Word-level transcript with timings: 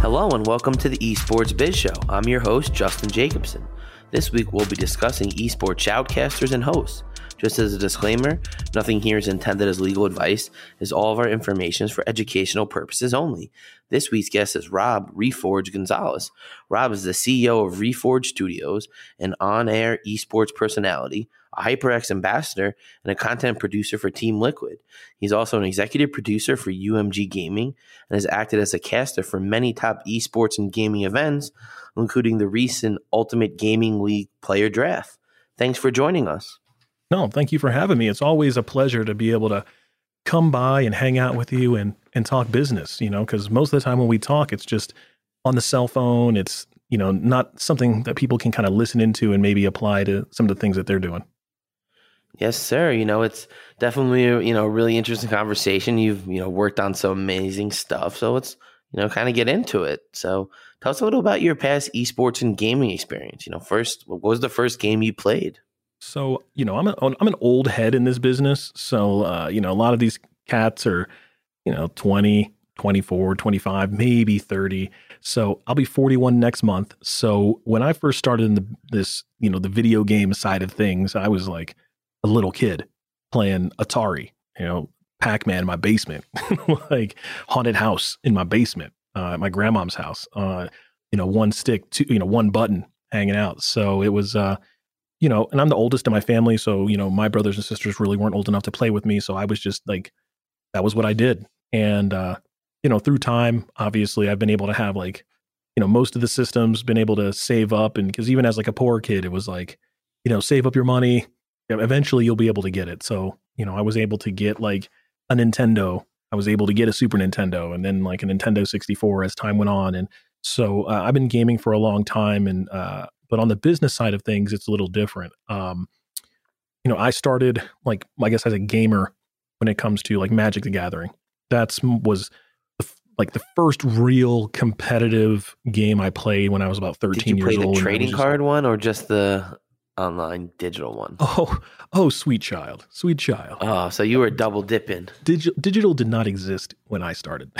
Hello 0.00 0.30
and 0.30 0.46
welcome 0.46 0.72
to 0.72 0.88
the 0.88 0.96
Esports 0.96 1.54
Biz 1.54 1.76
Show. 1.76 1.92
I'm 2.08 2.24
your 2.24 2.40
host, 2.40 2.72
Justin 2.72 3.10
Jacobson. 3.10 3.68
This 4.10 4.32
week 4.32 4.50
we'll 4.50 4.64
be 4.64 4.74
discussing 4.74 5.28
esports 5.32 5.76
shoutcasters 5.76 6.52
and 6.52 6.64
hosts. 6.64 7.02
Just 7.36 7.58
as 7.58 7.74
a 7.74 7.78
disclaimer, 7.78 8.40
nothing 8.74 9.02
here 9.02 9.18
is 9.18 9.28
intended 9.28 9.68
as 9.68 9.78
legal 9.78 10.06
advice, 10.06 10.48
as 10.80 10.90
all 10.90 11.12
of 11.12 11.18
our 11.18 11.28
information 11.28 11.84
is 11.84 11.92
for 11.92 12.02
educational 12.06 12.64
purposes 12.64 13.12
only. 13.12 13.52
This 13.90 14.10
week's 14.10 14.30
guest 14.30 14.56
is 14.56 14.70
Rob 14.70 15.14
Reforge 15.14 15.70
Gonzalez. 15.70 16.32
Rob 16.70 16.92
is 16.92 17.04
the 17.04 17.10
CEO 17.10 17.66
of 17.66 17.74
Reforge 17.74 18.24
Studios, 18.24 18.88
an 19.18 19.34
on 19.38 19.68
air 19.68 19.98
esports 20.06 20.54
personality, 20.54 21.28
a 21.56 21.62
HyperX 21.62 22.10
ambassador, 22.10 22.76
and 23.04 23.12
a 23.12 23.14
content 23.14 23.58
producer 23.58 23.98
for 23.98 24.10
Team 24.10 24.40
Liquid. 24.40 24.78
He's 25.18 25.32
also 25.32 25.58
an 25.58 25.64
executive 25.64 26.12
producer 26.12 26.56
for 26.56 26.70
UMG 26.70 27.28
Gaming 27.28 27.74
and 28.08 28.16
has 28.16 28.26
acted 28.26 28.60
as 28.60 28.74
a 28.74 28.78
caster 28.78 29.22
for 29.22 29.40
many 29.40 29.72
top 29.72 30.02
esports 30.06 30.58
and 30.58 30.72
gaming 30.72 31.02
events, 31.02 31.50
including 31.96 32.38
the 32.38 32.48
recent 32.48 32.98
Ultimate 33.12 33.58
Gaming 33.58 34.00
League 34.00 34.28
player 34.42 34.68
draft. 34.68 35.18
Thanks 35.58 35.78
for 35.78 35.90
joining 35.90 36.28
us. 36.28 36.58
No, 37.10 37.26
thank 37.26 37.50
you 37.52 37.58
for 37.58 37.70
having 37.70 37.98
me. 37.98 38.08
It's 38.08 38.22
always 38.22 38.56
a 38.56 38.62
pleasure 38.62 39.04
to 39.04 39.14
be 39.14 39.32
able 39.32 39.48
to 39.48 39.64
come 40.24 40.50
by 40.50 40.82
and 40.82 40.94
hang 40.94 41.18
out 41.18 41.34
with 41.34 41.52
you 41.52 41.74
and 41.76 41.94
and 42.12 42.26
talk 42.26 42.50
business, 42.50 43.00
you 43.00 43.08
know, 43.08 43.24
cuz 43.24 43.50
most 43.50 43.72
of 43.72 43.80
the 43.80 43.84
time 43.84 43.98
when 43.98 44.08
we 44.08 44.18
talk 44.18 44.52
it's 44.52 44.66
just 44.66 44.92
on 45.44 45.54
the 45.54 45.60
cell 45.60 45.88
phone, 45.88 46.36
it's, 46.36 46.66
you 46.88 46.98
know, 46.98 47.12
not 47.12 47.58
something 47.58 48.02
that 48.02 48.16
people 48.16 48.36
can 48.36 48.52
kind 48.52 48.66
of 48.66 48.74
listen 48.74 49.00
into 49.00 49.32
and 49.32 49.42
maybe 49.42 49.64
apply 49.64 50.04
to 50.04 50.26
some 50.30 50.44
of 50.44 50.54
the 50.54 50.60
things 50.60 50.76
that 50.76 50.86
they're 50.86 50.98
doing. 50.98 51.24
Yes, 52.38 52.56
sir. 52.56 52.92
You 52.92 53.04
know, 53.04 53.22
it's 53.22 53.48
definitely 53.78 54.24
you 54.46 54.54
know 54.54 54.64
a 54.64 54.70
really 54.70 54.96
interesting 54.96 55.30
conversation. 55.30 55.98
You've 55.98 56.26
you 56.26 56.40
know 56.40 56.48
worked 56.48 56.80
on 56.80 56.94
some 56.94 57.12
amazing 57.12 57.72
stuff, 57.72 58.16
so 58.16 58.32
let's 58.32 58.56
you 58.92 59.00
know 59.00 59.08
kind 59.08 59.28
of 59.28 59.34
get 59.34 59.48
into 59.48 59.84
it. 59.84 60.00
So, 60.12 60.50
tell 60.82 60.90
us 60.90 61.00
a 61.00 61.04
little 61.04 61.20
about 61.20 61.42
your 61.42 61.54
past 61.54 61.90
esports 61.94 62.42
and 62.42 62.56
gaming 62.56 62.90
experience. 62.90 63.46
You 63.46 63.52
know, 63.52 63.60
first, 63.60 64.04
what 64.06 64.22
was 64.22 64.40
the 64.40 64.48
first 64.48 64.78
game 64.78 65.02
you 65.02 65.12
played? 65.12 65.58
So, 66.00 66.42
you 66.54 66.64
know, 66.64 66.78
I'm 66.78 66.88
a, 66.88 66.94
I'm 66.98 67.28
an 67.28 67.34
old 67.40 67.68
head 67.68 67.94
in 67.94 68.04
this 68.04 68.18
business. 68.18 68.72
So, 68.74 69.22
uh, 69.24 69.48
you 69.48 69.60
know, 69.60 69.70
a 69.70 69.74
lot 69.74 69.92
of 69.92 70.00
these 70.00 70.18
cats 70.48 70.86
are, 70.86 71.08
you 71.64 71.72
know, 71.72 71.88
20, 71.94 72.54
24, 72.76 73.34
25, 73.34 73.92
maybe 73.92 74.38
30. 74.38 74.90
So 75.20 75.60
I'll 75.66 75.74
be 75.74 75.84
41 75.84 76.40
next 76.40 76.62
month. 76.62 76.94
So 77.02 77.60
when 77.64 77.82
I 77.82 77.92
first 77.92 78.18
started 78.18 78.46
in 78.46 78.54
the, 78.54 78.64
this, 78.90 79.24
you 79.38 79.50
know, 79.50 79.58
the 79.58 79.68
video 79.68 80.02
game 80.04 80.32
side 80.32 80.62
of 80.62 80.72
things, 80.72 81.14
I 81.14 81.28
was 81.28 81.46
like 81.48 81.76
a 82.24 82.28
little 82.28 82.52
kid 82.52 82.86
playing 83.32 83.70
Atari, 83.78 84.32
you 84.58 84.64
know, 84.64 84.90
Pac-Man 85.20 85.58
in 85.58 85.66
my 85.66 85.76
basement, 85.76 86.24
like 86.90 87.16
haunted 87.48 87.76
house 87.76 88.18
in 88.24 88.34
my 88.34 88.44
basement, 88.44 88.92
uh, 89.14 89.34
at 89.34 89.40
my 89.40 89.50
grandmom's 89.50 89.94
house, 89.94 90.26
uh, 90.34 90.68
you 91.12 91.16
know, 91.16 91.26
one 91.26 91.52
stick, 91.52 91.88
two, 91.90 92.06
you 92.08 92.18
know, 92.18 92.26
one 92.26 92.50
button 92.50 92.86
hanging 93.12 93.36
out. 93.36 93.62
So 93.62 94.02
it 94.02 94.08
was, 94.08 94.34
uh, 94.34 94.56
you 95.20 95.28
know, 95.28 95.46
and 95.52 95.60
I'm 95.60 95.68
the 95.68 95.76
oldest 95.76 96.06
in 96.06 96.12
my 96.12 96.20
family, 96.20 96.56
so 96.56 96.88
you 96.88 96.96
know, 96.96 97.10
my 97.10 97.28
brothers 97.28 97.56
and 97.56 97.64
sisters 97.64 98.00
really 98.00 98.16
weren't 98.16 98.34
old 98.34 98.48
enough 98.48 98.62
to 98.64 98.70
play 98.70 98.90
with 98.90 99.04
me, 99.04 99.20
so 99.20 99.34
I 99.34 99.44
was 99.44 99.60
just 99.60 99.82
like, 99.86 100.12
that 100.72 100.82
was 100.82 100.94
what 100.94 101.04
I 101.04 101.12
did, 101.12 101.46
and 101.72 102.14
uh, 102.14 102.36
you 102.82 102.88
know, 102.88 102.98
through 102.98 103.18
time, 103.18 103.66
obviously, 103.76 104.30
I've 104.30 104.38
been 104.38 104.50
able 104.50 104.66
to 104.66 104.72
have 104.72 104.96
like, 104.96 105.24
you 105.76 105.82
know, 105.82 105.88
most 105.88 106.14
of 106.14 106.22
the 106.22 106.28
systems, 106.28 106.82
been 106.82 106.96
able 106.96 107.16
to 107.16 107.32
save 107.34 107.72
up, 107.72 107.98
and 107.98 108.06
because 108.06 108.30
even 108.30 108.46
as 108.46 108.56
like 108.56 108.68
a 108.68 108.72
poor 108.72 109.00
kid, 109.00 109.26
it 109.26 109.32
was 109.32 109.46
like, 109.46 109.78
you 110.24 110.30
know, 110.30 110.40
save 110.40 110.66
up 110.66 110.74
your 110.74 110.84
money, 110.84 111.26
eventually 111.78 112.24
you'll 112.24 112.36
be 112.36 112.48
able 112.48 112.62
to 112.62 112.70
get 112.70 112.88
it. 112.88 113.02
So 113.02 113.38
you 113.56 113.64
know, 113.64 113.76
I 113.76 113.82
was 113.82 113.96
able 113.96 114.18
to 114.18 114.30
get 114.30 114.60
like 114.60 114.88
a 115.28 115.34
Nintendo, 115.34 116.04
I 116.32 116.36
was 116.36 116.48
able 116.48 116.66
to 116.66 116.72
get 116.72 116.88
a 116.88 116.92
Super 116.92 117.18
Nintendo, 117.18 117.74
and 117.74 117.84
then 117.84 118.02
like 118.02 118.22
a 118.22 118.26
Nintendo 118.26 118.66
64 118.66 119.24
as 119.24 119.34
time 119.34 119.58
went 119.58 119.68
on, 119.68 119.94
and 119.94 120.08
so 120.42 120.84
uh, 120.84 121.02
I've 121.04 121.14
been 121.14 121.28
gaming 121.28 121.58
for 121.58 121.72
a 121.72 121.78
long 121.78 122.04
time, 122.04 122.46
and 122.46 122.68
uh, 122.70 123.06
but 123.28 123.38
on 123.38 123.48
the 123.48 123.56
business 123.56 123.94
side 123.94 124.14
of 124.14 124.22
things, 124.22 124.52
it's 124.52 124.66
a 124.66 124.70
little 124.70 124.88
different. 124.88 125.32
Um, 125.48 125.86
you 126.84 126.90
know, 126.90 126.96
I 126.96 127.10
started 127.10 127.62
like 127.84 128.06
I 128.22 128.30
guess 128.30 128.46
as 128.46 128.52
a 128.52 128.58
gamer 128.58 129.12
when 129.58 129.68
it 129.68 129.78
comes 129.78 130.02
to 130.04 130.18
like 130.18 130.30
Magic 130.30 130.64
the 130.64 130.70
Gathering. 130.70 131.10
That's 131.50 131.82
was 131.82 132.30
the, 132.78 132.90
like 133.18 133.32
the 133.32 133.42
first 133.54 133.84
real 133.84 134.48
competitive 134.48 135.56
game 135.70 136.00
I 136.00 136.10
played 136.10 136.50
when 136.50 136.62
I 136.62 136.68
was 136.68 136.78
about 136.78 136.96
13 136.96 137.36
years 137.36 137.58
old. 137.58 137.76
the 137.76 137.80
trading 137.80 138.12
card 138.12 138.40
one 138.40 138.64
or 138.64 138.76
just 138.76 139.08
the 139.08 139.58
online 140.00 140.50
digital 140.58 140.96
one? 140.96 141.16
Oh, 141.20 141.58
oh, 141.92 142.08
sweet 142.08 142.42
child, 142.42 142.86
sweet 142.90 143.18
child. 143.18 143.58
Oh, 143.60 143.88
so 143.90 144.02
you 144.02 144.18
were 144.18 144.30
double 144.30 144.62
dipping. 144.62 145.08
Digital, 145.24 145.60
digital 145.60 145.94
did 145.94 146.08
not 146.08 146.26
exist 146.26 146.74
when 146.86 147.02
I 147.02 147.12
started. 147.12 147.50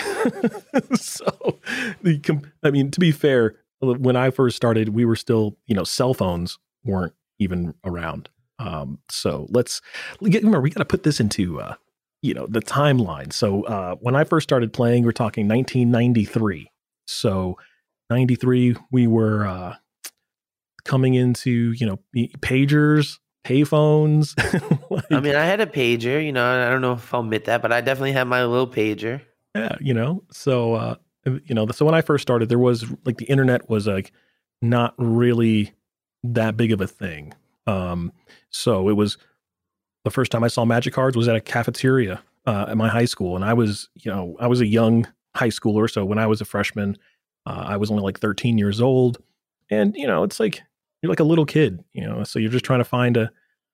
so, 0.95 1.59
the, 2.03 2.43
I 2.63 2.71
mean, 2.71 2.91
to 2.91 3.01
be 3.01 3.13
fair, 3.13 3.57
when 3.81 4.17
I 4.17 4.31
first 4.31 4.57
started, 4.57 4.91
we 4.91 5.05
were 5.05 5.17
still, 5.17 5.57
you 5.67 5.75
know, 5.75 5.85
cell 5.85 6.15
phones 6.15 6.59
weren't 6.85 7.15
even 7.39 7.75
around. 7.85 8.29
Um, 8.59 8.99
so 9.09 9.47
let's 9.51 9.81
remember, 10.21 10.61
we 10.61 10.71
got 10.71 10.81
to 10.81 10.85
put 10.85 11.03
this 11.03 11.19
into, 11.19 11.61
uh, 11.61 11.75
you 12.23 12.35
know, 12.35 12.47
the 12.47 12.61
timeline. 12.61 13.33
So 13.33 13.65
uh, 13.65 13.97
when 14.01 14.15
I 14.15 14.25
first 14.25 14.45
started 14.45 14.73
playing, 14.73 15.05
we're 15.05 15.13
talking 15.13 15.49
1993. 15.49 16.71
So 17.07 17.57
93, 18.11 18.77
we 18.91 19.07
were 19.07 19.47
uh, 19.47 19.77
coming 20.85 21.15
into, 21.15 21.73
you 21.73 21.87
know, 21.87 21.99
pagers, 22.38 23.19
payphones. 23.44 24.35
like, 24.91 25.05
I 25.11 25.21
mean, 25.21 25.35
I 25.35 25.44
had 25.44 25.61
a 25.61 25.67
pager, 25.67 26.25
you 26.25 26.32
know, 26.32 26.44
I 26.44 26.69
don't 26.69 26.81
know 26.81 26.94
if 26.94 27.12
I'll 27.12 27.21
admit 27.21 27.47
that, 27.47 27.62
but 27.62 27.73
I 27.73 27.81
definitely 27.81 28.12
had 28.12 28.25
my 28.25 28.44
little 28.44 28.69
pager. 28.69 29.23
Yeah, 29.55 29.77
you 29.81 29.94
know, 29.94 30.23
so 30.31 30.75
uh, 30.75 30.94
you 31.25 31.55
know, 31.55 31.67
so 31.69 31.85
when 31.85 31.94
I 31.94 32.03
first 32.03 32.23
started, 32.23 32.49
there 32.49 32.59
was 32.59 32.85
like 33.05 33.19
the 33.19 33.25
internet 33.27 33.69
was 33.69 33.87
like 33.87 34.12
not 34.62 34.94
really 34.97 35.73
that 36.23 36.56
big 36.56 36.73
of 36.73 36.81
a 36.81 36.87
thing. 36.87 37.32
Um, 37.67 38.12
so 38.50 38.88
it 38.88 38.93
was 38.94 39.19
the 40.05 40.11
first 40.11 40.32
time 40.32 40.44
I 40.44 40.49
saw 40.49 40.65
magic 40.65 40.94
cards 40.94 41.17
was 41.17 41.29
at 41.29 41.37
a 41.37 41.41
cafeteria 41.41 42.23
uh, 42.47 42.67
at 42.69 42.77
my 42.77 42.88
high 42.88 43.05
school, 43.05 43.37
and 43.37 43.44
I 43.44 43.55
was, 43.55 43.88
you 43.94 44.11
know, 44.11 44.37
I 44.41 44.47
was 44.47 44.61
a 44.61 44.67
young 44.67 45.06
high 45.35 45.49
schooler. 45.49 45.91
So 45.91 46.05
when 46.05 46.19
I 46.19 46.27
was 46.27 46.41
a 46.41 46.44
freshman, 46.44 46.97
uh, 47.47 47.65
I 47.67 47.77
was 47.77 47.91
only 47.91 48.03
like 48.03 48.19
13 48.19 48.59
years 48.59 48.81
old, 48.81 49.19
and 49.71 49.94
you 49.97 50.06
know, 50.06 50.23
it's 50.23 50.41
like 50.41 50.62
you're 51.02 51.11
like 51.11 51.20
a 51.20 51.25
little 51.25 51.47
kid, 51.47 51.82
you 51.93 52.06
know. 52.06 52.25
So 52.25 52.38
you're 52.38 52.50
just 52.50 52.64
trying 52.64 52.81
to 52.81 52.85
find 52.85 53.17
a 53.17 53.31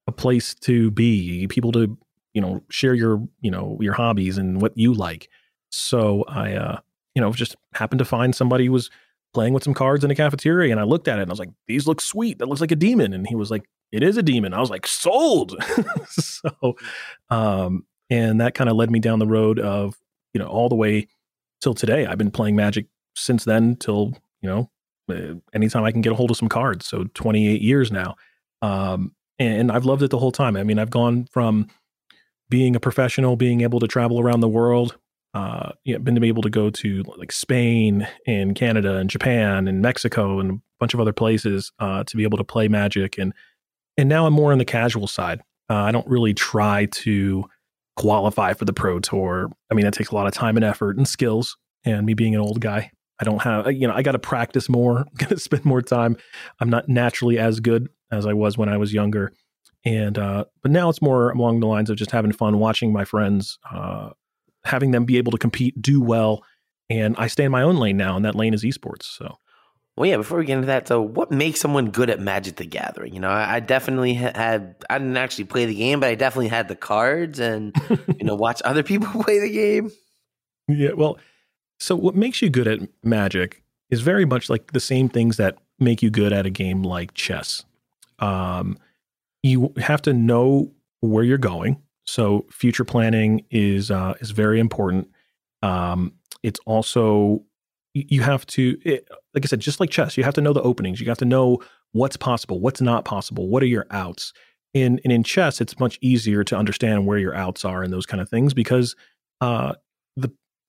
a 0.07 0.13
place 0.13 0.55
to 0.55 0.91
be, 0.91 1.47
people 1.49 1.73
to 1.73 1.99
you 2.33 2.41
know 2.41 2.63
share 2.71 2.95
your 2.95 3.27
you 3.41 3.51
know 3.51 3.79
your 3.81 3.95
hobbies 3.95 4.39
and 4.39 4.61
what 4.61 4.77
you 4.77 4.93
like. 4.93 5.29
So 5.71 6.25
I, 6.29 6.53
uh, 6.53 6.81
you 7.15 7.23
know, 7.23 7.33
just 7.33 7.57
happened 7.75 7.99
to 7.99 8.05
find 8.05 8.35
somebody 8.35 8.67
who 8.67 8.73
was 8.73 8.91
playing 9.35 9.53
with 9.53 9.65
some 9.65 9.75
cards 9.75 10.05
in 10.05 10.11
a 10.11 10.15
cafeteria, 10.15 10.71
and 10.71 10.81
I 10.81 10.85
looked 10.85 11.09
at 11.09 11.19
it 11.19 11.23
and 11.23 11.31
I 11.31 11.33
was 11.33 11.39
like, 11.39 11.51
"These 11.67 11.87
look 11.87 12.01
sweet. 12.01 12.39
That 12.39 12.47
looks 12.47 12.61
like 12.61 12.73
a 12.73 12.77
demon." 12.77 13.13
And 13.13 13.27
he 13.27 13.35
was 13.35 13.51
like, 13.51 13.69
"It 13.93 14.03
is 14.03 14.17
a 14.17 14.23
demon." 14.23 14.55
I 14.55 14.61
was 14.61 14.71
like, 14.71 14.87
"Sold." 14.87 15.55
so, 16.09 16.77
um, 17.31 17.85
and 18.11 18.41
that 18.41 18.55
kind 18.55 18.71
of 18.71 18.77
led 18.77 18.91
me 18.91 19.01
down 19.01 19.19
the 19.19 19.27
road 19.27 19.59
of 19.59 19.97
you 20.33 20.39
know 20.39 20.47
all 20.47 20.69
the 20.69 20.77
way 20.77 21.09
till 21.61 21.75
today. 21.75 22.07
I've 22.07 22.19
been 22.19 22.31
playing 22.31 22.57
Magic 22.57 22.87
since 23.15 23.45
then 23.45 23.77
till 23.77 24.13
you 24.41 24.49
know 24.49 24.71
uh, 25.09 25.35
anytime 25.55 25.85
I 25.85 25.93
can 25.93 26.01
get 26.01 26.13
a 26.13 26.17
hold 26.17 26.31
of 26.31 26.37
some 26.37 26.49
cards. 26.49 26.87
So 26.87 27.05
28 27.15 27.61
years 27.61 27.93
now, 27.93 28.17
um, 28.63 29.13
and 29.39 29.71
I've 29.71 29.85
loved 29.85 30.03
it 30.03 30.11
the 30.11 30.19
whole 30.19 30.33
time. 30.33 30.57
I 30.57 30.63
mean, 30.63 30.79
I've 30.79 30.91
gone 30.91 31.27
from 31.31 31.69
being 32.49 32.77
a 32.77 32.81
professional, 32.81 33.37
being 33.37 33.61
able 33.61 33.81
to 33.81 33.87
travel 33.87 34.21
around 34.21 34.41
the 34.41 34.49
world, 34.49 34.97
uh, 35.35 35.73
you 35.85 35.93
know, 35.93 35.99
been 35.99 36.23
able 36.23 36.43
to 36.43 36.51
go 36.51 36.71
to 36.71 37.03
like 37.19 37.33
Spain 37.33 38.09
and 38.27 38.55
Canada 38.55 38.97
and 38.97 39.11
Japan 39.11 39.69
and 39.69 39.83
Mexico 39.83 40.41
and 40.41 40.53
a 40.53 40.61
bunch 40.81 40.95
of 40.95 41.01
other 41.01 41.13
places 41.13 41.73
uh, 41.79 42.05
to 42.05 42.17
be 42.17 42.23
able 42.23 42.39
to 42.39 42.45
play 42.45 42.69
Magic, 42.69 43.19
and 43.19 43.35
and 43.99 44.09
now 44.09 44.27
I'm 44.27 44.33
more 44.33 44.53
on 44.53 44.59
the 44.59 44.65
casual 44.65 45.07
side. 45.07 45.41
Uh, 45.69 45.75
I 45.75 45.93
don't 45.93 46.07
really 46.07 46.33
try 46.33 46.87
to 46.87 47.45
qualify 47.97 48.53
for 48.53 48.65
the 48.65 48.73
pro 48.73 49.01
tour. 49.01 49.51
I 49.71 49.75
mean, 49.75 49.85
that 49.85 49.95
takes 49.95 50.11
a 50.11 50.15
lot 50.15 50.27
of 50.27 50.33
time 50.33 50.57
and 50.57 50.65
effort 50.65 50.97
and 50.97 51.09
skills. 51.09 51.57
And 51.85 52.05
me 52.05 52.15
being 52.15 52.35
an 52.35 52.41
old 52.41 52.61
guy, 52.61 52.91
I 53.19 53.25
don't 53.25 53.43
have, 53.43 53.73
you 53.73 53.89
know, 53.89 53.95
I 53.95 54.03
got 54.03 54.13
to 54.13 54.19
practice 54.19 54.69
more, 54.69 55.07
got 55.17 55.31
to 55.31 55.39
spend 55.39 55.65
more 55.65 55.83
time. 55.83 56.17
I'm 56.61 56.71
not 56.71 56.89
naturally 56.89 57.39
as 57.39 57.61
good 57.61 57.89
as 58.11 58.27
I 58.27 58.35
was 58.35 58.59
when 58.59 58.69
I 58.69 58.77
was 58.77 58.93
younger. 58.93 59.33
And, 59.85 60.19
uh, 60.19 60.45
but 60.63 60.73
now 60.73 60.89
it's 60.89 61.01
more 61.01 61.31
along 61.31 61.61
the 61.61 61.67
lines 61.67 61.91
of 61.91 61.97
just 61.97 62.11
having 62.11 62.33
fun, 62.33 62.59
watching 62.59 62.93
my 62.93 63.05
friends, 63.05 63.59
uh, 63.71 64.11
having 64.65 64.91
them 64.91 65.05
be 65.05 65.17
able 65.17 65.33
to 65.33 65.39
compete, 65.39 65.81
do 65.81 66.01
well. 66.01 66.45
And 66.91 67.15
I 67.19 67.29
stay 67.29 67.45
in 67.45 67.53
my 67.53 67.63
own 67.63 67.77
lane 67.77 67.97
now, 67.97 68.17
and 68.17 68.25
that 68.25 68.35
lane 68.35 68.55
is 68.55 68.65
esports. 68.65 69.05
So, 69.05 69.39
well, 69.97 70.09
yeah. 70.09 70.17
Before 70.19 70.39
we 70.39 70.45
get 70.45 70.55
into 70.55 70.67
that, 70.67 70.87
so 70.87 71.01
what 71.01 71.31
makes 71.33 71.61
someone 71.61 71.91
good 71.91 72.11
at 72.11 72.21
Magic 72.21 72.57
the 72.57 72.67
Gathering? 72.67 73.15
You 73.15 73.21
know, 73.21 73.31
I, 73.31 73.57
I 73.57 73.61
definitely 73.61 74.15
had. 74.15 74.77
I 74.89 74.99
didn't 74.99 75.17
actually 75.17 75.45
play 75.45 75.65
the 75.65 75.75
game, 75.75 76.01
but 76.01 76.11
I 76.11 76.15
definitely 76.15 76.49
had 76.49 76.69
the 76.69 76.77
cards 76.77 77.41
and 77.41 77.75
you 77.91 78.25
know 78.25 78.37
watch 78.37 78.63
other 78.65 78.83
people 78.83 79.09
play 79.25 79.41
the 79.41 79.51
game. 79.51 79.91
Yeah. 80.69 80.93
Well, 80.93 81.19
so 81.79 81.97
what 81.97 82.15
makes 82.15 82.43
you 82.43 82.51
good 82.51 82.67
at 82.67 82.81
Magic 83.05 83.63
is 83.91 84.01
very 84.01 84.25
much 84.25 84.51
like 84.51 84.73
the 84.73 84.81
same 84.81 85.09
things 85.09 85.37
that 85.37 85.59
make 85.79 86.03
you 86.03 86.11
good 86.11 86.33
at 86.33 86.47
a 86.47 86.51
game 86.51 86.83
like 86.83 87.15
chess. 87.15 87.65
Um, 88.19 88.79
you 89.43 89.73
have 89.79 90.03
to 90.03 90.13
know 90.13 90.73
where 91.01 91.23
you're 91.23 91.39
going. 91.39 91.81
So 92.05 92.47
future 92.51 92.85
planning 92.85 93.45
is 93.51 93.91
uh, 93.91 94.15
is 94.21 94.31
very 94.31 94.59
important. 94.59 95.09
Um, 95.63 96.13
it's 96.43 96.61
also 96.67 97.45
you 97.95 98.23
have 98.23 98.45
to 98.47 98.79
it, 98.85 99.09
like 99.35 99.45
i 99.45 99.47
said 99.47 99.61
just 99.61 99.81
like 99.81 99.89
chess 99.89 100.19
you 100.19 100.25
have 100.25 100.35
to 100.35 100.43
know 100.43 100.53
the 100.53 100.61
openings 100.63 101.01
you 101.01 101.07
have 101.07 101.17
to 101.17 101.25
know 101.25 101.59
what's 101.93 102.17
possible 102.17 102.61
what's 102.61 102.83
not 102.83 103.07
possible 103.07 103.49
what 103.49 103.63
are 103.63 103.67
your 103.67 103.87
outs 103.91 104.35
and, 104.75 105.01
and 105.03 105.13
in 105.13 105.23
chess 105.23 105.63
it's 105.63 105.81
much 105.81 105.99
easier 106.03 106.45
to 106.45 106.57
understand 106.57 107.07
where 107.07 107.19
your 107.19 107.35
outs 107.35 107.65
are 107.65 107.83
and 107.83 107.93
those 107.93 108.05
kind 108.05 108.21
of 108.21 108.29
things 108.29 108.53
because 108.53 108.95
uh, 109.41 109.73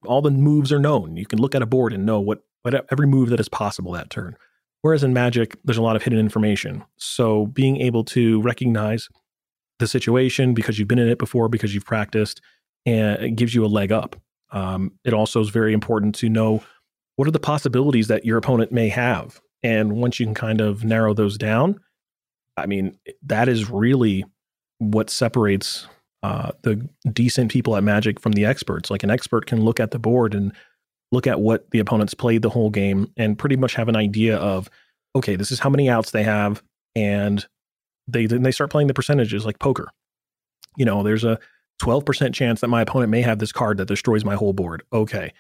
all 0.08 0.22
the 0.22 0.32
moves 0.32 0.72
are 0.72 0.80
known. 0.80 1.18
You 1.18 1.26
can 1.26 1.40
look 1.40 1.56
at 1.56 1.62
a 1.62 1.68
board 1.68 1.94
and 1.94 2.06
know 2.06 2.20
what, 2.20 2.44
what 2.64 2.86
every 2.92 3.08
move 3.08 3.30
that 3.30 3.40
is 3.40 3.50
possible 3.50 3.92
that 3.94 4.10
turn. 4.10 4.36
Whereas 4.82 5.04
in 5.04 5.14
magic 5.14 5.58
there's 5.64 5.78
a 5.78 5.82
lot 5.82 5.96
of 5.96 6.04
hidden 6.04 6.20
information. 6.20 6.84
So 6.98 7.48
being 7.48 7.78
able 7.78 8.04
to 8.06 8.42
recognize 8.42 9.10
the 9.80 9.88
situation 9.88 10.54
because 10.54 10.80
you've 10.80 10.88
been 10.88 11.00
in 11.00 11.10
it 11.10 11.20
before 11.20 11.50
because 11.50 11.74
you've 11.74 11.86
practiced 11.86 12.42
and 12.86 13.22
it 13.22 13.36
gives 13.36 13.54
you 13.54 13.66
a 13.66 13.68
leg 13.68 13.92
up. 13.92 14.16
Um, 14.52 14.94
it 15.04 15.14
also 15.14 15.42
is 15.42 15.50
very 15.50 15.74
important 15.74 16.16
to 16.16 16.30
know 16.30 16.64
what 17.16 17.28
are 17.28 17.32
the 17.32 17.40
possibilities 17.40 18.08
that 18.08 18.26
your 18.26 18.38
opponent 18.38 18.72
may 18.72 18.90
have? 18.90 19.42
And 19.64 19.94
once 19.94 20.20
you 20.20 20.26
can 20.26 20.36
kind 20.36 20.62
of 20.62 20.84
narrow 20.84 21.14
those 21.14 21.38
down, 21.38 21.80
I 22.56 22.66
mean, 22.66 22.98
that 23.24 23.50
is 23.50 23.70
really 23.70 24.26
what 24.80 25.10
separates 25.10 25.88
uh, 26.24 26.52
the 26.64 26.88
decent 27.12 27.52
people 27.52 27.76
at 27.76 27.84
Magic 27.84 28.20
from 28.20 28.34
the 28.34 28.46
experts. 28.46 28.90
Like 28.90 29.04
an 29.04 29.12
expert 29.12 29.46
can 29.46 29.64
look 29.64 29.80
at 29.80 29.92
the 29.92 30.00
board 30.00 30.34
and 30.34 30.54
look 31.12 31.28
at 31.28 31.40
what 31.40 31.70
the 31.72 31.80
opponents 31.80 32.14
played 32.14 32.42
the 32.42 32.50
whole 32.50 32.70
game 32.70 33.12
and 33.18 33.38
pretty 33.38 33.56
much 33.56 33.76
have 33.76 33.88
an 33.88 33.96
idea 33.96 34.38
of, 34.38 34.70
okay, 35.16 35.36
this 35.36 35.52
is 35.52 35.60
how 35.60 35.70
many 35.70 35.90
outs 35.90 36.12
they 36.12 36.24
have, 36.24 36.64
and 36.96 37.48
they 38.08 38.26
then 38.26 38.44
they 38.44 38.52
start 38.52 38.72
playing 38.72 38.88
the 38.88 38.94
percentages 38.94 39.46
like 39.46 39.60
poker. 39.60 39.90
You 40.76 40.86
know, 40.86 41.04
there's 41.04 41.24
a 41.24 41.40
12% 41.82 42.34
chance 42.34 42.62
that 42.62 42.68
my 42.68 42.82
opponent 42.82 43.12
may 43.12 43.22
have 43.22 43.40
this 43.40 43.52
card 43.52 43.78
that 43.78 43.88
destroys 43.88 44.26
my 44.26 44.36
whole 44.36 44.54
board. 44.54 44.84
Okay. 44.92 45.34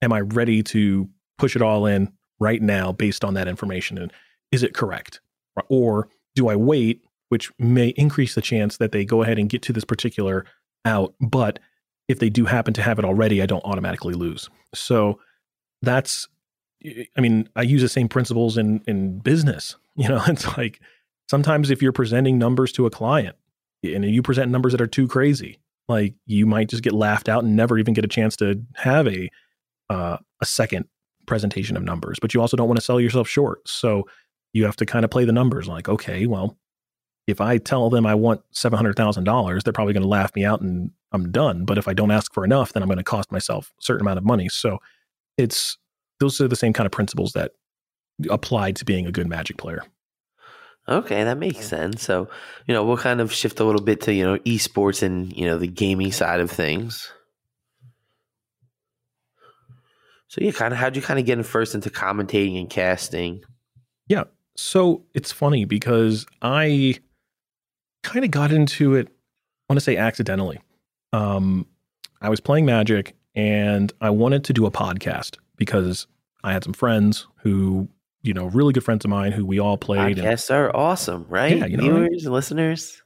Am 0.00 0.12
I 0.12 0.20
ready 0.20 0.62
to 0.64 1.08
push 1.38 1.54
it 1.54 1.62
all 1.62 1.86
in 1.86 2.12
right 2.40 2.62
now 2.62 2.92
based 2.92 3.24
on 3.24 3.34
that 3.34 3.48
information? 3.48 3.98
And 3.98 4.12
is 4.50 4.62
it 4.62 4.74
correct? 4.74 5.20
Or 5.68 6.08
do 6.34 6.48
I 6.48 6.56
wait, 6.56 7.02
which 7.32 7.50
may 7.58 7.88
increase 7.96 8.34
the 8.34 8.42
chance 8.42 8.76
that 8.76 8.92
they 8.92 9.06
go 9.06 9.22
ahead 9.22 9.38
and 9.38 9.48
get 9.48 9.62
to 9.62 9.72
this 9.72 9.86
particular 9.86 10.44
out, 10.84 11.14
but 11.18 11.58
if 12.06 12.18
they 12.18 12.28
do 12.28 12.44
happen 12.44 12.74
to 12.74 12.82
have 12.82 12.98
it 12.98 13.06
already, 13.06 13.40
I 13.40 13.46
don't 13.46 13.64
automatically 13.64 14.12
lose. 14.12 14.50
So 14.74 15.18
that's, 15.80 16.28
I 16.84 17.20
mean, 17.22 17.48
I 17.56 17.62
use 17.62 17.80
the 17.80 17.88
same 17.88 18.06
principles 18.06 18.58
in 18.58 18.82
in 18.86 19.18
business. 19.20 19.76
You 19.96 20.08
know, 20.08 20.22
it's 20.26 20.46
like 20.56 20.80
sometimes 21.30 21.70
if 21.70 21.80
you're 21.80 21.92
presenting 21.92 22.38
numbers 22.38 22.72
to 22.72 22.86
a 22.86 22.90
client 22.90 23.36
and 23.82 24.04
you 24.04 24.22
present 24.22 24.50
numbers 24.50 24.72
that 24.72 24.80
are 24.80 24.86
too 24.86 25.06
crazy, 25.06 25.58
like 25.88 26.14
you 26.26 26.44
might 26.46 26.68
just 26.68 26.82
get 26.82 26.94
laughed 26.94 27.28
out 27.28 27.44
and 27.44 27.56
never 27.56 27.78
even 27.78 27.92
get 27.92 28.04
a 28.04 28.08
chance 28.08 28.36
to 28.36 28.62
have 28.74 29.06
a 29.06 29.30
uh, 29.88 30.18
a 30.40 30.46
second 30.46 30.86
presentation 31.26 31.78
of 31.78 31.82
numbers, 31.82 32.18
but 32.20 32.34
you 32.34 32.42
also 32.42 32.58
don't 32.58 32.68
want 32.68 32.78
to 32.78 32.84
sell 32.84 33.00
yourself 33.00 33.26
short. 33.28 33.66
So 33.66 34.06
you 34.52 34.64
have 34.64 34.76
to 34.76 34.86
kind 34.86 35.04
of 35.04 35.10
play 35.10 35.24
the 35.24 35.32
numbers 35.32 35.68
like, 35.68 35.88
okay, 35.88 36.26
well, 36.26 36.58
if 37.26 37.40
I 37.40 37.58
tell 37.58 37.90
them 37.90 38.06
I 38.06 38.14
want 38.14 38.42
$700,000, 38.54 39.62
they're 39.62 39.72
probably 39.72 39.94
going 39.94 40.02
to 40.02 40.08
laugh 40.08 40.34
me 40.34 40.44
out 40.44 40.60
and 40.60 40.90
I'm 41.12 41.30
done. 41.30 41.64
But 41.64 41.78
if 41.78 41.86
I 41.86 41.94
don't 41.94 42.10
ask 42.10 42.32
for 42.32 42.44
enough, 42.44 42.72
then 42.72 42.82
I'm 42.82 42.88
going 42.88 42.98
to 42.98 43.04
cost 43.04 43.30
myself 43.30 43.72
a 43.78 43.82
certain 43.82 44.02
amount 44.02 44.18
of 44.18 44.24
money. 44.24 44.48
So 44.48 44.78
it's 45.36 45.78
those 46.20 46.40
are 46.40 46.48
the 46.48 46.56
same 46.56 46.72
kind 46.72 46.86
of 46.86 46.92
principles 46.92 47.32
that 47.32 47.52
apply 48.30 48.72
to 48.72 48.84
being 48.84 49.06
a 49.06 49.12
good 49.12 49.28
magic 49.28 49.56
player. 49.56 49.82
Okay, 50.88 51.22
that 51.22 51.38
makes 51.38 51.66
sense. 51.66 52.02
So, 52.02 52.28
you 52.66 52.74
know, 52.74 52.84
we'll 52.84 52.96
kind 52.96 53.20
of 53.20 53.32
shift 53.32 53.60
a 53.60 53.64
little 53.64 53.82
bit 53.82 54.00
to, 54.02 54.12
you 54.12 54.24
know, 54.24 54.38
esports 54.38 55.02
and, 55.02 55.32
you 55.36 55.46
know, 55.46 55.58
the 55.58 55.68
gaming 55.68 56.10
side 56.10 56.40
of 56.40 56.50
things. 56.50 57.12
So 60.26 60.40
yeah, 60.40 60.50
kind 60.50 60.72
of 60.72 60.80
how'd 60.80 60.96
you 60.96 61.02
kind 61.02 61.20
of 61.20 61.26
get 61.26 61.38
in 61.38 61.44
first 61.44 61.74
into 61.74 61.90
commentating 61.90 62.58
and 62.58 62.68
casting? 62.68 63.42
Yeah. 64.08 64.24
So 64.56 65.04
it's 65.14 65.30
funny 65.30 65.66
because 65.66 66.26
I 66.40 66.98
kind 68.02 68.24
of 68.24 68.30
got 68.30 68.52
into 68.52 68.94
it, 68.94 69.08
I 69.08 69.72
want 69.72 69.78
to 69.78 69.84
say 69.84 69.96
accidentally. 69.96 70.60
Um, 71.12 71.66
I 72.20 72.28
was 72.28 72.40
playing 72.40 72.66
Magic 72.66 73.14
and 73.34 73.92
I 74.00 74.10
wanted 74.10 74.44
to 74.44 74.52
do 74.52 74.66
a 74.66 74.70
podcast 74.70 75.38
because 75.56 76.06
I 76.44 76.52
had 76.52 76.64
some 76.64 76.72
friends 76.72 77.26
who, 77.42 77.88
you 78.22 78.34
know, 78.34 78.46
really 78.46 78.72
good 78.72 78.84
friends 78.84 79.04
of 79.04 79.10
mine 79.10 79.32
who 79.32 79.44
we 79.44 79.58
all 79.58 79.76
played. 79.76 80.18
Podcasts 80.18 80.50
and, 80.50 80.58
are 80.58 80.76
awesome, 80.76 81.26
right? 81.28 81.56
Yeah, 81.56 81.66
you 81.66 81.76
know, 81.76 81.84
Viewers 81.84 82.24
and 82.24 82.34
listeners. 82.34 83.02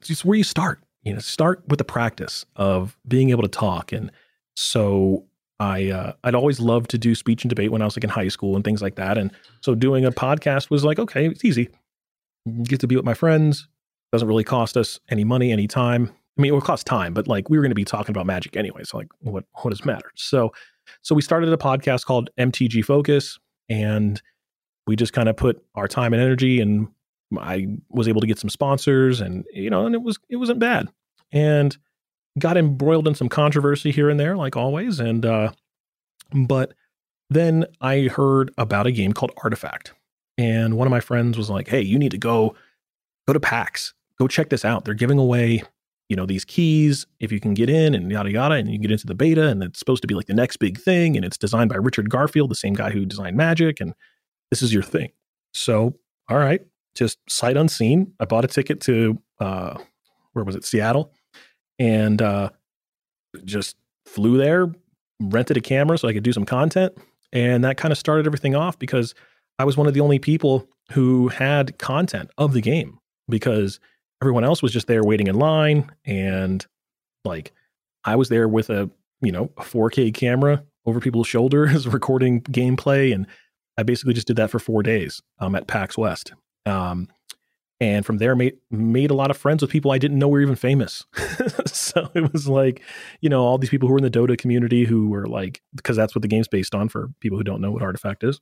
Just 0.00 0.24
where 0.24 0.36
you 0.36 0.44
start. 0.44 0.80
You 1.02 1.14
know, 1.14 1.20
start 1.20 1.62
with 1.68 1.78
the 1.78 1.84
practice 1.84 2.44
of 2.56 2.98
being 3.06 3.30
able 3.30 3.42
to 3.42 3.48
talk. 3.48 3.92
And 3.92 4.10
so 4.56 5.24
I 5.60 5.90
uh, 5.90 6.12
I'd 6.24 6.34
always 6.34 6.60
loved 6.60 6.90
to 6.90 6.98
do 6.98 7.14
speech 7.14 7.44
and 7.44 7.48
debate 7.48 7.70
when 7.70 7.82
I 7.82 7.84
was 7.84 7.96
like 7.96 8.04
in 8.04 8.10
high 8.10 8.28
school 8.28 8.56
and 8.56 8.64
things 8.64 8.82
like 8.82 8.96
that. 8.96 9.16
And 9.16 9.30
so 9.60 9.74
doing 9.74 10.04
a 10.04 10.10
podcast 10.10 10.70
was 10.70 10.84
like, 10.84 10.98
okay, 10.98 11.26
it's 11.26 11.44
easy. 11.44 11.68
Get 12.64 12.80
to 12.80 12.86
be 12.86 12.96
with 12.96 13.04
my 13.04 13.14
friends. 13.14 13.68
Doesn't 14.12 14.28
really 14.28 14.44
cost 14.44 14.76
us 14.76 14.98
any 15.10 15.24
money, 15.24 15.52
any 15.52 15.66
time. 15.66 16.12
I 16.38 16.42
mean, 16.42 16.52
it 16.52 16.54
would 16.54 16.64
cost 16.64 16.86
time, 16.86 17.14
but 17.14 17.26
like 17.26 17.50
we 17.50 17.58
were 17.58 17.62
going 17.62 17.70
to 17.70 17.74
be 17.76 17.84
talking 17.84 18.12
about 18.12 18.26
magic 18.26 18.56
anyway. 18.56 18.84
So 18.84 18.96
like, 18.98 19.08
what 19.20 19.44
what 19.62 19.70
does 19.70 19.84
matter? 19.84 20.10
So 20.14 20.52
so 21.02 21.14
we 21.14 21.22
started 21.22 21.52
a 21.52 21.56
podcast 21.56 22.04
called 22.04 22.30
MTG 22.38 22.84
Focus, 22.84 23.38
and 23.68 24.20
we 24.86 24.96
just 24.96 25.12
kind 25.12 25.28
of 25.28 25.36
put 25.36 25.62
our 25.74 25.88
time 25.88 26.12
and 26.12 26.22
energy, 26.22 26.60
and 26.60 26.88
I 27.38 27.66
was 27.90 28.08
able 28.08 28.20
to 28.20 28.26
get 28.26 28.38
some 28.38 28.50
sponsors, 28.50 29.20
and 29.20 29.44
you 29.52 29.70
know, 29.70 29.86
and 29.86 29.94
it 29.94 30.02
was 30.02 30.18
it 30.28 30.36
wasn't 30.36 30.60
bad. 30.60 30.88
And 31.30 31.76
got 32.38 32.56
embroiled 32.56 33.08
in 33.08 33.14
some 33.14 33.28
controversy 33.28 33.90
here 33.90 34.08
and 34.08 34.18
there, 34.18 34.36
like 34.36 34.56
always. 34.56 35.00
And 35.00 35.26
uh, 35.26 35.52
but 36.32 36.72
then 37.30 37.66
I 37.80 38.02
heard 38.02 38.52
about 38.56 38.86
a 38.86 38.92
game 38.92 39.12
called 39.12 39.32
Artifact, 39.42 39.92
and 40.38 40.76
one 40.76 40.86
of 40.86 40.90
my 40.90 41.00
friends 41.00 41.36
was 41.36 41.50
like, 41.50 41.68
"Hey, 41.68 41.82
you 41.82 41.98
need 41.98 42.12
to 42.12 42.18
go 42.18 42.54
go 43.26 43.32
to 43.34 43.40
PAX. 43.40 43.92
Go 44.18 44.28
check 44.28 44.50
this 44.50 44.64
out. 44.64 44.84
They're 44.84 44.94
giving 44.94 45.18
away, 45.18 45.62
you 46.08 46.16
know, 46.16 46.26
these 46.26 46.44
keys 46.44 47.06
if 47.20 47.30
you 47.30 47.40
can 47.40 47.54
get 47.54 47.70
in 47.70 47.94
and 47.94 48.10
yada 48.10 48.30
yada, 48.30 48.54
and 48.56 48.70
you 48.70 48.78
get 48.78 48.90
into 48.90 49.06
the 49.06 49.14
beta, 49.14 49.48
and 49.48 49.62
it's 49.62 49.78
supposed 49.78 50.02
to 50.02 50.08
be 50.08 50.14
like 50.14 50.26
the 50.26 50.34
next 50.34 50.56
big 50.56 50.78
thing, 50.78 51.16
and 51.16 51.24
it's 51.24 51.38
designed 51.38 51.70
by 51.70 51.76
Richard 51.76 52.10
Garfield, 52.10 52.50
the 52.50 52.56
same 52.56 52.74
guy 52.74 52.90
who 52.90 53.04
designed 53.04 53.36
Magic, 53.36 53.80
and 53.80 53.94
this 54.50 54.62
is 54.62 54.72
your 54.72 54.82
thing." 54.82 55.10
So, 55.52 55.94
all 56.28 56.38
right, 56.38 56.60
just 56.94 57.18
sight 57.28 57.56
unseen, 57.56 58.12
I 58.20 58.24
bought 58.24 58.44
a 58.44 58.48
ticket 58.48 58.80
to 58.82 59.18
uh, 59.40 59.78
where 60.32 60.44
was 60.44 60.56
it, 60.56 60.64
Seattle, 60.64 61.12
and 61.78 62.20
uh, 62.20 62.50
just 63.44 63.76
flew 64.06 64.36
there, 64.36 64.72
rented 65.20 65.56
a 65.56 65.60
camera 65.60 65.98
so 65.98 66.08
I 66.08 66.12
could 66.12 66.22
do 66.22 66.32
some 66.32 66.44
content, 66.44 66.92
and 67.32 67.64
that 67.64 67.76
kind 67.76 67.92
of 67.92 67.98
started 67.98 68.26
everything 68.26 68.54
off 68.54 68.78
because 68.78 69.14
I 69.58 69.64
was 69.64 69.76
one 69.76 69.86
of 69.86 69.94
the 69.94 70.00
only 70.00 70.18
people 70.18 70.68
who 70.92 71.28
had 71.28 71.78
content 71.78 72.30
of 72.38 72.52
the 72.52 72.60
game 72.60 72.98
because 73.28 73.78
everyone 74.22 74.44
else 74.44 74.62
was 74.62 74.72
just 74.72 74.86
there 74.86 75.04
waiting 75.04 75.26
in 75.26 75.38
line 75.38 75.90
and 76.04 76.66
like 77.24 77.52
I 78.04 78.16
was 78.16 78.28
there 78.28 78.48
with 78.48 78.70
a, 78.70 78.90
you 79.20 79.32
know, 79.32 79.50
a 79.56 79.62
4K 79.62 80.14
camera 80.14 80.64
over 80.86 81.00
people's 81.00 81.26
shoulders 81.26 81.86
recording 81.92 82.42
gameplay 82.42 83.14
and 83.14 83.26
I 83.76 83.82
basically 83.82 84.14
just 84.14 84.26
did 84.26 84.36
that 84.36 84.50
for 84.50 84.58
4 84.58 84.82
days 84.82 85.22
um, 85.38 85.54
at 85.54 85.66
PAX 85.66 85.96
West. 85.96 86.32
Um, 86.66 87.08
and 87.80 88.04
from 88.04 88.18
there 88.18 88.34
made 88.34 88.56
made 88.72 89.10
a 89.10 89.14
lot 89.14 89.30
of 89.30 89.36
friends 89.36 89.62
with 89.62 89.70
people 89.70 89.92
I 89.92 89.98
didn't 89.98 90.18
know 90.18 90.26
were 90.26 90.40
even 90.40 90.56
famous. 90.56 91.06
so 91.66 92.10
it 92.14 92.32
was 92.32 92.48
like, 92.48 92.82
you 93.20 93.28
know, 93.28 93.42
all 93.44 93.56
these 93.56 93.70
people 93.70 93.86
who 93.86 93.92
were 93.92 93.98
in 93.98 94.04
the 94.04 94.10
Dota 94.10 94.36
community 94.36 94.84
who 94.84 95.08
were 95.08 95.26
like 95.26 95.62
because 95.76 95.96
that's 95.96 96.14
what 96.14 96.22
the 96.22 96.28
game's 96.28 96.48
based 96.48 96.74
on 96.74 96.88
for 96.88 97.10
people 97.20 97.38
who 97.38 97.44
don't 97.44 97.60
know 97.60 97.70
what 97.70 97.82
Artifact 97.82 98.24
is 98.24 98.40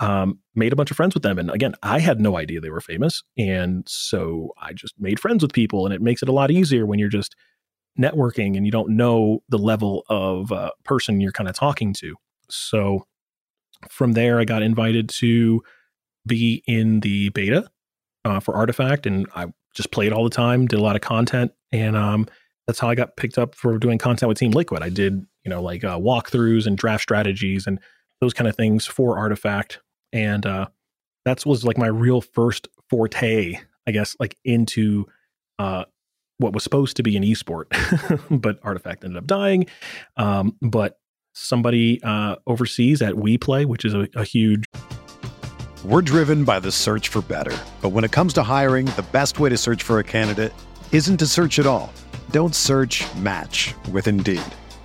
um, 0.00 0.38
made 0.54 0.72
a 0.72 0.76
bunch 0.76 0.90
of 0.90 0.96
friends 0.96 1.14
with 1.14 1.22
them. 1.22 1.38
And 1.38 1.50
again, 1.50 1.74
I 1.82 2.00
had 2.00 2.20
no 2.20 2.36
idea 2.36 2.60
they 2.60 2.70
were 2.70 2.80
famous. 2.80 3.22
And 3.38 3.88
so 3.88 4.52
I 4.60 4.72
just 4.72 4.94
made 4.98 5.20
friends 5.20 5.42
with 5.42 5.52
people. 5.52 5.84
And 5.84 5.94
it 5.94 6.02
makes 6.02 6.22
it 6.22 6.28
a 6.28 6.32
lot 6.32 6.50
easier 6.50 6.86
when 6.86 6.98
you're 6.98 7.08
just 7.08 7.36
networking 7.98 8.56
and 8.56 8.66
you 8.66 8.72
don't 8.72 8.96
know 8.96 9.42
the 9.48 9.58
level 9.58 10.04
of 10.08 10.50
uh, 10.50 10.70
person 10.84 11.20
you're 11.20 11.32
kind 11.32 11.48
of 11.48 11.54
talking 11.54 11.92
to. 11.94 12.16
So 12.50 13.06
from 13.88 14.12
there, 14.12 14.40
I 14.40 14.44
got 14.44 14.62
invited 14.62 15.08
to 15.10 15.62
be 16.26 16.62
in 16.66 17.00
the 17.00 17.28
beta 17.30 17.68
uh, 18.24 18.40
for 18.40 18.54
Artifact. 18.54 19.06
And 19.06 19.26
I 19.36 19.46
just 19.74 19.90
played 19.90 20.12
all 20.12 20.24
the 20.24 20.30
time, 20.30 20.66
did 20.66 20.78
a 20.78 20.82
lot 20.82 20.96
of 20.96 21.02
content. 21.02 21.52
And 21.70 21.96
um, 21.96 22.26
that's 22.66 22.78
how 22.78 22.88
I 22.88 22.94
got 22.94 23.16
picked 23.16 23.38
up 23.38 23.54
for 23.54 23.78
doing 23.78 23.98
content 23.98 24.28
with 24.28 24.38
Team 24.38 24.52
Liquid. 24.52 24.82
I 24.82 24.88
did, 24.88 25.24
you 25.44 25.50
know, 25.50 25.62
like 25.62 25.84
uh, 25.84 25.98
walkthroughs 25.98 26.66
and 26.66 26.76
draft 26.76 27.02
strategies 27.02 27.66
and 27.66 27.78
those 28.20 28.32
kind 28.32 28.48
of 28.48 28.56
things 28.56 28.86
for 28.86 29.18
Artifact 29.18 29.80
and 30.14 30.46
uh, 30.46 30.68
that 31.26 31.44
was 31.44 31.64
like 31.64 31.76
my 31.76 31.88
real 31.88 32.22
first 32.22 32.68
forte, 32.88 33.58
I 33.86 33.90
guess, 33.90 34.16
like 34.18 34.38
into 34.44 35.06
uh, 35.58 35.84
what 36.38 36.54
was 36.54 36.62
supposed 36.62 36.96
to 36.96 37.02
be 37.02 37.16
an 37.16 37.24
esport, 37.24 37.66
but 38.40 38.58
Artifact 38.62 39.04
ended 39.04 39.18
up 39.18 39.26
dying. 39.26 39.66
Um, 40.16 40.56
but 40.62 40.98
somebody 41.34 42.00
uh, 42.02 42.36
overseas 42.46 43.02
at 43.02 43.14
WePlay, 43.14 43.66
which 43.66 43.84
is 43.84 43.92
a, 43.92 44.08
a 44.14 44.24
huge. 44.24 44.64
We're 45.84 46.02
driven 46.02 46.44
by 46.44 46.60
the 46.60 46.72
search 46.72 47.08
for 47.08 47.20
better, 47.20 47.56
but 47.82 47.90
when 47.90 48.04
it 48.04 48.12
comes 48.12 48.32
to 48.34 48.42
hiring, 48.42 48.86
the 48.86 49.04
best 49.12 49.38
way 49.38 49.50
to 49.50 49.56
search 49.58 49.82
for 49.82 49.98
a 49.98 50.04
candidate 50.04 50.54
isn't 50.92 51.18
to 51.18 51.26
search 51.26 51.58
at 51.58 51.66
all. 51.66 51.92
Don't 52.30 52.54
search. 52.54 53.04
Match 53.16 53.74
with 53.90 54.06
Indeed. 54.06 54.42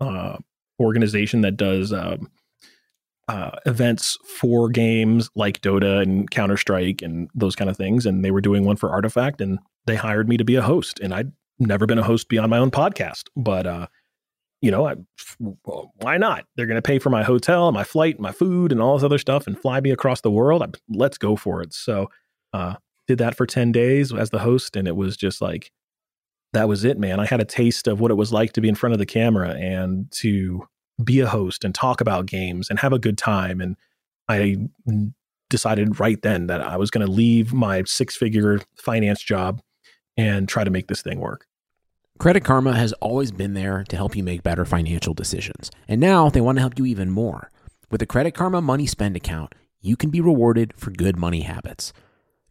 uh, 0.00 0.36
organization 0.80 1.40
that 1.42 1.56
does 1.56 1.92
um, 1.92 2.30
uh, 3.28 3.50
events 3.66 4.18
for 4.38 4.68
games 4.68 5.30
like 5.34 5.60
Dota 5.60 6.02
and 6.02 6.30
Counter 6.30 6.56
Strike 6.56 7.02
and 7.02 7.28
those 7.34 7.56
kind 7.56 7.70
of 7.70 7.76
things. 7.76 8.06
And 8.06 8.24
they 8.24 8.30
were 8.30 8.40
doing 8.40 8.64
one 8.64 8.76
for 8.76 8.90
Artifact, 8.90 9.40
and 9.40 9.58
they 9.86 9.96
hired 9.96 10.28
me 10.28 10.36
to 10.36 10.44
be 10.44 10.56
a 10.56 10.62
host. 10.62 11.00
And 11.00 11.12
I'd 11.12 11.32
never 11.58 11.86
been 11.86 11.98
a 11.98 12.04
host 12.04 12.28
beyond 12.28 12.50
my 12.50 12.58
own 12.58 12.70
podcast, 12.70 13.24
but 13.36 13.66
uh, 13.66 13.86
you 14.62 14.70
know, 14.70 14.86
I, 14.86 14.94
why 16.00 16.16
not? 16.16 16.46
They're 16.56 16.66
going 16.66 16.76
to 16.76 16.82
pay 16.82 16.98
for 16.98 17.10
my 17.10 17.22
hotel, 17.22 17.70
my 17.72 17.84
flight, 17.84 18.18
my 18.18 18.32
food, 18.32 18.72
and 18.72 18.80
all 18.80 18.96
this 18.96 19.04
other 19.04 19.18
stuff, 19.18 19.46
and 19.46 19.58
fly 19.58 19.80
me 19.80 19.90
across 19.90 20.22
the 20.22 20.30
world. 20.30 20.62
I, 20.62 20.66
let's 20.88 21.18
go 21.18 21.36
for 21.36 21.62
it. 21.62 21.74
So, 21.74 22.08
uh, 22.52 22.76
did 23.06 23.18
that 23.18 23.36
for 23.36 23.46
ten 23.46 23.70
days 23.70 24.12
as 24.12 24.30
the 24.30 24.40
host, 24.40 24.74
and 24.76 24.88
it 24.88 24.96
was 24.96 25.16
just 25.16 25.40
like 25.40 25.70
that 26.56 26.68
was 26.68 26.84
it, 26.84 26.98
man. 26.98 27.20
I 27.20 27.26
had 27.26 27.40
a 27.40 27.44
taste 27.44 27.86
of 27.86 28.00
what 28.00 28.10
it 28.10 28.14
was 28.14 28.32
like 28.32 28.52
to 28.54 28.60
be 28.60 28.68
in 28.68 28.74
front 28.74 28.94
of 28.94 28.98
the 28.98 29.06
camera 29.06 29.50
and 29.50 30.10
to 30.12 30.66
be 31.04 31.20
a 31.20 31.26
host 31.26 31.64
and 31.64 31.74
talk 31.74 32.00
about 32.00 32.26
games 32.26 32.70
and 32.70 32.78
have 32.78 32.92
a 32.92 32.98
good 32.98 33.18
time. 33.18 33.60
And 33.60 33.76
I 34.28 34.56
decided 35.50 36.00
right 36.00 36.20
then 36.22 36.46
that 36.46 36.62
I 36.62 36.76
was 36.76 36.90
going 36.90 37.06
to 37.06 37.12
leave 37.12 37.52
my 37.52 37.84
six 37.84 38.16
figure 38.16 38.60
finance 38.76 39.22
job 39.22 39.60
and 40.16 40.48
try 40.48 40.64
to 40.64 40.70
make 40.70 40.88
this 40.88 41.02
thing 41.02 41.20
work. 41.20 41.46
Credit 42.18 42.42
Karma 42.42 42.72
has 42.72 42.94
always 42.94 43.30
been 43.30 43.52
there 43.52 43.84
to 43.90 43.96
help 43.96 44.16
you 44.16 44.22
make 44.22 44.42
better 44.42 44.64
financial 44.64 45.12
decisions. 45.12 45.70
And 45.86 46.00
now 46.00 46.30
they 46.30 46.40
want 46.40 46.56
to 46.56 46.62
help 46.62 46.78
you 46.78 46.86
even 46.86 47.10
more. 47.10 47.50
With 47.90 48.00
the 48.00 48.06
Credit 48.06 48.32
Karma 48.32 48.62
Money 48.62 48.86
Spend 48.86 49.14
account, 49.14 49.54
you 49.82 49.96
can 49.96 50.08
be 50.08 50.22
rewarded 50.22 50.72
for 50.78 50.90
good 50.90 51.18
money 51.18 51.42
habits. 51.42 51.92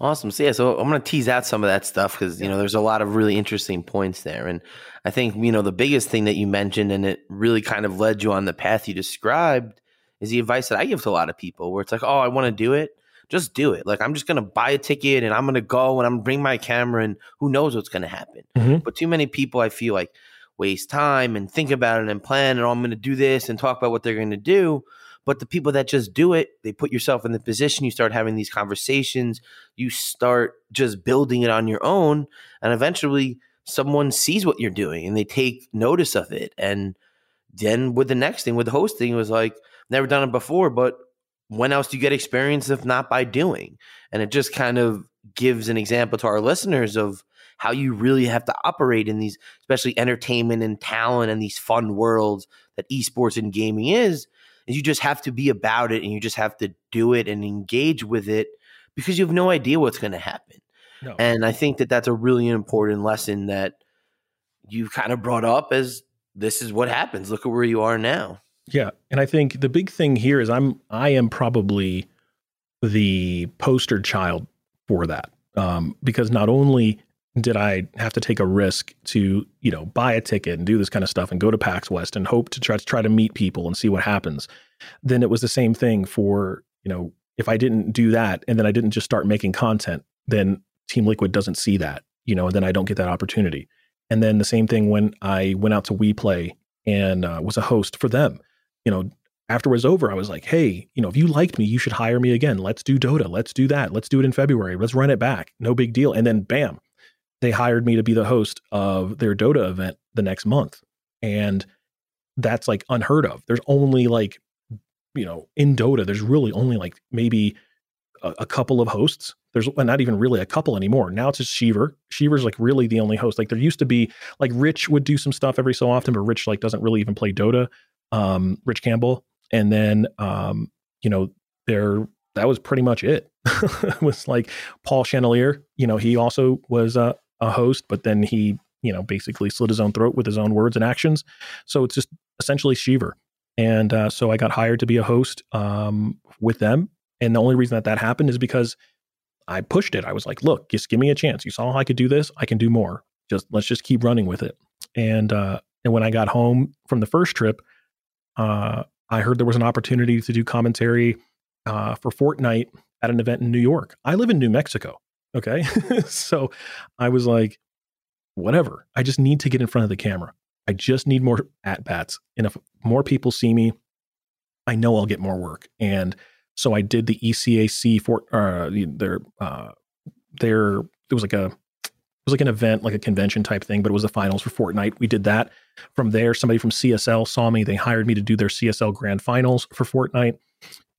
Awesome. 0.00 0.30
So 0.30 0.42
yeah, 0.42 0.52
so 0.52 0.78
I'm 0.78 0.88
going 0.88 1.00
to 1.00 1.10
tease 1.10 1.28
out 1.28 1.46
some 1.46 1.62
of 1.62 1.68
that 1.68 1.86
stuff 1.86 2.12
because 2.18 2.40
you 2.40 2.48
know 2.48 2.58
there's 2.58 2.74
a 2.74 2.80
lot 2.80 3.00
of 3.00 3.14
really 3.14 3.36
interesting 3.36 3.82
points 3.82 4.22
there, 4.22 4.48
and 4.48 4.60
I 5.04 5.10
think 5.10 5.36
you 5.36 5.52
know 5.52 5.62
the 5.62 5.72
biggest 5.72 6.08
thing 6.08 6.24
that 6.24 6.34
you 6.34 6.46
mentioned, 6.46 6.90
and 6.90 7.06
it 7.06 7.20
really 7.28 7.62
kind 7.62 7.86
of 7.86 7.98
led 8.00 8.22
you 8.22 8.32
on 8.32 8.44
the 8.44 8.52
path 8.52 8.88
you 8.88 8.94
described, 8.94 9.80
is 10.20 10.30
the 10.30 10.40
advice 10.40 10.68
that 10.68 10.78
I 10.78 10.84
give 10.84 11.02
to 11.02 11.10
a 11.10 11.12
lot 11.12 11.30
of 11.30 11.38
people, 11.38 11.72
where 11.72 11.80
it's 11.80 11.92
like, 11.92 12.02
oh, 12.02 12.18
I 12.18 12.28
want 12.28 12.46
to 12.46 12.50
do 12.50 12.72
it, 12.72 12.90
just 13.28 13.54
do 13.54 13.72
it. 13.72 13.86
Like 13.86 14.02
I'm 14.02 14.14
just 14.14 14.26
gonna 14.26 14.42
buy 14.42 14.70
a 14.70 14.78
ticket 14.78 15.22
and 15.22 15.32
I'm 15.32 15.46
gonna 15.46 15.60
go 15.60 16.00
and 16.00 16.06
I'm 16.06 16.20
bring 16.20 16.42
my 16.42 16.58
camera 16.58 17.04
and 17.04 17.16
who 17.38 17.48
knows 17.48 17.76
what's 17.76 17.88
gonna 17.88 18.08
happen. 18.08 18.42
Mhm. 18.56 18.82
But 18.82 18.96
too 18.96 19.06
many 19.06 19.26
people 19.26 19.60
I 19.60 19.68
feel 19.68 19.94
like 19.94 20.10
waste 20.58 20.90
time 20.90 21.36
and 21.36 21.50
think 21.50 21.70
about 21.70 22.02
it 22.02 22.08
and 22.08 22.22
plan 22.22 22.56
and 22.56 22.66
oh, 22.66 22.70
I'm 22.70 22.82
gonna 22.82 22.96
do 22.96 23.14
this 23.14 23.48
and 23.48 23.58
talk 23.58 23.78
about 23.78 23.92
what 23.92 24.02
they're 24.02 24.18
gonna 24.18 24.36
do. 24.36 24.84
But 25.24 25.38
the 25.38 25.46
people 25.46 25.72
that 25.72 25.88
just 25.88 26.12
do 26.12 26.34
it, 26.34 26.50
they 26.62 26.72
put 26.72 26.92
yourself 26.92 27.24
in 27.24 27.32
the 27.32 27.40
position, 27.40 27.84
you 27.84 27.90
start 27.90 28.12
having 28.12 28.34
these 28.34 28.50
conversations, 28.50 29.40
you 29.76 29.90
start 29.90 30.54
just 30.70 31.04
building 31.04 31.42
it 31.42 31.50
on 31.50 31.68
your 31.68 31.84
own, 31.84 32.26
and 32.60 32.72
eventually 32.72 33.38
someone 33.64 34.12
sees 34.12 34.44
what 34.44 34.60
you're 34.60 34.70
doing 34.70 35.06
and 35.06 35.16
they 35.16 35.24
take 35.24 35.68
notice 35.72 36.14
of 36.14 36.30
it. 36.32 36.52
And 36.58 36.96
then 37.52 37.94
with 37.94 38.08
the 38.08 38.14
next 38.14 38.44
thing, 38.44 38.56
with 38.56 38.66
the 38.66 38.72
hosting, 38.72 39.12
it 39.12 39.16
was 39.16 39.30
like, 39.30 39.56
never 39.88 40.06
done 40.06 40.28
it 40.28 40.32
before, 40.32 40.70
but 40.70 40.98
when 41.48 41.72
else 41.72 41.88
do 41.88 41.96
you 41.96 42.00
get 42.00 42.12
experience 42.12 42.68
if 42.70 42.84
not 42.84 43.08
by 43.08 43.24
doing? 43.24 43.78
And 44.12 44.22
it 44.22 44.30
just 44.30 44.52
kind 44.52 44.78
of 44.78 45.08
gives 45.34 45.68
an 45.68 45.76
example 45.76 46.18
to 46.18 46.26
our 46.26 46.40
listeners 46.40 46.96
of 46.96 47.24
how 47.56 47.70
you 47.70 47.94
really 47.94 48.26
have 48.26 48.44
to 48.44 48.54
operate 48.64 49.08
in 49.08 49.18
these, 49.18 49.38
especially 49.60 49.98
entertainment 49.98 50.62
and 50.62 50.80
talent 50.80 51.30
and 51.30 51.40
these 51.40 51.58
fun 51.58 51.94
worlds 51.94 52.46
that 52.76 52.88
esports 52.90 53.36
and 53.36 53.52
gaming 53.52 53.88
is. 53.88 54.26
Is 54.66 54.76
you 54.76 54.82
just 54.82 55.02
have 55.02 55.20
to 55.22 55.32
be 55.32 55.48
about 55.48 55.92
it 55.92 56.02
and 56.02 56.12
you 56.12 56.20
just 56.20 56.36
have 56.36 56.56
to 56.58 56.74
do 56.90 57.12
it 57.12 57.28
and 57.28 57.44
engage 57.44 58.02
with 58.02 58.28
it 58.28 58.48
because 58.94 59.18
you 59.18 59.26
have 59.26 59.34
no 59.34 59.50
idea 59.50 59.80
what's 59.80 59.98
going 59.98 60.12
to 60.12 60.18
happen. 60.18 60.58
No. 61.02 61.14
And 61.18 61.44
I 61.44 61.52
think 61.52 61.78
that 61.78 61.88
that's 61.88 62.08
a 62.08 62.12
really 62.12 62.48
important 62.48 63.02
lesson 63.02 63.46
that 63.46 63.74
you've 64.68 64.92
kind 64.92 65.12
of 65.12 65.22
brought 65.22 65.44
up 65.44 65.68
as 65.72 66.02
this 66.34 66.62
is 66.62 66.72
what 66.72 66.88
happens. 66.88 67.30
Look 67.30 67.44
at 67.44 67.52
where 67.52 67.64
you 67.64 67.82
are 67.82 67.98
now. 67.98 68.40
Yeah, 68.66 68.90
and 69.10 69.20
I 69.20 69.26
think 69.26 69.60
the 69.60 69.68
big 69.68 69.90
thing 69.90 70.16
here 70.16 70.40
is 70.40 70.48
I'm 70.48 70.80
I 70.88 71.10
am 71.10 71.28
probably 71.28 72.06
the 72.82 73.46
poster 73.58 74.00
child 74.00 74.46
for 74.88 75.06
that 75.06 75.30
um, 75.56 75.96
because 76.02 76.30
not 76.30 76.48
only 76.48 76.98
did 77.40 77.56
I 77.56 77.88
have 77.96 78.12
to 78.12 78.20
take 78.20 78.38
a 78.40 78.46
risk 78.46 78.94
to 79.06 79.46
you 79.60 79.70
know 79.70 79.86
buy 79.86 80.12
a 80.12 80.20
ticket 80.20 80.58
and 80.58 80.66
do 80.66 80.78
this 80.78 80.90
kind 80.90 81.02
of 81.02 81.08
stuff 81.08 81.30
and 81.30 81.40
go 81.40 81.50
to 81.50 81.58
PAX 81.58 81.90
West 81.90 82.16
and 82.16 82.26
hope 82.26 82.50
to 82.50 82.60
try 82.60 82.76
to 82.76 82.84
try 82.84 83.02
to 83.02 83.08
meet 83.08 83.34
people 83.34 83.66
and 83.66 83.76
see 83.76 83.88
what 83.88 84.04
happens, 84.04 84.48
then 85.02 85.22
it 85.22 85.30
was 85.30 85.40
the 85.40 85.48
same 85.48 85.74
thing 85.74 86.04
for 86.04 86.62
you 86.84 86.88
know 86.88 87.12
if 87.36 87.48
I 87.48 87.56
didn't 87.56 87.92
do 87.92 88.10
that 88.12 88.44
and 88.46 88.58
then 88.58 88.66
I 88.66 88.72
didn't 88.72 88.92
just 88.92 89.04
start 89.04 89.26
making 89.26 89.52
content, 89.52 90.04
then 90.26 90.62
Team 90.88 91.06
Liquid 91.06 91.32
doesn't 91.32 91.56
see 91.56 91.76
that 91.78 92.04
you 92.24 92.34
know 92.34 92.46
and 92.46 92.54
then 92.54 92.64
I 92.64 92.72
don't 92.72 92.86
get 92.86 92.96
that 92.96 93.08
opportunity. 93.08 93.68
And 94.10 94.22
then 94.22 94.38
the 94.38 94.44
same 94.44 94.66
thing 94.66 94.90
when 94.90 95.14
I 95.22 95.54
went 95.56 95.74
out 95.74 95.84
to 95.86 95.94
WePlay 95.94 96.52
and 96.86 97.24
uh, 97.24 97.40
was 97.42 97.56
a 97.56 97.62
host 97.62 97.98
for 97.98 98.08
them 98.08 98.40
you 98.84 98.90
know, 98.90 99.10
after 99.48 99.68
it 99.68 99.72
was 99.72 99.84
over, 99.84 100.10
I 100.10 100.14
was 100.14 100.30
like, 100.30 100.44
hey, 100.44 100.88
you 100.94 101.02
know, 101.02 101.08
if 101.08 101.16
you 101.16 101.26
liked 101.26 101.58
me, 101.58 101.64
you 101.64 101.78
should 101.78 101.92
hire 101.92 102.20
me 102.20 102.32
again. 102.32 102.58
Let's 102.58 102.82
do 102.82 102.98
Dota. 102.98 103.28
Let's 103.28 103.52
do 103.52 103.68
that. 103.68 103.92
Let's 103.92 104.08
do 104.08 104.20
it 104.20 104.24
in 104.24 104.32
February. 104.32 104.76
Let's 104.76 104.94
run 104.94 105.10
it 105.10 105.18
back. 105.18 105.52
No 105.60 105.74
big 105.74 105.92
deal. 105.92 106.12
And 106.12 106.26
then 106.26 106.40
bam, 106.40 106.80
they 107.44 107.50
hired 107.50 107.86
me 107.86 107.96
to 107.96 108.02
be 108.02 108.14
the 108.14 108.24
host 108.24 108.60
of 108.72 109.18
their 109.18 109.34
Dota 109.34 109.68
event 109.68 109.96
the 110.14 110.22
next 110.22 110.46
month. 110.46 110.80
And 111.22 111.64
that's 112.36 112.68
like 112.68 112.84
unheard 112.88 113.26
of. 113.26 113.42
There's 113.46 113.60
only 113.66 114.06
like, 114.06 114.38
you 115.14 115.24
know, 115.24 115.48
in 115.56 115.76
Dota, 115.76 116.04
there's 116.04 116.20
really 116.20 116.52
only 116.52 116.76
like 116.76 117.00
maybe 117.12 117.56
a, 118.22 118.34
a 118.40 118.46
couple 118.46 118.80
of 118.80 118.88
hosts. 118.88 119.34
There's 119.52 119.68
not 119.76 120.00
even 120.00 120.18
really 120.18 120.40
a 120.40 120.46
couple 120.46 120.76
anymore. 120.76 121.12
Now 121.12 121.28
it's 121.28 121.38
just 121.38 121.54
Sheever. 121.54 121.94
Sheever's 122.10 122.44
like 122.44 122.56
really 122.58 122.88
the 122.88 122.98
only 122.98 123.16
host. 123.16 123.38
Like 123.38 123.48
there 123.48 123.58
used 123.58 123.78
to 123.78 123.86
be 123.86 124.10
like 124.40 124.50
Rich 124.54 124.88
would 124.88 125.04
do 125.04 125.16
some 125.16 125.32
stuff 125.32 125.58
every 125.58 125.74
so 125.74 125.88
often, 125.90 126.12
but 126.12 126.20
Rich 126.20 126.48
like 126.48 126.60
doesn't 126.60 126.82
really 126.82 127.00
even 127.00 127.14
play 127.14 127.32
Dota 127.32 127.68
um, 128.14 128.58
Rich 128.64 128.82
Campbell, 128.82 129.24
and 129.52 129.72
then 129.72 130.06
um, 130.18 130.70
you 131.02 131.10
know 131.10 131.30
there 131.66 132.06
that 132.34 132.48
was 132.48 132.58
pretty 132.58 132.82
much 132.82 133.04
it. 133.04 133.30
it 133.46 134.02
was 134.02 134.26
like 134.28 134.50
Paul 134.84 135.04
Chaloner. 135.04 135.62
You 135.76 135.86
know, 135.86 135.96
he 135.96 136.16
also 136.16 136.60
was 136.68 136.96
a, 136.96 137.14
a 137.44 137.50
host, 137.50 137.84
but 137.88 138.02
then 138.02 138.22
he 138.22 138.58
you 138.82 138.92
know 138.92 139.02
basically 139.02 139.50
slit 139.50 139.70
his 139.70 139.80
own 139.80 139.92
throat 139.92 140.14
with 140.14 140.26
his 140.26 140.38
own 140.38 140.54
words 140.54 140.76
and 140.76 140.84
actions. 140.84 141.24
So 141.66 141.84
it's 141.84 141.94
just 141.94 142.08
essentially 142.40 142.74
Sheever. 142.74 143.12
And 143.56 143.92
uh, 143.92 144.10
so 144.10 144.30
I 144.30 144.36
got 144.36 144.50
hired 144.50 144.80
to 144.80 144.86
be 144.86 144.96
a 144.96 145.02
host 145.02 145.42
um, 145.52 146.18
with 146.40 146.58
them. 146.58 146.88
And 147.20 147.36
the 147.36 147.40
only 147.40 147.54
reason 147.54 147.76
that 147.76 147.84
that 147.84 147.98
happened 147.98 148.28
is 148.28 148.38
because 148.38 148.76
I 149.46 149.60
pushed 149.60 149.94
it. 149.94 150.04
I 150.04 150.12
was 150.12 150.26
like, 150.26 150.42
look, 150.42 150.68
just 150.70 150.88
give 150.88 150.98
me 150.98 151.10
a 151.10 151.14
chance. 151.14 151.44
You 151.44 151.50
saw 151.50 151.72
how 151.72 151.78
I 151.78 151.84
could 151.84 151.96
do 151.96 152.08
this. 152.08 152.32
I 152.38 152.46
can 152.46 152.58
do 152.58 152.68
more. 152.68 153.04
Just 153.30 153.46
let's 153.50 153.66
just 153.66 153.84
keep 153.84 154.02
running 154.02 154.26
with 154.26 154.42
it. 154.42 154.58
And 154.96 155.32
uh, 155.32 155.60
and 155.84 155.92
when 155.92 156.02
I 156.02 156.10
got 156.10 156.28
home 156.28 156.74
from 156.88 157.00
the 157.00 157.06
first 157.06 157.36
trip, 157.36 157.60
uh, 158.36 158.84
I 159.10 159.20
heard 159.20 159.38
there 159.38 159.46
was 159.46 159.56
an 159.56 159.62
opportunity 159.62 160.20
to 160.20 160.32
do 160.32 160.44
commentary 160.44 161.16
uh, 161.66 161.94
for 161.94 162.10
Fortnite 162.10 162.68
at 163.02 163.10
an 163.10 163.20
event 163.20 163.42
in 163.42 163.50
New 163.50 163.58
York. 163.58 163.96
I 164.04 164.14
live 164.14 164.30
in 164.30 164.38
New 164.38 164.50
Mexico. 164.50 164.98
Okay. 165.34 165.62
so 166.06 166.50
I 166.98 167.08
was 167.08 167.26
like, 167.26 167.58
whatever. 168.34 168.86
I 168.94 169.02
just 169.02 169.18
need 169.18 169.40
to 169.40 169.48
get 169.48 169.60
in 169.60 169.66
front 169.66 169.84
of 169.84 169.88
the 169.88 169.96
camera. 169.96 170.32
I 170.66 170.72
just 170.72 171.06
need 171.06 171.22
more 171.22 171.46
at 171.62 171.84
bats. 171.84 172.18
And 172.36 172.46
if 172.46 172.56
more 172.84 173.02
people 173.02 173.30
see 173.30 173.52
me, 173.52 173.72
I 174.66 174.76
know 174.76 174.96
I'll 174.96 175.06
get 175.06 175.20
more 175.20 175.36
work. 175.36 175.68
And 175.78 176.16
so 176.56 176.74
I 176.74 176.80
did 176.80 177.06
the 177.06 177.18
ECAC 177.18 178.00
for 178.00 178.24
uh, 178.32 178.70
their 178.72 179.20
uh, 179.40 179.70
their 180.40 180.78
it 180.78 181.12
was 181.12 181.22
like 181.22 181.32
a 181.32 181.46
it 181.46 182.30
was 182.30 182.32
like 182.32 182.40
an 182.40 182.48
event, 182.48 182.82
like 182.82 182.94
a 182.94 182.98
convention 182.98 183.42
type 183.42 183.62
thing, 183.62 183.82
but 183.82 183.90
it 183.90 183.92
was 183.92 184.02
the 184.02 184.08
finals 184.08 184.40
for 184.40 184.48
Fortnite. 184.48 184.98
We 184.98 185.06
did 185.06 185.24
that. 185.24 185.50
From 185.92 186.10
there, 186.10 186.32
somebody 186.32 186.56
from 186.56 186.70
CSL 186.70 187.28
saw 187.28 187.50
me. 187.50 187.64
They 187.64 187.74
hired 187.74 188.06
me 188.06 188.14
to 188.14 188.22
do 188.22 188.34
their 188.34 188.48
CSL 188.48 188.94
Grand 188.94 189.20
Finals 189.20 189.66
for 189.74 189.84
Fortnite. 189.84 190.38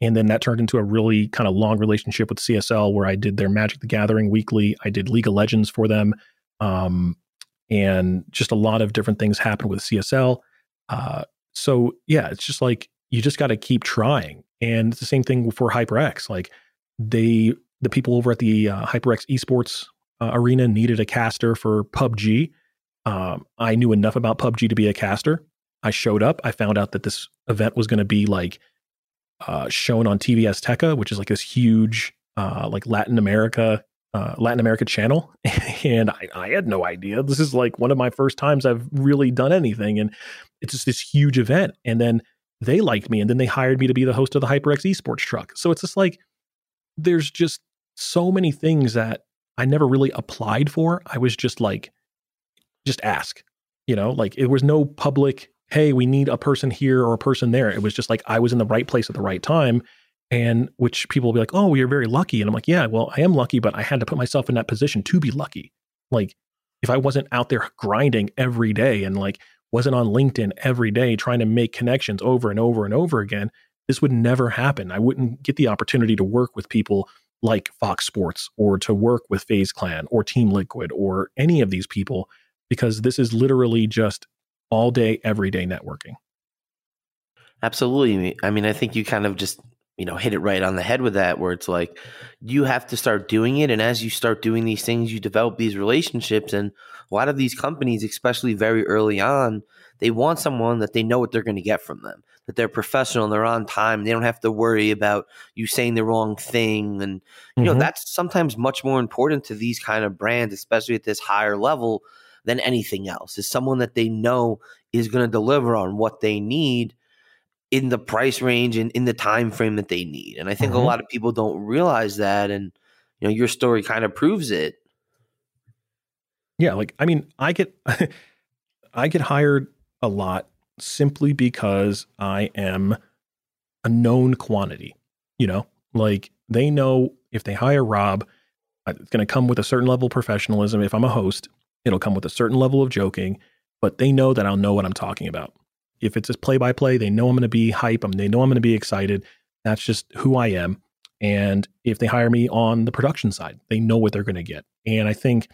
And 0.06 0.16
then 0.16 0.28
that 0.28 0.42
turned 0.42 0.60
into 0.60 0.78
a 0.78 0.84
really 0.84 1.28
kind 1.30 1.48
of 1.48 1.56
long 1.56 1.80
relationship 1.80 2.30
with 2.30 2.38
CSL 2.38 2.94
where 2.94 3.08
I 3.08 3.16
did 3.16 3.38
their 3.38 3.50
Magic 3.50 3.80
the 3.80 3.88
Gathering 3.88 4.30
weekly. 4.30 4.78
I 4.86 4.90
did 4.90 5.10
League 5.10 5.28
of 5.28 5.34
Legends 5.34 5.70
for 5.70 5.88
them. 5.88 6.14
Um, 6.60 7.18
and 7.72 8.24
just 8.30 8.52
a 8.52 8.56
lot 8.56 8.84
of 8.84 8.94
different 8.94 9.18
things 9.18 9.40
happened 9.40 9.72
with 9.72 9.80
CSL. 9.80 10.38
Uh, 10.90 11.24
so, 11.54 11.96
yeah, 12.06 12.28
it's 12.30 12.46
just 12.46 12.62
like 12.62 12.88
you 13.10 13.22
just 13.22 13.40
got 13.40 13.48
to 13.48 13.58
keep 13.58 13.84
trying. 13.84 14.44
And 14.62 14.94
it's 14.94 15.00
the 15.00 15.08
same 15.08 15.24
thing 15.24 15.50
for 15.50 15.72
HyperX. 15.72 16.30
Like 16.30 16.52
they, 17.00 17.56
the 17.82 17.90
people 17.90 18.16
over 18.16 18.32
at 18.32 18.40
the 18.40 18.70
uh, 18.70 18.86
HyperX 18.86 19.26
Esports 19.28 19.88
uh, 20.22 20.30
arena 20.34 20.68
needed 20.68 21.00
a 21.00 21.06
caster 21.06 21.56
for 21.56 21.86
PUBG. 21.86 22.52
Um, 23.08 23.46
I 23.58 23.74
knew 23.74 23.92
enough 23.92 24.16
about 24.16 24.38
PUBG 24.38 24.70
to 24.70 24.76
be 24.76 24.88
a 24.88 24.94
caster. 24.94 25.44
I 25.82 25.90
showed 25.90 26.22
up. 26.22 26.42
I 26.44 26.52
found 26.52 26.78
out 26.78 26.92
that 26.92 27.04
this 27.04 27.28
event 27.48 27.76
was 27.76 27.88
going 27.88 28.00
to 28.00 28.06
be 28.06 28.26
like 28.28 28.60
uh, 29.48 29.70
shown 29.70 30.08
on 30.08 30.20
TV 30.20 30.42
Azteca, 30.42 30.98
which 30.98 31.12
is 31.12 31.18
like 31.18 31.28
this 31.28 31.42
huge, 31.42 32.14
uh, 32.38 32.70
like 32.72 32.86
Latin 32.88 33.18
America, 33.18 33.84
uh, 34.14 34.36
Latin 34.38 34.60
America 34.60 34.86
channel, 34.86 35.34
and 35.84 36.10
I, 36.10 36.30
I, 36.34 36.50
had 36.50 36.68
no 36.68 36.86
idea. 36.86 37.22
This 37.22 37.40
is 37.40 37.54
like 37.54 37.78
one 37.80 37.92
of 37.92 37.98
my 37.98 38.10
first 38.10 38.38
times 38.38 38.66
I've 38.66 38.88
really 38.94 39.30
done 39.30 39.52
anything, 39.52 40.00
and 40.00 40.14
it's 40.62 40.72
just 40.72 40.86
this 40.86 41.02
huge 41.02 41.38
event. 41.38 41.74
And 41.84 42.00
then 42.00 42.22
they 42.62 42.80
liked 42.80 43.10
me, 43.10 43.20
and 43.20 43.30
then 43.30 43.38
they 43.38 43.46
hired 43.46 43.80
me 43.80 43.88
to 43.88 43.94
be 43.94 44.06
the 44.06 44.14
host 44.14 44.36
of 44.36 44.42
the 44.42 44.48
HyperX 44.48 44.90
Esports 44.90 45.18
truck. 45.18 45.58
So 45.58 45.70
it's 45.70 45.82
just 45.82 45.98
like 45.98 46.20
there's 46.98 47.30
just 47.30 47.60
so 47.96 48.32
many 48.32 48.52
things 48.52 48.94
that 48.94 49.22
I 49.58 49.66
never 49.66 49.88
really 49.88 50.12
applied 50.12 50.72
for. 50.72 51.02
I 51.06 51.18
was 51.18 51.36
just 51.36 51.60
like, 51.60 51.92
just 52.88 53.02
ask, 53.04 53.44
you 53.88 53.96
know, 53.96 54.12
like 54.12 54.38
it 54.38 54.48
was 54.48 54.64
no 54.64 54.86
public, 54.86 55.52
hey, 55.70 55.94
we 55.94 56.06
need 56.06 56.30
a 56.30 56.38
person 56.38 56.72
here 56.72 57.04
or 57.04 57.14
a 57.14 57.18
person 57.18 57.52
there. 57.52 57.70
It 57.70 57.82
was 57.82 57.94
just 57.94 58.10
like 58.10 58.22
I 58.28 58.40
was 58.40 58.52
in 58.52 58.60
the 58.60 58.66
right 58.66 58.88
place 58.88 59.10
at 59.10 59.16
the 59.16 59.22
right 59.22 59.42
time. 59.42 59.82
And 60.32 60.70
which 60.78 61.08
people 61.10 61.28
will 61.28 61.34
be 61.34 61.40
like, 61.40 61.54
oh, 61.54 61.76
you're 61.76 61.88
very 61.88 62.08
lucky. 62.08 62.42
And 62.42 62.50
I'm 62.50 62.54
like, 62.54 62.68
yeah, 62.68 62.88
well, 62.88 63.14
I 63.16 63.22
am 63.22 63.36
lucky, 63.36 63.60
but 63.60 63.76
I 63.76 63.84
had 63.84 64.00
to 64.00 64.08
put 64.08 64.18
myself 64.18 64.50
in 64.50 64.56
that 64.56 64.68
position 64.68 65.04
to 65.04 65.20
be 65.20 65.30
lucky. 65.30 65.72
Like 66.10 66.36
if 66.82 66.90
I 66.90 66.98
wasn't 66.98 67.28
out 67.32 67.50
there 67.50 67.70
grinding 67.78 68.32
every 68.38 68.74
day 68.74 69.04
and 69.04 69.18
like 69.18 69.40
wasn't 69.72 69.96
on 69.96 70.08
LinkedIn 70.08 70.52
every 70.58 70.90
day 70.90 71.16
trying 71.16 71.40
to 71.40 71.46
make 71.46 71.74
connections 71.74 72.22
over 72.24 72.50
and 72.50 72.60
over 72.60 72.86
and 72.86 72.94
over 72.94 73.20
again, 73.20 73.52
this 73.88 74.02
would 74.02 74.12
never 74.12 74.50
happen. 74.50 74.92
I 74.92 75.00
wouldn't 75.00 75.44
get 75.44 75.58
the 75.58 75.68
opportunity 75.68 76.16
to 76.16 76.24
work 76.24 76.56
with 76.56 76.70
people 76.70 77.08
like 77.42 77.70
Fox 77.80 78.06
Sports 78.06 78.50
or 78.58 78.78
to 78.80 78.94
work 78.94 79.24
with 79.30 79.44
FaZe 79.44 79.72
Clan 79.72 80.08
or 80.10 80.24
Team 80.24 80.50
Liquid 80.50 80.92
or 80.92 81.30
any 81.38 81.62
of 81.62 81.70
these 81.70 81.86
people 81.86 82.30
because 82.70 83.02
this 83.02 83.20
is 83.20 83.34
literally 83.34 83.86
just 83.86 84.26
all 84.76 84.92
day, 84.92 85.22
everyday 85.24 85.66
networking. 85.66 86.16
Absolutely. 87.64 88.38
I 88.44 88.52
mean, 88.52 88.66
I 88.66 88.74
think 88.74 88.94
you 88.94 89.06
kind 89.06 89.26
of 89.26 89.38
just, 89.38 89.62
you 89.98 90.04
know, 90.04 90.18
hit 90.18 90.34
it 90.34 90.40
right 90.40 90.62
on 90.62 90.76
the 90.76 90.84
head 90.84 91.02
with 91.02 91.14
that, 91.14 91.40
where 91.40 91.54
it's 91.54 91.70
like 91.70 91.98
you 92.42 92.66
have 92.66 92.86
to 92.88 92.98
start 92.98 93.30
doing 93.30 93.58
it. 93.60 93.72
And 93.72 93.82
as 93.82 94.04
you 94.04 94.10
start 94.10 94.42
doing 94.42 94.66
these 94.66 94.84
things, 94.84 95.14
you 95.14 95.22
develop 95.22 95.58
these 95.58 95.78
relationships. 95.78 96.52
And 96.52 96.74
a 97.10 97.16
lot 97.16 97.30
of 97.30 97.38
these 97.38 97.56
companies, 97.56 98.04
especially 98.04 98.54
very 98.54 98.86
early 98.86 99.22
on, 99.22 99.64
they 100.00 100.12
want 100.12 100.40
someone 100.40 100.80
that 100.80 100.92
they 100.92 101.04
know 101.04 101.20
what 101.20 101.32
they're 101.32 101.42
going 101.42 101.56
to 101.56 101.62
get 101.62 101.82
from 101.82 102.02
them, 102.04 102.22
that 102.46 102.58
they're 102.58 102.68
professional 102.68 103.24
and 103.24 103.32
they're 103.32 103.46
on 103.46 103.66
time. 103.66 104.04
They 104.04 104.12
don't 104.12 104.24
have 104.24 104.42
to 104.42 104.52
worry 104.52 104.92
about 104.92 105.26
you 105.56 105.68
saying 105.68 105.94
the 105.94 106.04
wrong 106.04 106.36
thing. 106.36 107.02
And, 107.02 107.22
you 107.56 107.64
mm-hmm. 107.64 107.64
know, 107.64 107.74
that's 107.76 108.12
sometimes 108.14 108.58
much 108.58 108.84
more 108.84 109.00
important 109.00 109.46
to 109.46 109.56
these 109.56 109.80
kind 109.80 110.04
of 110.04 110.18
brands, 110.18 110.54
especially 110.54 110.96
at 110.96 111.06
this 111.06 111.20
higher 111.20 111.56
level 111.56 112.02
than 112.46 112.60
anything 112.62 113.08
else, 113.08 113.38
is 113.38 113.48
someone 113.48 113.80
that 113.80 113.96
they 113.96 114.10
know 114.10 114.60
is 114.94 115.08
going 115.08 115.26
to 115.26 115.32
deliver 115.32 115.76
on 115.76 115.98
what 115.98 116.22
they 116.22 116.40
need 116.40 116.96
in 117.72 117.90
the 117.90 117.98
price 117.98 118.42
range 118.42 118.78
and 118.78 118.92
in 118.92 119.06
the 119.06 119.14
time 119.14 119.52
frame 119.52 119.76
that 119.76 119.90
they 119.90 120.06
need. 120.06 120.38
And 120.38 120.50
I 120.50 120.56
think 120.56 120.72
mm-hmm. 120.72 120.82
a 120.82 120.86
lot 120.86 121.00
of 121.00 121.08
people 121.10 121.32
don't 121.32 121.60
realize 121.60 122.18
that 122.18 122.52
and 122.52 122.72
you 123.20 123.28
know 123.28 123.34
your 123.34 123.48
story 123.48 123.84
kind 123.84 124.06
of 124.06 124.16
proves 124.16 124.52
it. 124.52 124.76
Yeah, 126.58 126.74
like 126.74 126.94
I 127.00 127.06
mean, 127.06 127.28
I 127.38 127.52
get 127.52 127.76
I 128.94 129.08
get 129.08 129.22
hired 129.22 129.68
a 130.02 130.08
lot 130.08 130.48
simply 130.80 131.34
because 131.34 132.06
I 132.20 132.50
am 132.56 132.98
a 133.84 133.90
known 133.90 134.36
quantity, 134.36 134.96
you 135.38 135.48
know? 135.48 135.68
Like 135.94 136.32
they 136.50 136.70
know 136.70 137.14
if 137.32 137.44
they 137.44 137.54
hire 137.54 137.84
Rob, 137.84 138.26
uh, 138.88 138.94
it's 139.00 139.10
going 139.10 139.26
to 139.26 139.32
come 139.32 139.48
with 139.48 139.60
a 139.60 139.64
certain 139.64 139.88
level 139.88 140.08
of 140.08 140.12
professionalism. 140.12 140.82
If 140.82 140.94
I'm 140.94 141.04
a 141.04 141.10
host, 141.10 141.48
it'll 141.86 142.00
come 142.00 142.14
with 142.14 142.26
a 142.26 142.30
certain 142.30 142.58
level 142.58 142.82
of 142.82 142.90
joking, 142.90 143.40
but 143.82 143.98
they 143.98 144.12
know 144.12 144.34
that 144.34 144.46
I'll 144.46 144.58
know 144.58 144.74
what 144.74 144.86
I'm 144.86 144.94
talking 144.94 145.28
about. 145.28 145.54
If 146.02 146.18
it's 146.18 146.30
a 146.30 146.38
play 146.38 146.58
by 146.58 146.74
play, 146.74 146.98
they 146.98 147.10
know 147.10 147.30
I'm 147.30 147.36
going 147.36 147.44
to 147.44 147.48
be 147.50 147.72
hype. 147.72 148.04
Um, 148.04 148.12
they 148.12 148.28
know 148.28 148.42
I'm 148.42 148.50
going 148.50 148.56
to 148.56 148.62
be 148.62 148.74
excited. 148.74 149.24
That's 149.64 149.84
just 149.84 150.12
who 150.18 150.36
I 150.36 150.48
am. 150.48 150.82
And 151.22 151.68
if 151.84 152.00
they 152.00 152.08
hire 152.08 152.30
me 152.30 152.50
on 152.50 152.86
the 152.86 152.92
production 152.92 153.32
side, 153.32 153.60
they 153.70 153.80
know 153.80 153.98
what 153.98 154.12
they're 154.12 154.24
going 154.24 154.36
to 154.36 154.44
get. 154.44 154.66
And 154.86 155.08
I 155.08 155.14
think 155.14 155.48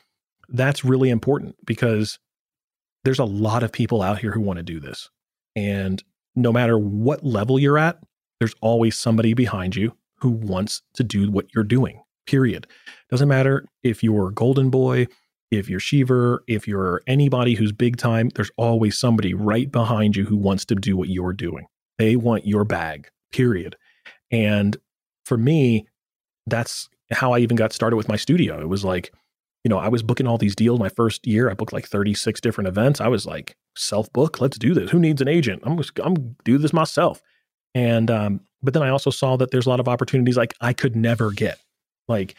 that's 0.50 0.84
really 0.84 1.10
important 1.10 1.56
because 1.66 2.20
there's 3.04 3.20
a 3.20 3.26
lot 3.26 3.64
of 3.64 3.72
people 3.72 4.02
out 4.02 4.20
here 4.20 4.32
who 4.32 4.42
want 4.42 4.58
to 4.58 4.64
do 4.64 4.80
this. 4.80 5.10
And 5.56 6.04
no 6.36 6.52
matter 6.52 6.78
what 6.78 7.24
level 7.24 7.60
you're 7.60 7.78
at, 7.78 8.00
there's 8.40 8.56
always 8.62 8.98
somebody 8.98 9.34
behind 9.34 9.76
you 9.76 9.96
who 10.20 10.30
wants 10.30 10.82
to 10.96 11.04
do 11.04 11.30
what 11.30 11.54
you're 11.54 11.64
doing, 11.64 12.02
period. 12.26 12.68
Doesn't 13.10 13.28
matter 13.28 13.66
if 13.84 14.04
you're 14.04 14.30
a 14.30 14.34
Golden 14.34 14.70
Boy, 14.70 15.08
if 15.52 15.70
you're 15.70 15.80
Sheever, 15.80 16.40
if 16.48 16.68
you're 16.68 17.02
anybody 17.08 17.56
who's 17.56 17.74
big 17.74 17.98
time, 17.98 18.30
there's 18.36 18.52
always 18.58 18.98
somebody 18.98 19.34
right 19.34 19.70
behind 19.70 20.16
you 20.16 20.26
who 20.26 20.38
wants 20.38 20.66
to 20.66 20.76
do 20.76 20.96
what 20.96 21.10
you're 21.10 21.34
doing. 21.34 21.68
They 21.98 22.16
want 22.16 22.48
your 22.48 22.64
bag, 22.64 23.10
period. 23.32 23.76
And 24.32 24.78
for 25.26 25.38
me, 25.38 25.88
that's 26.48 26.90
how 27.12 27.34
I 27.34 27.40
even 27.40 27.58
got 27.58 27.74
started 27.74 27.98
with 27.98 28.08
my 28.08 28.16
studio. 28.16 28.62
It 28.62 28.70
was 28.70 28.86
like, 28.86 29.14
you 29.64 29.70
know, 29.70 29.78
I 29.78 29.90
was 29.90 30.02
booking 30.02 30.26
all 30.26 30.38
these 30.38 30.56
deals 30.56 30.80
my 30.80 30.90
first 30.90 31.28
year. 31.28 31.50
I 31.50 31.54
booked 31.54 31.74
like 31.74 31.88
36 31.88 32.40
different 32.42 32.70
events. 32.70 33.02
I 33.02 33.10
was 33.10 33.26
like, 33.26 33.56
self 33.76 34.12
book, 34.14 34.40
let's 34.40 34.58
do 34.58 34.74
this. 34.74 34.90
Who 34.90 35.00
needs 35.00 35.22
an 35.22 35.28
agent? 35.28 35.62
I'm 35.66 35.78
just, 35.78 36.00
I'm 36.04 36.36
do 36.46 36.58
this 36.58 36.74
myself. 36.74 37.22
And 37.76 38.10
um, 38.10 38.42
but 38.64 38.74
then 38.74 38.84
I 38.84 38.90
also 38.90 39.10
saw 39.10 39.38
that 39.38 39.52
there's 39.52 39.66
a 39.66 39.70
lot 39.70 39.80
of 39.80 39.88
opportunities 39.88 40.38
like 40.38 40.54
I 40.62 40.74
could 40.74 40.96
never 40.96 41.32
get. 41.32 41.60
Like 42.08 42.36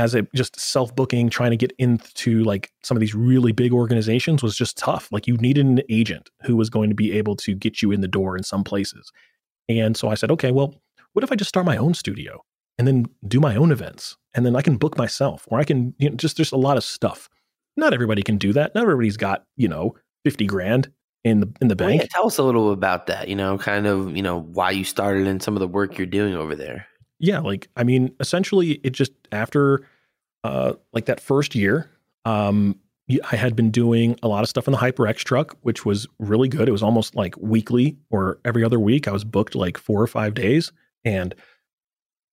as 0.00 0.14
a 0.14 0.22
just 0.34 0.58
self 0.58 0.96
booking, 0.96 1.28
trying 1.28 1.50
to 1.50 1.56
get 1.56 1.72
into 1.78 2.42
like 2.44 2.72
some 2.82 2.96
of 2.96 3.00
these 3.00 3.14
really 3.14 3.52
big 3.52 3.72
organizations 3.72 4.42
was 4.42 4.56
just 4.56 4.78
tough. 4.78 5.08
Like 5.12 5.26
you 5.26 5.36
needed 5.36 5.66
an 5.66 5.82
agent 5.90 6.30
who 6.42 6.56
was 6.56 6.70
going 6.70 6.88
to 6.88 6.96
be 6.96 7.12
able 7.12 7.36
to 7.36 7.54
get 7.54 7.82
you 7.82 7.92
in 7.92 8.00
the 8.00 8.08
door 8.08 8.36
in 8.36 8.42
some 8.42 8.64
places. 8.64 9.12
And 9.68 9.96
so 9.96 10.08
I 10.08 10.14
said, 10.14 10.30
okay, 10.30 10.52
well, 10.52 10.74
what 11.12 11.22
if 11.22 11.30
I 11.30 11.36
just 11.36 11.50
start 11.50 11.66
my 11.66 11.76
own 11.76 11.92
studio 11.92 12.42
and 12.78 12.88
then 12.88 13.06
do 13.28 13.40
my 13.40 13.56
own 13.56 13.70
events? 13.70 14.16
And 14.32 14.46
then 14.46 14.56
I 14.56 14.62
can 14.62 14.78
book 14.78 14.96
myself 14.96 15.46
or 15.48 15.60
I 15.60 15.64
can, 15.64 15.94
you 15.98 16.08
know, 16.08 16.16
just 16.16 16.36
there's 16.36 16.52
a 16.52 16.56
lot 16.56 16.78
of 16.78 16.84
stuff. 16.84 17.28
Not 17.76 17.92
everybody 17.92 18.22
can 18.22 18.38
do 18.38 18.54
that. 18.54 18.74
Not 18.74 18.82
everybody's 18.82 19.18
got, 19.18 19.44
you 19.56 19.68
know, 19.68 19.96
50 20.24 20.46
grand 20.46 20.90
in 21.24 21.40
the 21.40 21.52
in 21.60 21.68
the 21.68 21.76
bank. 21.76 21.90
Well, 21.90 22.00
yeah, 22.00 22.06
tell 22.10 22.26
us 22.26 22.38
a 22.38 22.42
little 22.42 22.72
about 22.72 23.06
that, 23.08 23.28
you 23.28 23.36
know, 23.36 23.58
kind 23.58 23.86
of, 23.86 24.16
you 24.16 24.22
know, 24.22 24.40
why 24.40 24.70
you 24.70 24.84
started 24.84 25.26
and 25.26 25.42
some 25.42 25.56
of 25.56 25.60
the 25.60 25.68
work 25.68 25.98
you're 25.98 26.06
doing 26.06 26.34
over 26.34 26.56
there 26.56 26.86
yeah, 27.20 27.38
like 27.38 27.68
I 27.76 27.84
mean, 27.84 28.14
essentially, 28.18 28.80
it 28.82 28.90
just 28.90 29.12
after 29.30 29.86
uh, 30.42 30.72
like 30.92 31.04
that 31.04 31.20
first 31.20 31.54
year, 31.54 31.90
um, 32.24 32.80
I 33.30 33.36
had 33.36 33.54
been 33.54 33.70
doing 33.70 34.18
a 34.22 34.28
lot 34.28 34.42
of 34.42 34.48
stuff 34.48 34.66
in 34.66 34.72
the 34.72 34.78
HyperX 34.78 35.18
truck, 35.18 35.56
which 35.62 35.84
was 35.84 36.06
really 36.18 36.48
good. 36.48 36.68
It 36.68 36.72
was 36.72 36.82
almost 36.82 37.14
like 37.14 37.36
weekly 37.38 37.96
or 38.10 38.38
every 38.44 38.64
other 38.64 38.80
week. 38.80 39.06
I 39.06 39.12
was 39.12 39.24
booked 39.24 39.54
like 39.54 39.76
four 39.76 40.00
or 40.00 40.06
five 40.06 40.34
days 40.34 40.72
and 41.04 41.34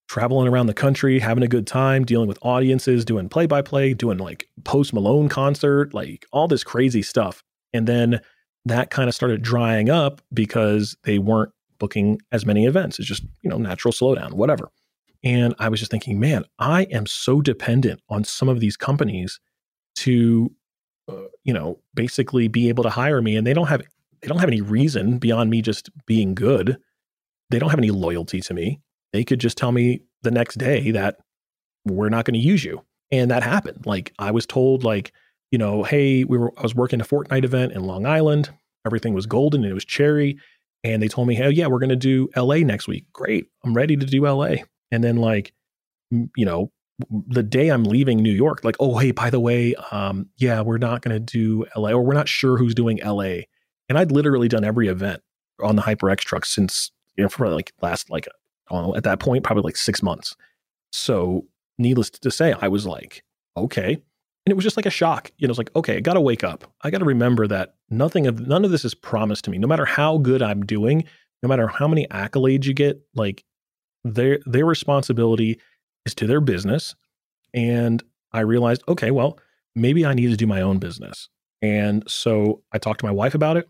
traveling 0.08 0.47
around 0.47 0.67
the 0.67 0.73
country, 0.73 1.19
having 1.19 1.43
a 1.43 1.47
good 1.47 1.67
time, 1.67 2.06
dealing 2.06 2.28
with 2.28 2.39
audiences, 2.41 3.04
doing 3.04 3.28
play 3.28 3.45
by 3.45 3.62
play, 3.62 3.93
doing 3.93 4.17
like 4.17 4.47
Post 4.63 4.93
Malone 4.93 5.28
concert, 5.28 5.93
like 5.93 6.26
all 6.32 6.47
this 6.47 6.63
crazy 6.63 7.02
stuff. 7.02 7.43
And 7.73 7.88
then 7.88 8.21
that 8.65 8.89
kind 8.89 9.10
of 9.10 9.15
started 9.15 9.41
drying 9.41 9.89
up 9.89 10.21
because 10.34 10.95
they 11.04 11.19
weren't 11.19 11.52
booking 11.79 12.19
as 12.31 12.45
many 12.45 12.65
events. 12.65 12.99
It's 12.99 13.07
just, 13.07 13.23
you 13.41 13.49
know, 13.49 13.57
natural 13.57 13.91
slowdown, 13.93 14.33
whatever. 14.33 14.71
And 15.23 15.55
I 15.59 15.69
was 15.69 15.79
just 15.79 15.91
thinking, 15.91 16.19
man, 16.19 16.45
I 16.59 16.83
am 16.83 17.05
so 17.05 17.41
dependent 17.41 18.01
on 18.09 18.23
some 18.23 18.49
of 18.49 18.59
these 18.59 18.77
companies 18.77 19.39
to, 19.97 20.51
uh, 21.09 21.23
you 21.43 21.53
know, 21.53 21.79
basically 21.93 22.47
be 22.47 22.69
able 22.69 22.83
to 22.83 22.89
hire 22.89 23.21
me. 23.21 23.35
And 23.35 23.45
they 23.45 23.53
don't 23.53 23.67
have, 23.67 23.81
they 24.21 24.27
don't 24.27 24.39
have 24.39 24.49
any 24.49 24.61
reason 24.61 25.17
beyond 25.17 25.49
me 25.49 25.61
just 25.61 25.89
being 26.05 26.35
good. 26.35 26.77
They 27.49 27.59
don't 27.59 27.69
have 27.69 27.79
any 27.79 27.91
loyalty 27.91 28.41
to 28.41 28.53
me. 28.53 28.81
They 29.13 29.23
could 29.23 29.39
just 29.39 29.57
tell 29.57 29.71
me 29.71 30.01
the 30.21 30.31
next 30.31 30.57
day 30.57 30.91
that 30.91 31.17
we're 31.85 32.09
not 32.09 32.25
going 32.25 32.33
to 32.33 32.39
use 32.39 32.63
you. 32.63 32.83
And 33.11 33.31
that 33.31 33.43
happened. 33.43 33.85
Like 33.85 34.13
I 34.19 34.31
was 34.31 34.45
told, 34.45 34.83
like, 34.83 35.13
you 35.51 35.57
know, 35.57 35.83
hey, 35.83 36.25
we 36.25 36.37
were, 36.37 36.51
I 36.57 36.61
was 36.61 36.75
working 36.75 36.99
a 36.99 37.05
Fortnite 37.05 37.45
event 37.45 37.71
in 37.71 37.85
Long 37.85 38.05
Island. 38.05 38.49
Everything 38.85 39.13
was 39.13 39.25
golden 39.25 39.63
and 39.63 39.71
it 39.71 39.73
was 39.73 39.85
cherry 39.85 40.37
and 40.83 41.01
they 41.01 41.07
told 41.07 41.27
me, 41.27 41.35
"Hey, 41.35 41.49
yeah, 41.51 41.67
we're 41.67 41.79
going 41.79 41.89
to 41.89 41.95
do 41.95 42.29
LA 42.35 42.57
next 42.57 42.87
week." 42.87 43.05
Great, 43.13 43.47
I'm 43.63 43.73
ready 43.73 43.95
to 43.95 44.05
do 44.05 44.25
LA. 44.25 44.55
And 44.91 45.03
then 45.03 45.17
like, 45.17 45.53
you 46.11 46.45
know, 46.45 46.71
the 47.09 47.43
day 47.43 47.69
I'm 47.69 47.83
leaving 47.83 48.17
New 48.17 48.31
York, 48.31 48.63
like, 48.63 48.77
oh 48.79 48.97
hey, 48.97 49.11
by 49.11 49.29
the 49.29 49.39
way, 49.39 49.75
um, 49.91 50.27
yeah, 50.37 50.61
we're 50.61 50.77
not 50.77 51.01
going 51.01 51.13
to 51.13 51.19
do 51.19 51.65
LA, 51.75 51.91
or 51.91 52.01
we're 52.01 52.13
not 52.13 52.29
sure 52.29 52.57
who's 52.57 52.75
doing 52.75 52.99
LA. 53.03 53.41
And 53.89 53.97
I'd 53.97 54.11
literally 54.11 54.47
done 54.47 54.63
every 54.63 54.87
event 54.87 55.21
on 55.61 55.75
the 55.75 55.81
HyperX 55.81 56.19
truck 56.19 56.45
since 56.45 56.91
you 57.15 57.23
know 57.23 57.29
for 57.29 57.49
like 57.49 57.73
last 57.81 58.09
like 58.09 58.27
know, 58.71 58.95
at 58.95 59.03
that 59.03 59.19
point 59.19 59.43
probably 59.43 59.63
like 59.63 59.77
six 59.77 60.01
months. 60.03 60.35
So 60.91 61.45
needless 61.77 62.09
to 62.09 62.31
say, 62.31 62.55
I 62.61 62.67
was 62.67 62.85
like, 62.85 63.23
okay, 63.55 63.97
and 64.47 64.53
it 64.53 64.55
was 64.55 64.63
just 64.63 64.77
like 64.77 64.86
a 64.86 64.89
shock. 64.89 65.29
You 65.39 65.45
know, 65.45 65.51
it's 65.51 65.57
like, 65.57 65.75
okay, 65.75 65.97
I 65.97 65.99
got 65.99 66.13
to 66.13 66.21
wake 66.21 66.41
up. 66.41 66.71
I 66.81 66.89
got 66.89 66.99
to 66.99 67.05
remember 67.05 67.47
that 67.47 67.75
nothing 67.89 68.27
of 68.27 68.47
none 68.47 68.63
of 68.63 68.71
this 68.71 68.86
is 68.86 68.95
promised 68.95 69.43
to 69.43 69.51
me. 69.51 69.57
No 69.57 69.67
matter 69.67 69.83
how 69.83 70.19
good 70.19 70.41
I'm 70.41 70.65
doing, 70.65 71.03
no 71.43 71.49
matter 71.49 71.67
how 71.67 71.86
many 71.86 72.07
accolades 72.07 72.63
you 72.63 72.73
get, 72.73 73.01
like 73.13 73.43
their 74.05 74.39
their 74.45 74.65
responsibility 74.65 75.60
is 76.05 76.15
to 76.15 76.27
their 76.27 76.39
business. 76.39 76.95
And 77.53 78.01
I 78.31 78.39
realized, 78.39 78.83
okay, 78.88 79.12
well, 79.12 79.38
maybe 79.75 80.05
I 80.05 80.13
need 80.13 80.29
to 80.29 80.38
do 80.38 80.47
my 80.47 80.62
own 80.62 80.77
business. 80.77 81.27
And 81.62 82.10
so 82.10 82.63
I 82.71 82.77
talked 82.77 83.01
to 83.01 83.05
my 83.05 83.12
wife 83.12 83.36
about 83.36 83.57
it. 83.57 83.67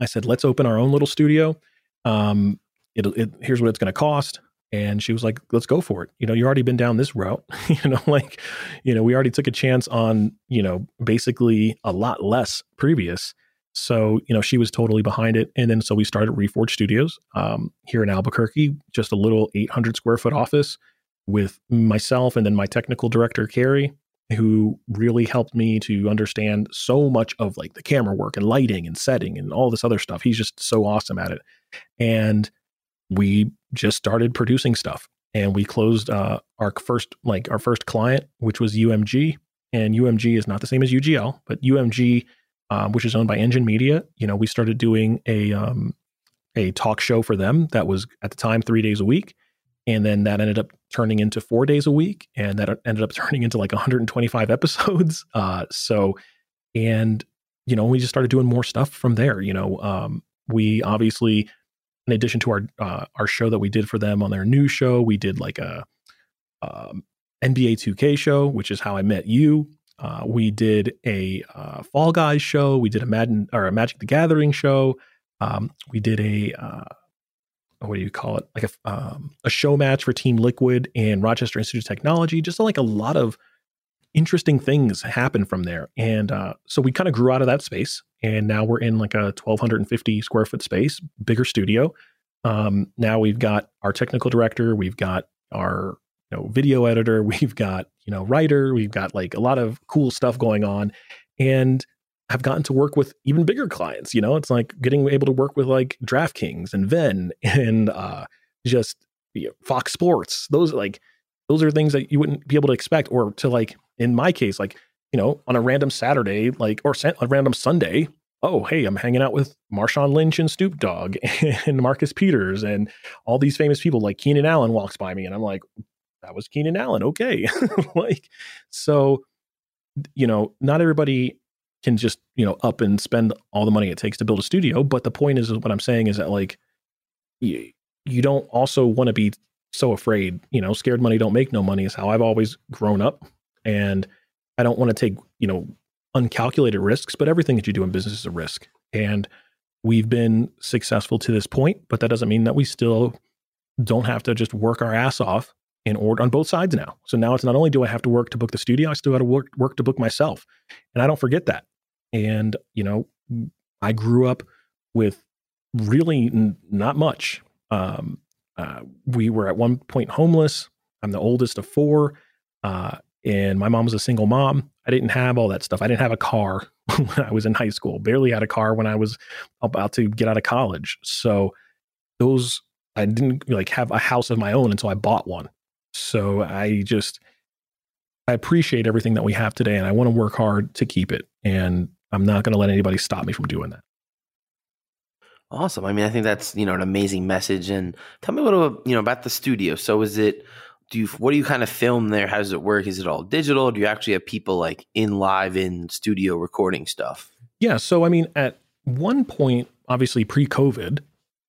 I 0.00 0.06
said, 0.06 0.24
let's 0.24 0.44
open 0.44 0.66
our 0.66 0.76
own 0.76 0.90
little 0.90 1.06
studio. 1.06 1.54
Um, 2.04 2.58
it, 2.96 3.06
it, 3.06 3.30
here's 3.42 3.60
what 3.60 3.68
it's 3.68 3.78
going 3.78 3.86
to 3.86 3.92
cost. 3.92 4.40
And 4.74 5.00
she 5.02 5.12
was 5.12 5.22
like, 5.22 5.38
let's 5.52 5.66
go 5.66 5.80
for 5.80 6.02
it. 6.02 6.10
You 6.18 6.26
know, 6.26 6.32
you've 6.32 6.46
already 6.46 6.62
been 6.62 6.76
down 6.76 6.96
this 6.96 7.14
route. 7.14 7.44
you 7.68 7.90
know, 7.90 8.00
like, 8.06 8.40
you 8.82 8.92
know, 8.92 9.02
we 9.02 9.14
already 9.14 9.30
took 9.30 9.46
a 9.46 9.52
chance 9.52 9.86
on, 9.88 10.32
you 10.48 10.62
know, 10.62 10.86
basically 11.02 11.78
a 11.84 11.92
lot 11.92 12.24
less 12.24 12.62
previous. 12.76 13.34
So, 13.72 14.20
you 14.26 14.34
know, 14.34 14.40
she 14.40 14.58
was 14.58 14.70
totally 14.70 15.02
behind 15.02 15.36
it. 15.36 15.52
And 15.54 15.70
then 15.70 15.80
so 15.80 15.94
we 15.94 16.04
started 16.04 16.34
Reforge 16.34 16.70
Studios 16.70 17.18
um, 17.34 17.72
here 17.86 18.02
in 18.02 18.10
Albuquerque, 18.10 18.74
just 18.92 19.12
a 19.12 19.16
little 19.16 19.48
800 19.54 19.96
square 19.96 20.18
foot 20.18 20.32
office 20.32 20.76
with 21.26 21.60
myself 21.70 22.36
and 22.36 22.44
then 22.44 22.54
my 22.54 22.66
technical 22.66 23.08
director, 23.08 23.46
Carrie, 23.46 23.92
who 24.36 24.78
really 24.88 25.24
helped 25.24 25.54
me 25.54 25.78
to 25.80 26.08
understand 26.08 26.68
so 26.72 27.10
much 27.10 27.34
of 27.38 27.56
like 27.56 27.74
the 27.74 27.82
camera 27.82 28.14
work 28.14 28.36
and 28.36 28.46
lighting 28.46 28.86
and 28.86 28.98
setting 28.98 29.38
and 29.38 29.52
all 29.52 29.70
this 29.70 29.84
other 29.84 29.98
stuff. 29.98 30.22
He's 30.22 30.38
just 30.38 30.60
so 30.60 30.84
awesome 30.84 31.18
at 31.18 31.30
it. 31.30 31.42
And 31.98 32.50
we 33.10 33.50
just 33.72 33.96
started 33.96 34.34
producing 34.34 34.74
stuff. 34.74 35.08
And 35.32 35.54
we 35.54 35.64
closed 35.64 36.10
uh, 36.10 36.40
our 36.58 36.72
first 36.80 37.14
like 37.24 37.50
our 37.50 37.58
first 37.58 37.86
client 37.86 38.24
which 38.38 38.60
was 38.60 38.76
umg 38.76 39.36
and 39.72 39.94
umg 39.96 40.38
is 40.38 40.46
not 40.46 40.60
the 40.60 40.68
same 40.68 40.80
as 40.80 40.92
ugl 40.92 41.40
but 41.44 41.60
umg 41.60 42.24
um, 42.70 42.92
which 42.92 43.04
is 43.04 43.16
owned 43.16 43.26
by 43.26 43.36
engine 43.36 43.64
media 43.64 44.04
you 44.16 44.28
know 44.28 44.36
we 44.36 44.46
started 44.46 44.78
doing 44.78 45.20
a 45.26 45.52
um, 45.52 45.92
a 46.56 46.72
talk 46.72 47.00
show 47.00 47.22
for 47.22 47.36
them 47.36 47.68
that 47.72 47.86
was 47.86 48.06
at 48.22 48.30
the 48.30 48.36
time 48.36 48.62
three 48.62 48.82
days 48.82 49.00
a 49.00 49.04
week. 49.04 49.34
And 49.86 50.04
then 50.04 50.24
that 50.24 50.40
ended 50.40 50.58
up 50.58 50.72
turning 50.90 51.18
into 51.18 51.40
four 51.40 51.66
days 51.66 51.86
a 51.86 51.90
week. 51.90 52.28
And 52.36 52.58
that 52.58 52.78
ended 52.84 53.02
up 53.02 53.12
turning 53.14 53.42
into 53.42 53.58
like 53.58 53.72
125 53.72 54.50
episodes. 54.50 55.24
Uh, 55.34 55.66
so 55.70 56.14
and 56.74 57.24
you 57.66 57.74
know 57.74 57.84
we 57.84 57.98
just 57.98 58.10
started 58.10 58.30
doing 58.30 58.46
more 58.46 58.62
stuff 58.62 58.90
from 58.90 59.14
there 59.14 59.40
you 59.40 59.52
know 59.52 59.78
um, 59.78 60.22
we 60.48 60.82
obviously 60.82 61.48
in 62.06 62.12
addition 62.12 62.40
to 62.40 62.50
our 62.50 62.62
uh, 62.78 63.06
our 63.16 63.26
show 63.26 63.50
that 63.50 63.58
we 63.58 63.68
did 63.68 63.88
for 63.88 63.98
them 63.98 64.22
on 64.22 64.30
their 64.30 64.44
new 64.44 64.68
show, 64.68 65.00
we 65.00 65.16
did 65.16 65.40
like 65.40 65.58
a 65.58 65.84
um, 66.62 67.04
NBA 67.42 67.74
2K 67.74 68.16
show, 68.18 68.46
which 68.46 68.70
is 68.70 68.80
how 68.80 68.96
I 68.96 69.02
met 69.02 69.26
you. 69.26 69.68
Uh, 69.98 70.22
we 70.26 70.50
did 70.50 70.94
a 71.06 71.44
uh, 71.54 71.82
Fall 71.84 72.12
Guys 72.12 72.42
show. 72.42 72.76
We 72.76 72.88
did 72.88 73.02
a 73.02 73.06
Madden 73.06 73.48
or 73.52 73.66
a 73.66 73.72
Magic 73.72 73.98
the 74.00 74.06
Gathering 74.06 74.52
show. 74.52 74.98
Um, 75.40 75.70
we 75.90 76.00
did 76.00 76.20
a 76.20 76.52
uh, 76.54 76.84
what 77.80 77.96
do 77.96 78.00
you 78.00 78.10
call 78.10 78.38
it? 78.38 78.48
Like 78.54 78.64
a 78.64 78.90
um, 78.90 79.36
a 79.44 79.50
show 79.50 79.76
match 79.76 80.04
for 80.04 80.12
Team 80.12 80.36
Liquid 80.36 80.90
and 80.94 81.22
Rochester 81.22 81.58
Institute 81.58 81.84
of 81.84 81.88
Technology. 81.88 82.42
Just 82.42 82.60
like 82.60 82.78
a 82.78 82.82
lot 82.82 83.16
of 83.16 83.38
interesting 84.14 84.58
things 84.58 85.02
happen 85.02 85.44
from 85.44 85.64
there. 85.64 85.90
And 85.96 86.32
uh, 86.32 86.54
so 86.66 86.80
we 86.80 86.92
kind 86.92 87.08
of 87.08 87.14
grew 87.14 87.32
out 87.32 87.42
of 87.42 87.46
that 87.46 87.62
space, 87.62 88.02
and 88.22 88.46
now 88.46 88.64
we're 88.64 88.78
in 88.78 88.98
like 88.98 89.14
a 89.14 89.34
1,250 89.42 90.22
square 90.22 90.46
foot 90.46 90.62
space, 90.62 91.00
bigger 91.22 91.44
studio. 91.44 91.92
Um, 92.44 92.92
now 92.96 93.18
we've 93.18 93.38
got 93.38 93.70
our 93.82 93.92
technical 93.92 94.30
director, 94.30 94.74
we've 94.76 94.96
got 94.96 95.24
our 95.52 95.98
you 96.30 96.38
know 96.38 96.48
video 96.48 96.84
editor, 96.86 97.22
we've 97.22 97.54
got 97.54 97.86
you 98.06 98.10
know 98.10 98.24
writer, 98.24 98.74
we've 98.74 98.90
got 98.90 99.14
like 99.14 99.34
a 99.34 99.40
lot 99.40 99.58
of 99.58 99.80
cool 99.88 100.10
stuff 100.10 100.38
going 100.38 100.64
on, 100.64 100.92
and 101.38 101.84
I've 102.30 102.42
gotten 102.42 102.62
to 102.64 102.72
work 102.72 102.96
with 102.96 103.14
even 103.24 103.44
bigger 103.44 103.68
clients. 103.68 104.14
You 104.14 104.20
know, 104.20 104.36
it's 104.36 104.50
like 104.50 104.74
getting 104.80 105.08
able 105.08 105.26
to 105.26 105.32
work 105.32 105.56
with 105.56 105.66
like 105.66 105.98
DraftKings 106.04 106.72
and 106.72 106.86
Venn 106.86 107.32
and 107.42 107.90
uh, 107.90 108.26
just 108.66 108.96
you 109.34 109.48
know, 109.48 109.54
Fox 109.62 109.92
Sports. 109.92 110.46
Those 110.50 110.72
like 110.72 111.00
those 111.48 111.62
are 111.62 111.70
things 111.70 111.92
that 111.92 112.10
you 112.10 112.18
wouldn't 112.18 112.46
be 112.46 112.56
able 112.56 112.68
to 112.68 112.72
expect, 112.72 113.08
or 113.10 113.32
to 113.32 113.48
like 113.48 113.76
in 113.98 114.14
my 114.14 114.32
case, 114.32 114.58
like 114.58 114.76
you 115.12 115.18
know, 115.18 115.40
on 115.46 115.54
a 115.54 115.60
random 115.60 115.90
Saturday, 115.90 116.50
like 116.50 116.80
or 116.84 116.94
a 117.02 117.26
random 117.26 117.54
Sunday. 117.54 118.08
Oh, 118.42 118.64
hey, 118.64 118.84
I'm 118.84 118.96
hanging 118.96 119.22
out 119.22 119.32
with 119.32 119.56
Marshawn 119.72 120.12
Lynch 120.12 120.38
and 120.38 120.50
Snoop 120.50 120.76
Dogg 120.76 121.16
and 121.66 121.80
Marcus 121.80 122.12
Peters 122.12 122.62
and 122.62 122.90
all 123.24 123.38
these 123.38 123.56
famous 123.56 123.80
people. 123.80 124.00
Like 124.00 124.18
Keenan 124.18 124.44
Allen 124.44 124.72
walks 124.72 124.96
by 124.96 125.14
me, 125.14 125.24
and 125.24 125.34
I'm 125.34 125.40
like, 125.40 125.62
that 126.22 126.34
was 126.34 126.48
Keenan 126.48 126.76
Allen. 126.76 127.02
Okay, 127.02 127.48
like 127.94 128.28
so, 128.70 129.22
you 130.14 130.26
know, 130.26 130.52
not 130.60 130.80
everybody 130.80 131.38
can 131.84 131.96
just 131.96 132.18
you 132.34 132.44
know 132.44 132.56
up 132.62 132.80
and 132.80 133.00
spend 133.00 133.32
all 133.52 133.64
the 133.64 133.70
money 133.70 133.90
it 133.90 133.98
takes 133.98 134.18
to 134.18 134.24
build 134.24 134.40
a 134.40 134.42
studio. 134.42 134.82
But 134.82 135.04
the 135.04 135.10
point 135.10 135.38
is, 135.38 135.52
what 135.52 135.70
I'm 135.70 135.80
saying 135.80 136.08
is 136.08 136.16
that 136.16 136.30
like 136.30 136.58
you, 137.40 137.70
you 138.04 138.20
don't 138.20 138.46
also 138.50 138.84
want 138.86 139.08
to 139.08 139.12
be 139.12 139.32
so 139.72 139.92
afraid. 139.92 140.40
You 140.50 140.60
know, 140.60 140.72
scared 140.72 141.00
money 141.00 141.18
don't 141.18 141.32
make 141.32 141.52
no 141.52 141.62
money 141.62 141.84
is 141.84 141.94
how 141.94 142.08
I've 142.08 142.22
always 142.22 142.56
grown 142.70 143.00
up, 143.00 143.24
and 143.64 144.06
I 144.58 144.62
don't 144.62 144.78
want 144.78 144.90
to 144.90 144.94
take 144.94 145.18
you 145.38 145.48
know 145.48 145.68
uncalculated 146.14 146.80
risks. 146.80 147.14
But 147.14 147.28
everything 147.28 147.56
that 147.56 147.66
you 147.66 147.72
do 147.72 147.82
in 147.82 147.90
business 147.90 148.14
is 148.14 148.26
a 148.26 148.30
risk, 148.30 148.68
and 148.92 149.28
we've 149.82 150.08
been 150.08 150.50
successful 150.60 151.18
to 151.20 151.32
this 151.32 151.46
point. 151.46 151.82
But 151.88 152.00
that 152.00 152.08
doesn't 152.08 152.28
mean 152.28 152.44
that 152.44 152.54
we 152.54 152.64
still 152.64 153.14
don't 153.82 154.04
have 154.04 154.22
to 154.24 154.34
just 154.34 154.54
work 154.54 154.82
our 154.82 154.94
ass 154.94 155.20
off 155.20 155.52
in 155.84 155.96
order 155.96 156.22
on 156.22 156.30
both 156.30 156.48
sides 156.48 156.74
now. 156.74 156.96
So 157.06 157.16
now 157.16 157.34
it's 157.34 157.44
not 157.44 157.56
only 157.56 157.70
do 157.70 157.84
I 157.84 157.88
have 157.88 158.02
to 158.02 158.08
work 158.08 158.30
to 158.30 158.38
book 158.38 158.52
the 158.52 158.58
studio, 158.58 158.90
I 158.90 158.94
still 158.94 159.12
got 159.12 159.18
to 159.18 159.24
work 159.24 159.48
work 159.56 159.76
to 159.76 159.82
book 159.82 159.98
myself, 159.98 160.46
and 160.94 161.02
I 161.02 161.06
don't 161.06 161.18
forget 161.18 161.46
that. 161.46 161.64
And, 162.12 162.56
you 162.74 162.84
know, 162.84 163.08
I 163.82 163.92
grew 163.92 164.28
up 164.28 164.44
with 164.94 165.24
really 165.74 166.26
n- 166.26 166.56
not 166.70 166.96
much. 166.96 167.42
Um, 167.72 168.18
uh, 168.56 168.80
we 169.04 169.30
were 169.30 169.48
at 169.48 169.56
one 169.56 169.78
point 169.78 170.10
homeless. 170.10 170.70
I'm 171.02 171.10
the 171.10 171.18
oldest 171.18 171.58
of 171.58 171.66
four. 171.66 172.14
Uh, 172.62 172.98
and 173.24 173.58
my 173.58 173.68
mom 173.68 173.84
was 173.86 173.94
a 173.94 173.98
single 173.98 174.26
mom. 174.26 174.70
I 174.86 174.90
didn't 174.90 175.10
have 175.10 175.38
all 175.38 175.48
that 175.48 175.62
stuff. 175.62 175.80
I 175.80 175.86
didn't 175.86 176.00
have 176.00 176.12
a 176.12 176.16
car 176.16 176.66
when 176.96 177.26
I 177.26 177.32
was 177.32 177.46
in 177.46 177.54
high 177.54 177.70
school, 177.70 177.98
barely 177.98 178.30
had 178.30 178.42
a 178.42 178.46
car 178.46 178.74
when 178.74 178.86
I 178.86 178.96
was 178.96 179.18
about 179.62 179.92
to 179.94 180.08
get 180.08 180.28
out 180.28 180.36
of 180.36 180.42
college. 180.42 180.98
So 181.02 181.54
those, 182.18 182.60
I 182.96 183.06
didn't 183.06 183.48
like 183.48 183.70
have 183.70 183.90
a 183.90 183.98
house 183.98 184.30
of 184.30 184.38
my 184.38 184.52
own 184.52 184.70
until 184.70 184.90
I 184.90 184.94
bought 184.94 185.26
one. 185.26 185.48
So 185.94 186.42
I 186.42 186.82
just, 186.82 187.20
I 188.28 188.32
appreciate 188.32 188.86
everything 188.86 189.14
that 189.14 189.24
we 189.24 189.32
have 189.32 189.54
today 189.54 189.76
and 189.76 189.86
I 189.86 189.92
want 189.92 190.08
to 190.08 190.10
work 190.10 190.34
hard 190.34 190.74
to 190.74 190.86
keep 190.86 191.12
it. 191.12 191.26
And 191.42 191.88
I'm 192.12 192.24
not 192.24 192.44
going 192.44 192.52
to 192.52 192.58
let 192.58 192.70
anybody 192.70 192.98
stop 192.98 193.24
me 193.24 193.32
from 193.32 193.46
doing 193.46 193.70
that. 193.70 193.80
Awesome. 195.50 195.84
I 195.84 195.92
mean, 195.92 196.04
I 196.04 196.08
think 196.08 196.24
that's 196.24 196.56
you 196.56 196.66
know 196.66 196.74
an 196.74 196.80
amazing 196.80 197.26
message. 197.28 197.70
And 197.70 197.96
tell 198.22 198.34
me 198.34 198.40
a 198.40 198.44
little, 198.44 198.82
you 198.84 198.92
know, 198.92 198.98
about 198.98 199.22
the 199.22 199.30
studio. 199.30 199.76
So, 199.76 200.02
is 200.02 200.18
it? 200.18 200.44
Do 200.90 200.98
you? 200.98 201.06
What 201.06 201.30
do 201.32 201.36
you 201.36 201.44
kind 201.44 201.62
of 201.62 201.68
film 201.68 202.10
there? 202.10 202.26
How 202.26 202.38
does 202.38 202.52
it 202.52 202.62
work? 202.62 202.86
Is 202.86 202.98
it 202.98 203.06
all 203.06 203.22
digital? 203.22 203.70
Do 203.70 203.80
you 203.80 203.86
actually 203.86 204.12
have 204.14 204.26
people 204.26 204.58
like 204.58 204.86
in 204.94 205.18
live 205.18 205.56
in 205.56 205.88
studio 205.88 206.36
recording 206.36 206.86
stuff? 206.86 207.30
Yeah. 207.60 207.78
So, 207.78 208.04
I 208.04 208.08
mean, 208.08 208.26
at 208.36 208.58
one 208.84 209.24
point, 209.24 209.68
obviously 209.88 210.24
pre-COVID, 210.24 211.00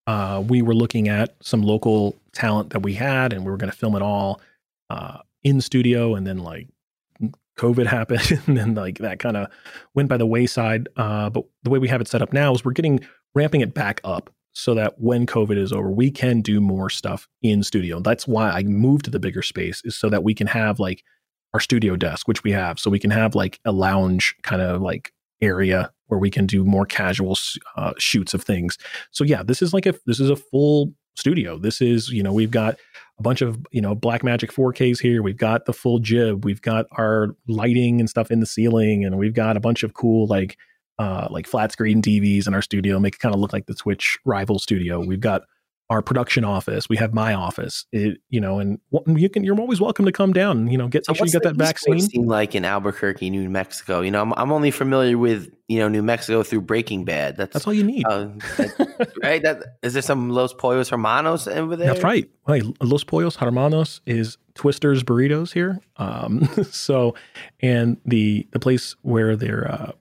uh, 0.08 0.44
we 0.48 0.62
were 0.62 0.76
looking 0.76 1.10
at 1.10 1.36
some 1.42 1.62
local 1.62 2.16
talent 2.32 2.70
that 2.72 2.80
we 2.80 2.94
had, 2.94 3.34
and 3.34 3.44
we 3.44 3.52
were 3.52 3.58
going 3.58 3.72
to 3.72 3.78
film 3.78 3.96
it 3.96 4.02
all 4.02 4.40
uh, 4.90 5.20
in 5.44 5.62
studio, 5.62 6.16
and 6.16 6.26
then 6.26 6.40
like 6.40 6.68
COVID 7.58 7.86
happened 7.88 8.42
and 8.48 8.58
then 8.58 8.76
like 8.76 9.00
that 9.00 9.20
kind 9.20 9.38
of 9.38 9.50
went 9.94 10.10
by 10.10 10.18
the 10.18 10.26
wayside. 10.26 10.88
Uh, 10.96 11.30
but 11.30 11.46
the 11.64 11.70
way 11.70 11.80
we 11.80 11.88
have 11.88 12.02
it 12.02 12.08
set 12.08 12.22
up 12.22 12.34
now 12.34 12.54
is 12.54 12.64
we're 12.64 12.72
getting 12.72 13.00
ramping 13.34 13.62
it 13.62 13.74
back 13.74 14.02
up 14.04 14.30
so 14.56 14.74
that 14.74 14.94
when 14.98 15.26
COVID 15.26 15.58
is 15.58 15.74
over, 15.74 15.92
we 15.92 16.10
can 16.10 16.42
do 16.42 16.62
more 16.62 16.90
stuff 16.90 17.28
in 17.42 17.62
studio. 17.62 18.00
That's 18.00 18.26
why 18.26 18.50
I 18.50 18.64
moved 18.64 19.04
to 19.06 19.12
the 19.12 19.20
bigger 19.20 19.42
space 19.42 19.82
is 19.84 19.98
so 19.98 20.10
that 20.10 20.24
we 20.24 20.34
can 20.34 20.48
have 20.48 20.80
like 20.80 21.04
our 21.54 21.60
studio 21.60 21.98
desk, 21.98 22.28
which 22.28 22.44
we 22.44 22.54
have, 22.54 22.80
so 22.80 22.90
we 22.90 23.00
can 23.00 23.12
have 23.12 23.36
like 23.36 23.60
a 23.66 23.74
lounge 23.74 24.34
kind 24.44 24.62
of 24.62 24.82
like 24.82 25.12
area 25.42 25.92
where 26.08 26.20
we 26.20 26.32
can 26.32 26.46
do 26.46 26.64
more 26.64 26.86
casual 26.86 27.38
uh, 27.76 27.94
shoots 27.98 28.34
of 28.34 28.44
things. 28.44 28.78
So 29.12 29.26
yeah, 29.26 29.44
this 29.44 29.62
is 29.62 29.74
like 29.74 29.86
a 29.86 29.94
this 30.06 30.22
is 30.22 30.30
a 30.30 30.38
full 30.38 30.94
studio. 31.18 31.60
This 31.60 31.82
is 31.82 32.08
you 32.10 32.24
know 32.24 32.32
we've 32.32 32.52
got 32.52 32.78
a 33.20 33.24
bunch 33.24 33.42
of 33.42 33.60
you 33.72 33.82
know 33.82 33.94
Blackmagic 33.94 34.54
4Ks 34.54 35.02
here. 35.02 35.22
We've 35.22 35.36
got 35.36 35.66
the 35.66 35.74
full 35.74 36.00
jib. 36.00 36.46
We've 36.46 36.62
got 36.62 36.86
our 36.92 37.36
lighting 37.50 38.00
and 38.00 38.10
stuff 38.10 38.32
in 38.32 38.40
the 38.40 38.46
ceiling, 38.46 39.04
and 39.04 39.18
we've 39.18 39.34
got 39.34 39.58
a 39.58 39.62
bunch 39.62 39.84
of 39.84 39.94
cool 39.94 40.28
like 40.28 40.58
uh, 41.00 41.28
like 41.30 41.48
flat 41.48 41.72
screen 41.72 42.02
TVs 42.02 42.48
in 42.48 42.54
our 42.54 42.62
studio, 42.62 43.00
make 43.00 43.16
it 43.16 43.20
kind 43.20 43.34
of 43.36 43.42
look 43.42 43.54
like 43.54 43.66
the 43.66 43.76
Twitch 43.76 44.18
rival 44.26 44.60
studio. 44.60 45.00
We've 45.00 45.20
got 45.20 45.44
our 45.90 46.02
production 46.02 46.44
office. 46.44 46.90
We 46.90 46.98
have 46.98 47.14
my 47.14 47.34
office. 47.34 47.86
It, 47.92 48.18
you 48.30 48.42
know, 48.42 48.60
and 48.60 48.80
you 49.08 49.30
can. 49.30 49.44
You're 49.44 49.60
always 49.60 49.80
welcome 49.80 50.06
to 50.06 50.12
come 50.12 50.34
down. 50.34 50.58
And, 50.58 50.72
you 50.72 50.78
know, 50.78 50.88
get 50.88 51.04
make 51.08 51.18
sure 51.18 51.26
you 51.26 51.32
get 51.32 51.44
that 51.44 51.56
vaccine. 51.56 52.00
Scene 52.00 52.26
like 52.26 52.56
in 52.56 52.66
Albuquerque, 52.66 53.30
New 53.30 53.50
Mexico. 53.50 54.02
You 54.02 54.12
know, 54.12 54.22
I'm, 54.22 54.34
I'm 54.34 54.52
only 54.52 54.72
familiar 54.72 55.18
with 55.18 55.54
you 55.68 55.80
know 55.80 55.88
New 55.88 56.02
Mexico 56.02 56.44
through 56.44 56.62
Breaking 56.62 57.06
Bad. 57.06 57.38
That's 57.38 57.54
that's 57.54 57.68
all 57.68 57.74
you 57.74 57.84
need, 57.84 58.06
uh, 58.08 58.30
right? 59.22 59.42
That 59.44 59.64
is 59.84 59.94
there 59.94 60.02
some 60.02 60.30
Los 60.30 60.54
Pollos 60.54 60.90
Hermanos 60.90 61.48
over 61.48 61.76
there? 61.76 61.88
That's 61.88 62.04
right. 62.04 62.30
Hey, 62.48 62.62
Los 62.82 63.04
Pollos 63.04 63.36
Hermanos 63.36 64.02
is 64.06 64.38
Twister's 64.56 65.04
Burritos 65.04 65.54
here. 65.54 65.80
Um, 65.98 66.50
so, 66.72 67.16
and 67.60 67.98
the 68.06 68.48
the 68.52 68.60
place 68.60 68.96
where 69.04 69.36
they're 69.36 69.72
uh, 69.72 69.92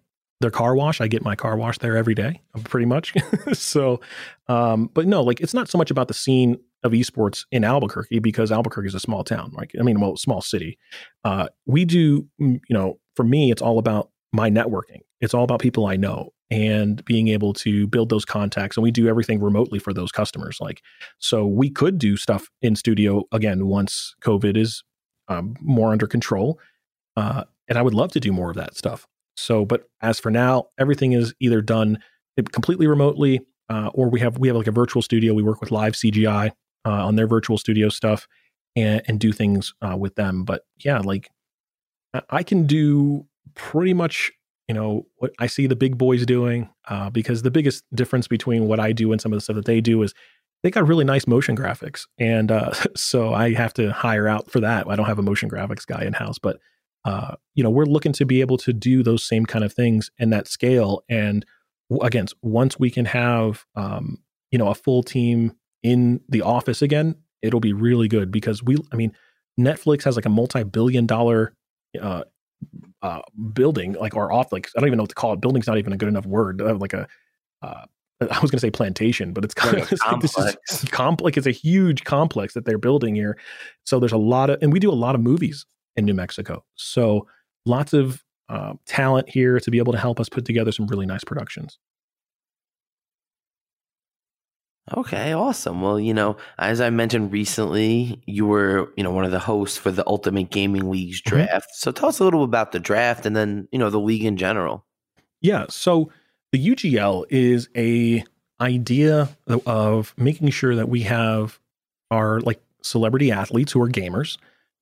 their 0.41 0.51
car 0.51 0.75
wash. 0.75 1.01
I 1.01 1.09
get 1.09 1.23
my 1.23 1.37
car 1.37 1.57
wash 1.57 1.79
there 1.79 1.97
every 1.97 2.15
day, 2.15 2.43
pretty 2.65 2.87
much. 2.87 3.15
so, 3.53 4.01
um, 4.49 4.91
but 4.93 5.07
no, 5.07 5.23
like 5.23 5.41
it's 5.41 5.55
not 5.55 5.69
so 5.69 5.79
much 5.79 5.91
about 5.91 6.09
the 6.09 6.15
scene 6.15 6.59
of 6.83 6.93
esports 6.93 7.47
in 7.51 7.65
Albuquerque 7.65 8.19
because 8.19 8.53
Albuquerque 8.53 8.89
is 8.89 8.95
a 8.95 9.01
small 9.01 9.25
town, 9.25 9.53
right? 9.57 9.71
I 9.79 9.83
mean, 9.83 10.01
well, 10.01 10.17
small 10.17 10.43
city. 10.43 10.79
Uh, 11.25 11.49
we 11.67 11.85
do, 11.85 12.29
mm, 12.41 12.61
you 12.69 12.75
know, 12.75 12.99
for 13.17 13.25
me, 13.25 13.51
it's 13.51 13.63
all 13.63 13.79
about 13.79 14.11
my 14.33 14.51
networking. 14.51 15.01
It's 15.21 15.33
all 15.33 15.45
about 15.45 15.61
people 15.61 15.87
I 15.87 15.97
know 15.97 16.31
and 16.51 17.03
being 17.05 17.29
able 17.29 17.55
to 17.55 17.87
build 17.87 18.11
those 18.11 18.25
contacts. 18.25 18.77
And 18.77 18.85
we 18.85 18.91
do 18.91 19.09
everything 19.09 19.41
remotely 19.41 19.79
for 19.79 19.95
those 19.95 20.13
customers. 20.13 20.59
Like, 20.61 20.83
so 21.19 21.47
we 21.47 21.71
could 21.71 21.99
do 21.99 22.17
stuff 22.17 22.51
in 22.61 22.77
studio 22.77 23.25
again 23.33 23.67
once 23.67 24.15
COVID 24.23 24.57
is 24.57 24.83
um, 25.29 25.57
more 25.61 25.91
under 25.91 26.07
control. 26.07 26.59
Uh, 27.17 27.45
and 27.69 27.79
I 27.79 27.83
would 27.83 27.95
love 27.95 28.13
to 28.13 28.21
do 28.21 28.33
more 28.33 28.51
of 28.51 28.57
that 28.57 28.77
stuff. 28.77 29.07
So, 29.37 29.65
but 29.65 29.85
as 30.01 30.21
for 30.21 30.31
now, 30.31 30.67
everything 30.79 31.13
is 31.13 31.35
either 31.41 31.61
done 31.61 31.99
completely 32.53 32.87
remotely, 32.87 33.41
uh, 33.69 33.91
or 33.95 34.09
we 34.09 34.21
have 34.21 34.39
we 34.39 34.49
have 34.49 34.57
like 34.57 34.67
a 34.67 34.73
virtual 34.73 35.03
studio. 35.03 35.35
We 35.35 35.43
work 35.43 35.61
with 35.61 35.71
Live 35.71 35.95
CGI 35.95 36.51
uh, 36.85 37.07
on 37.07 37.17
their 37.17 37.27
virtual 37.27 37.59
studio 37.59 37.89
stuff, 37.89 38.27
and, 38.77 39.03
and 39.07 39.21
do 39.21 39.33
things 39.33 39.73
uh, 39.83 39.97
with 39.97 40.15
them. 40.15 40.45
But 40.45 40.63
yeah, 40.85 40.99
like 40.99 41.31
I 42.31 42.43
can 42.43 42.67
do 42.67 43.27
pretty 43.55 43.95
much 43.95 44.33
you 44.69 44.75
know 44.75 45.07
what 45.17 45.33
I 45.39 45.47
see 45.47 45.67
the 45.67 45.77
big 45.77 45.99
boys 45.99 46.25
doing, 46.25 46.71
uh, 46.89 47.11
because 47.11 47.43
the 47.43 47.51
biggest 47.51 47.85
difference 47.95 48.29
between 48.29 48.67
what 48.67 48.81
I 48.81 48.93
do 48.93 49.13
and 49.13 49.21
some 49.21 49.33
of 49.33 49.37
the 49.37 49.43
stuff 49.43 49.57
that 49.57 49.67
they 49.67 49.81
do 49.81 50.03
is 50.03 50.15
they 50.63 50.71
got 50.71 50.87
really 50.87 51.05
nice 51.05 51.27
motion 51.27 51.57
graphics, 51.57 52.07
and 52.19 52.51
uh, 52.51 52.73
so 52.97 53.35
I 53.35 53.53
have 53.55 53.75
to 53.75 53.93
hire 53.93 54.29
out 54.29 54.51
for 54.51 54.61
that. 54.61 54.89
I 54.89 54.97
don't 54.97 55.07
have 55.07 55.19
a 55.19 55.23
motion 55.23 55.51
graphics 55.51 55.87
guy 55.87 56.05
in 56.05 56.13
house, 56.13 56.39
but 56.39 56.59
uh, 57.05 57.35
you 57.55 57.63
know, 57.63 57.71
we're 57.71 57.85
looking 57.85 58.13
to 58.13 58.25
be 58.25 58.41
able 58.41 58.57
to 58.59 58.73
do 58.73 59.03
those 59.03 59.25
same 59.25 59.47
kind 59.47 59.65
of 59.65 59.73
things 59.73 60.11
and 60.19 60.33
that 60.33 60.49
scale. 60.49 61.03
And 61.09 61.45
again, 62.03 62.27
once 62.43 62.79
we 62.79 62.91
can 62.91 63.05
have, 63.05 63.65
um, 63.77 64.19
you 64.51 64.59
know, 64.59 64.69
a 64.69 64.75
full 64.75 65.03
team 65.03 65.53
in 65.83 66.21
the 66.29 66.43
office 66.43 66.81
again, 66.81 67.17
it'll 67.43 67.61
be 67.61 67.73
really 67.73 68.09
good 68.09 68.31
because 68.31 68.63
we, 68.63 68.77
I 68.93 68.97
mean, 68.97 69.13
Netflix 69.61 70.05
has 70.05 70.17
like 70.17 70.25
a 70.25 70.31
multi-billion 70.31 71.07
dollar 71.07 71.55
uh, 72.01 72.25
uh, 73.03 73.21
building, 73.53 73.93
like 73.93 74.17
our 74.17 74.33
off, 74.33 74.51
like 74.51 74.69
I 74.77 74.81
don't 74.81 74.89
even 74.89 74.97
know 74.97 75.03
what 75.03 75.11
to 75.11 75.15
call 75.15 75.35
it. 75.35 75.41
Building's 75.41 75.67
not 75.67 75.79
even 75.79 75.93
a 75.93 75.97
good 75.97 76.09
enough 76.09 76.27
word. 76.27 76.61
Like 76.61 76.95
a, 76.95 77.07
uh, 77.63 77.85
I 78.21 78.41
was 78.41 78.51
going 78.51 78.59
to 78.59 78.61
say 78.61 78.71
plantation, 78.71 79.33
but 79.33 79.45
it's 79.45 79.55
kind 79.55 79.75
of 79.75 79.81
like 79.83 79.91
this 80.21 80.83
is 80.83 80.89
complex. 80.89 81.37
It's 81.37 81.47
a 81.47 81.51
huge 81.51 82.05
complex 82.05 82.55
that 82.55 82.65
they're 82.65 82.79
building 82.79 83.15
here. 83.15 83.37
So 83.85 84.01
there's 84.01 84.13
a 84.13 84.17
lot 84.17 84.49
of, 84.51 84.63
and 84.63 84.73
we 84.73 84.79
do 84.79 84.91
a 84.91 84.95
lot 84.95 85.15
of 85.15 85.21
movies 85.21 85.67
in 85.97 86.05
New 86.05 86.15
Mexico. 86.15 86.65
So 86.75 87.27
lots 87.67 87.93
of 87.93 88.25
uh, 88.49 88.75
talent 88.87 89.29
here 89.29 89.59
to 89.61 89.71
be 89.71 89.79
able 89.79 89.93
to 89.93 89.99
help 89.99 90.21
us 90.21 90.29
put 90.29 90.45
together 90.45 90.73
some 90.73 90.87
really 90.87 91.07
nice 91.07 91.25
productions. 91.25 91.79
Okay, 94.95 95.33
awesome. 95.33 95.81
Well, 95.81 95.99
you 95.99 96.13
know, 96.13 96.37
as 96.59 96.79
I 96.83 96.91
mentioned 96.91 97.33
recently, 97.33 98.21
you 98.27 98.45
were, 98.45 98.93
you 98.97 99.03
know, 99.03 99.11
one 99.13 99.25
of 99.25 99.31
the 99.31 99.39
hosts 99.39 99.79
for 99.79 99.91
the 99.91 100.07
Ultimate 100.07 100.51
Gaming 100.51 100.91
League's 100.91 101.23
Mm-hmm. 101.23 101.37
draft. 101.37 101.69
So 101.73 101.91
tell 101.91 102.11
us 102.11 102.21
a 102.21 102.25
little 102.25 102.45
about 102.45 102.73
the 102.73 102.81
draft 102.81 103.25
and 103.25 103.35
then, 103.35 103.67
you 103.73 103.79
know, 103.79 103.89
the 103.89 103.99
league 104.01 104.25
in 104.25 104.37
general. 104.37 104.85
Yeah. 105.41 105.65
So 105.71 106.11
the 106.53 106.59
UGL 106.67 107.25
is 107.31 107.69
a 107.75 108.25
idea 108.61 109.31
of 109.67 110.15
making 110.19 110.51
sure 110.51 110.77
that 110.77 110.89
we 110.91 111.01
have 111.03 111.59
our 112.11 112.41
like 112.41 112.61
celebrity 112.83 113.33
athletes 113.33 113.73
who 113.73 113.81
are 113.83 113.89
gamers 113.89 114.37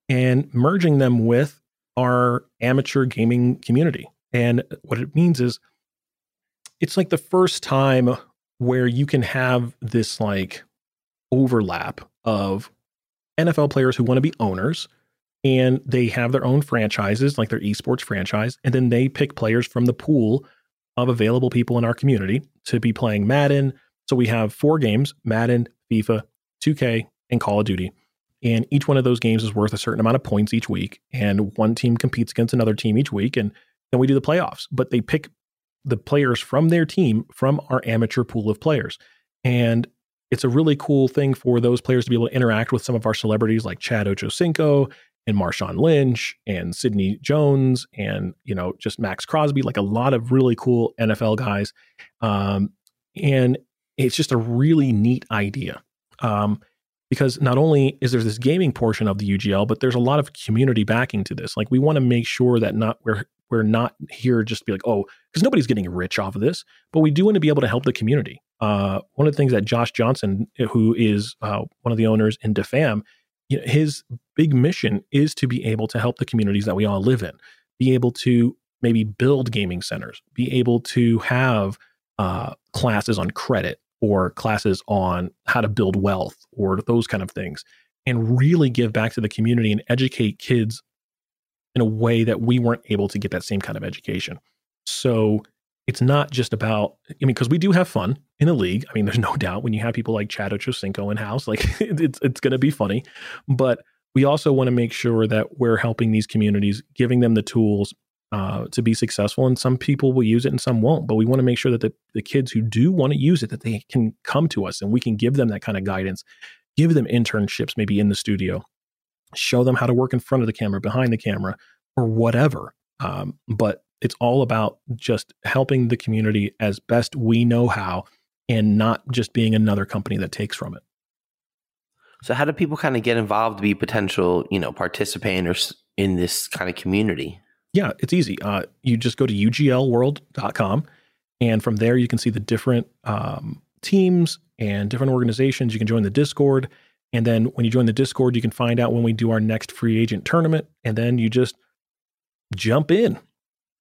and 0.08 0.52
merging 0.52 0.98
them 0.98 1.26
with 1.26 1.60
our 1.96 2.44
amateur 2.60 3.04
gaming 3.04 3.56
community. 3.56 4.08
And 4.32 4.62
what 4.82 4.98
it 4.98 5.14
means 5.14 5.40
is 5.40 5.58
it's 6.80 6.96
like 6.96 7.10
the 7.10 7.18
first 7.18 7.62
time 7.62 8.16
where 8.58 8.86
you 8.86 9.06
can 9.06 9.22
have 9.22 9.74
this 9.80 10.20
like 10.20 10.62
overlap 11.30 12.00
of 12.24 12.70
NFL 13.38 13.70
players 13.70 13.96
who 13.96 14.04
want 14.04 14.16
to 14.18 14.22
be 14.22 14.32
owners 14.40 14.88
and 15.44 15.80
they 15.84 16.06
have 16.06 16.32
their 16.32 16.44
own 16.44 16.62
franchises, 16.62 17.36
like 17.36 17.48
their 17.48 17.60
esports 17.60 18.02
franchise, 18.02 18.58
and 18.62 18.74
then 18.74 18.90
they 18.90 19.08
pick 19.08 19.34
players 19.34 19.66
from 19.66 19.86
the 19.86 19.92
pool 19.92 20.46
of 20.96 21.08
available 21.08 21.50
people 21.50 21.78
in 21.78 21.84
our 21.84 21.94
community 21.94 22.42
to 22.66 22.78
be 22.78 22.92
playing 22.92 23.26
Madden. 23.26 23.72
So 24.08 24.14
we 24.14 24.26
have 24.28 24.52
four 24.52 24.78
games 24.78 25.14
Madden, 25.24 25.68
FIFA, 25.90 26.22
2K, 26.62 27.08
and 27.30 27.40
Call 27.40 27.60
of 27.60 27.66
Duty. 27.66 27.92
And 28.42 28.66
each 28.70 28.88
one 28.88 28.96
of 28.96 29.04
those 29.04 29.20
games 29.20 29.44
is 29.44 29.54
worth 29.54 29.72
a 29.72 29.78
certain 29.78 30.00
amount 30.00 30.16
of 30.16 30.22
points 30.22 30.52
each 30.52 30.68
week. 30.68 31.00
And 31.12 31.56
one 31.56 31.74
team 31.74 31.96
competes 31.96 32.32
against 32.32 32.54
another 32.54 32.74
team 32.74 32.98
each 32.98 33.12
week. 33.12 33.36
And 33.36 33.52
then 33.90 34.00
we 34.00 34.06
do 34.06 34.14
the 34.14 34.20
playoffs. 34.20 34.66
But 34.72 34.90
they 34.90 35.00
pick 35.00 35.28
the 35.84 35.96
players 35.96 36.40
from 36.40 36.68
their 36.68 36.84
team 36.84 37.24
from 37.32 37.60
our 37.68 37.80
amateur 37.84 38.24
pool 38.24 38.50
of 38.50 38.60
players. 38.60 38.98
And 39.44 39.86
it's 40.30 40.44
a 40.44 40.48
really 40.48 40.76
cool 40.76 41.08
thing 41.08 41.34
for 41.34 41.60
those 41.60 41.80
players 41.80 42.04
to 42.04 42.10
be 42.10 42.16
able 42.16 42.28
to 42.28 42.34
interact 42.34 42.72
with 42.72 42.82
some 42.82 42.94
of 42.94 43.04
our 43.04 43.14
celebrities 43.14 43.64
like 43.64 43.80
Chad 43.80 44.06
Ochocinco 44.06 44.90
and 45.26 45.36
Marshawn 45.36 45.78
Lynch 45.78 46.36
and 46.46 46.74
Sidney 46.74 47.18
Jones 47.20 47.86
and 47.96 48.34
you 48.44 48.54
know 48.54 48.72
just 48.78 48.98
Maxx 48.98 49.24
Crosby, 49.24 49.62
like 49.62 49.76
a 49.76 49.82
lot 49.82 50.14
of 50.14 50.32
really 50.32 50.56
cool 50.56 50.94
NFL 50.98 51.36
guys, 51.36 51.72
um, 52.22 52.70
and 53.14 53.58
it's 53.96 54.16
just 54.16 54.32
a 54.32 54.36
really 54.36 54.92
neat 54.92 55.24
idea 55.30 55.82
um, 56.20 56.60
because 57.12 57.38
not 57.42 57.58
only 57.58 57.98
is 58.00 58.12
there 58.12 58.22
this 58.22 58.38
gaming 58.38 58.72
portion 58.72 59.06
of 59.06 59.18
the 59.18 59.36
UGL, 59.36 59.68
but 59.68 59.80
there's 59.80 59.94
a 59.94 59.98
lot 59.98 60.18
of 60.18 60.32
community 60.32 60.82
backing 60.82 61.24
to 61.24 61.34
this. 61.34 61.58
Like 61.58 61.70
we 61.70 61.78
want 61.78 61.96
to 61.96 62.00
make 62.00 62.26
sure 62.26 62.58
that 62.58 62.74
not 62.74 63.00
we're 63.04 63.26
we're 63.50 63.62
not 63.62 63.94
here 64.08 64.42
just 64.42 64.60
to 64.60 64.64
be 64.64 64.72
like 64.72 64.80
oh 64.86 65.04
because 65.30 65.42
nobody's 65.42 65.66
getting 65.66 65.86
rich 65.90 66.18
off 66.18 66.34
of 66.34 66.40
this, 66.40 66.64
but 66.90 67.00
we 67.00 67.10
do 67.10 67.26
want 67.26 67.34
to 67.34 67.40
be 67.40 67.48
able 67.48 67.60
to 67.60 67.68
help 67.68 67.84
the 67.84 67.92
community. 67.92 68.40
Uh, 68.62 69.00
one 69.16 69.28
of 69.28 69.34
the 69.34 69.36
things 69.36 69.52
that 69.52 69.66
Josh 69.66 69.92
Johnson, 69.92 70.46
who 70.70 70.94
is 70.94 71.36
uh, 71.42 71.60
one 71.82 71.92
of 71.92 71.98
the 71.98 72.06
owners 72.06 72.38
in 72.40 72.54
Defam, 72.54 73.02
you 73.50 73.58
know, 73.58 73.64
his 73.66 74.04
big 74.34 74.54
mission 74.54 75.04
is 75.12 75.34
to 75.34 75.46
be 75.46 75.66
able 75.66 75.88
to 75.88 76.00
help 76.00 76.16
the 76.16 76.24
communities 76.24 76.64
that 76.64 76.76
we 76.76 76.86
all 76.86 77.02
live 77.02 77.22
in, 77.22 77.32
be 77.78 77.92
able 77.92 78.10
to 78.12 78.56
maybe 78.80 79.04
build 79.04 79.52
gaming 79.52 79.82
centers, 79.82 80.22
be 80.32 80.50
able 80.50 80.80
to 80.80 81.18
have 81.18 81.76
uh, 82.18 82.54
classes 82.72 83.18
on 83.18 83.30
credit 83.32 83.81
or 84.02 84.30
classes 84.30 84.82
on 84.88 85.30
how 85.46 85.62
to 85.62 85.68
build 85.68 85.96
wealth 85.96 86.36
or 86.52 86.80
those 86.86 87.06
kind 87.06 87.22
of 87.22 87.30
things, 87.30 87.64
and 88.04 88.38
really 88.38 88.68
give 88.68 88.92
back 88.92 89.14
to 89.14 89.20
the 89.22 89.28
community 89.28 89.72
and 89.72 89.82
educate 89.88 90.38
kids 90.38 90.82
in 91.74 91.80
a 91.80 91.86
way 91.86 92.24
that 92.24 92.42
we 92.42 92.58
weren't 92.58 92.82
able 92.90 93.08
to 93.08 93.18
get 93.18 93.30
that 93.30 93.44
same 93.44 93.60
kind 93.60 93.78
of 93.78 93.84
education. 93.84 94.38
So 94.84 95.42
it's 95.86 96.02
not 96.02 96.30
just 96.30 96.52
about, 96.52 96.96
I 97.08 97.14
mean, 97.20 97.28
because 97.28 97.48
we 97.48 97.58
do 97.58 97.72
have 97.72 97.88
fun 97.88 98.18
in 98.38 98.46
the 98.46 98.54
league. 98.54 98.84
I 98.90 98.92
mean, 98.92 99.04
there's 99.06 99.18
no 99.18 99.36
doubt 99.36 99.62
when 99.62 99.72
you 99.72 99.80
have 99.80 99.94
people 99.94 100.12
like 100.12 100.28
Chad 100.28 100.52
Ochocinco 100.52 101.10
in 101.10 101.16
house, 101.16 101.48
like 101.48 101.64
it's 101.80 102.18
it's 102.22 102.40
going 102.40 102.52
to 102.52 102.58
be 102.58 102.70
funny. 102.70 103.04
But 103.48 103.82
we 104.14 104.24
also 104.24 104.52
want 104.52 104.66
to 104.66 104.72
make 104.72 104.92
sure 104.92 105.26
that 105.26 105.58
we're 105.58 105.78
helping 105.78 106.10
these 106.10 106.26
communities, 106.26 106.82
giving 106.94 107.20
them 107.20 107.34
the 107.34 107.42
tools 107.42 107.94
uh, 108.32 108.64
to 108.72 108.82
be 108.82 108.94
successful. 108.94 109.46
And 109.46 109.58
some 109.58 109.76
people 109.76 110.12
will 110.12 110.22
use 110.22 110.46
it 110.46 110.50
and 110.52 110.60
some 110.60 110.80
won't. 110.80 111.06
But 111.06 111.16
we 111.16 111.26
want 111.26 111.38
to 111.38 111.44
make 111.44 111.58
sure 111.58 111.70
that 111.70 111.82
the, 111.82 111.92
the 112.14 112.22
kids 112.22 112.50
who 112.50 112.62
do 112.62 112.90
want 112.90 113.12
to 113.12 113.18
use 113.18 113.42
it, 113.42 113.50
that 113.50 113.62
they 113.62 113.84
can 113.90 114.14
come 114.24 114.48
to 114.48 114.66
us 114.66 114.80
and 114.80 114.90
we 114.90 115.00
can 115.00 115.16
give 115.16 115.34
them 115.34 115.48
that 115.48 115.60
kind 115.60 115.76
of 115.76 115.84
guidance, 115.84 116.24
give 116.76 116.94
them 116.94 117.06
internships 117.06 117.76
maybe 117.76 118.00
in 118.00 118.08
the 118.08 118.14
studio, 118.14 118.62
show 119.34 119.64
them 119.64 119.76
how 119.76 119.86
to 119.86 119.94
work 119.94 120.14
in 120.14 120.20
front 120.20 120.42
of 120.42 120.46
the 120.46 120.52
camera, 120.52 120.80
behind 120.80 121.12
the 121.12 121.18
camera, 121.18 121.56
or 121.96 122.06
whatever. 122.06 122.74
Um, 123.00 123.38
but 123.48 123.84
it's 124.00 124.14
all 124.18 124.42
about 124.42 124.78
just 124.96 125.34
helping 125.44 125.88
the 125.88 125.96
community 125.96 126.54
as 126.58 126.80
best 126.80 127.14
we 127.14 127.44
know 127.44 127.68
how 127.68 128.04
and 128.48 128.78
not 128.78 129.02
just 129.12 129.34
being 129.34 129.54
another 129.54 129.84
company 129.84 130.16
that 130.16 130.32
takes 130.32 130.56
from 130.56 130.74
it. 130.74 130.82
So 132.22 132.32
how 132.32 132.46
do 132.46 132.52
people 132.52 132.76
kind 132.78 132.96
of 132.96 133.02
get 133.02 133.16
involved 133.16 133.58
to 133.58 133.62
be 133.62 133.74
potential, 133.74 134.46
you 134.50 134.58
know, 134.58 134.72
participants 134.72 135.74
in 135.98 136.16
this 136.16 136.48
kind 136.48 136.70
of 136.70 136.76
community? 136.76 137.41
Yeah, 137.72 137.92
it's 138.00 138.12
easy. 138.12 138.40
Uh, 138.42 138.64
you 138.82 138.96
just 138.96 139.16
go 139.16 139.26
to 139.26 139.32
uglworld.com 139.32 140.84
and 141.40 141.62
from 141.62 141.76
there 141.76 141.96
you 141.96 142.06
can 142.06 142.18
see 142.18 142.30
the 142.30 142.40
different 142.40 142.86
um, 143.04 143.62
teams 143.80 144.38
and 144.58 144.90
different 144.90 145.12
organizations. 145.12 145.72
You 145.72 145.78
can 145.80 145.88
join 145.88 146.02
the 146.02 146.10
Discord. 146.10 146.68
And 147.12 147.26
then 147.26 147.46
when 147.46 147.64
you 147.64 147.70
join 147.70 147.86
the 147.86 147.92
Discord, 147.92 148.36
you 148.36 148.42
can 148.42 148.50
find 148.50 148.80
out 148.80 148.92
when 148.92 149.02
we 149.02 149.12
do 149.12 149.30
our 149.30 149.40
next 149.40 149.72
free 149.72 149.98
agent 149.98 150.24
tournament. 150.24 150.66
And 150.84 150.96
then 150.96 151.18
you 151.18 151.28
just 151.28 151.56
jump 152.54 152.90
in 152.90 153.18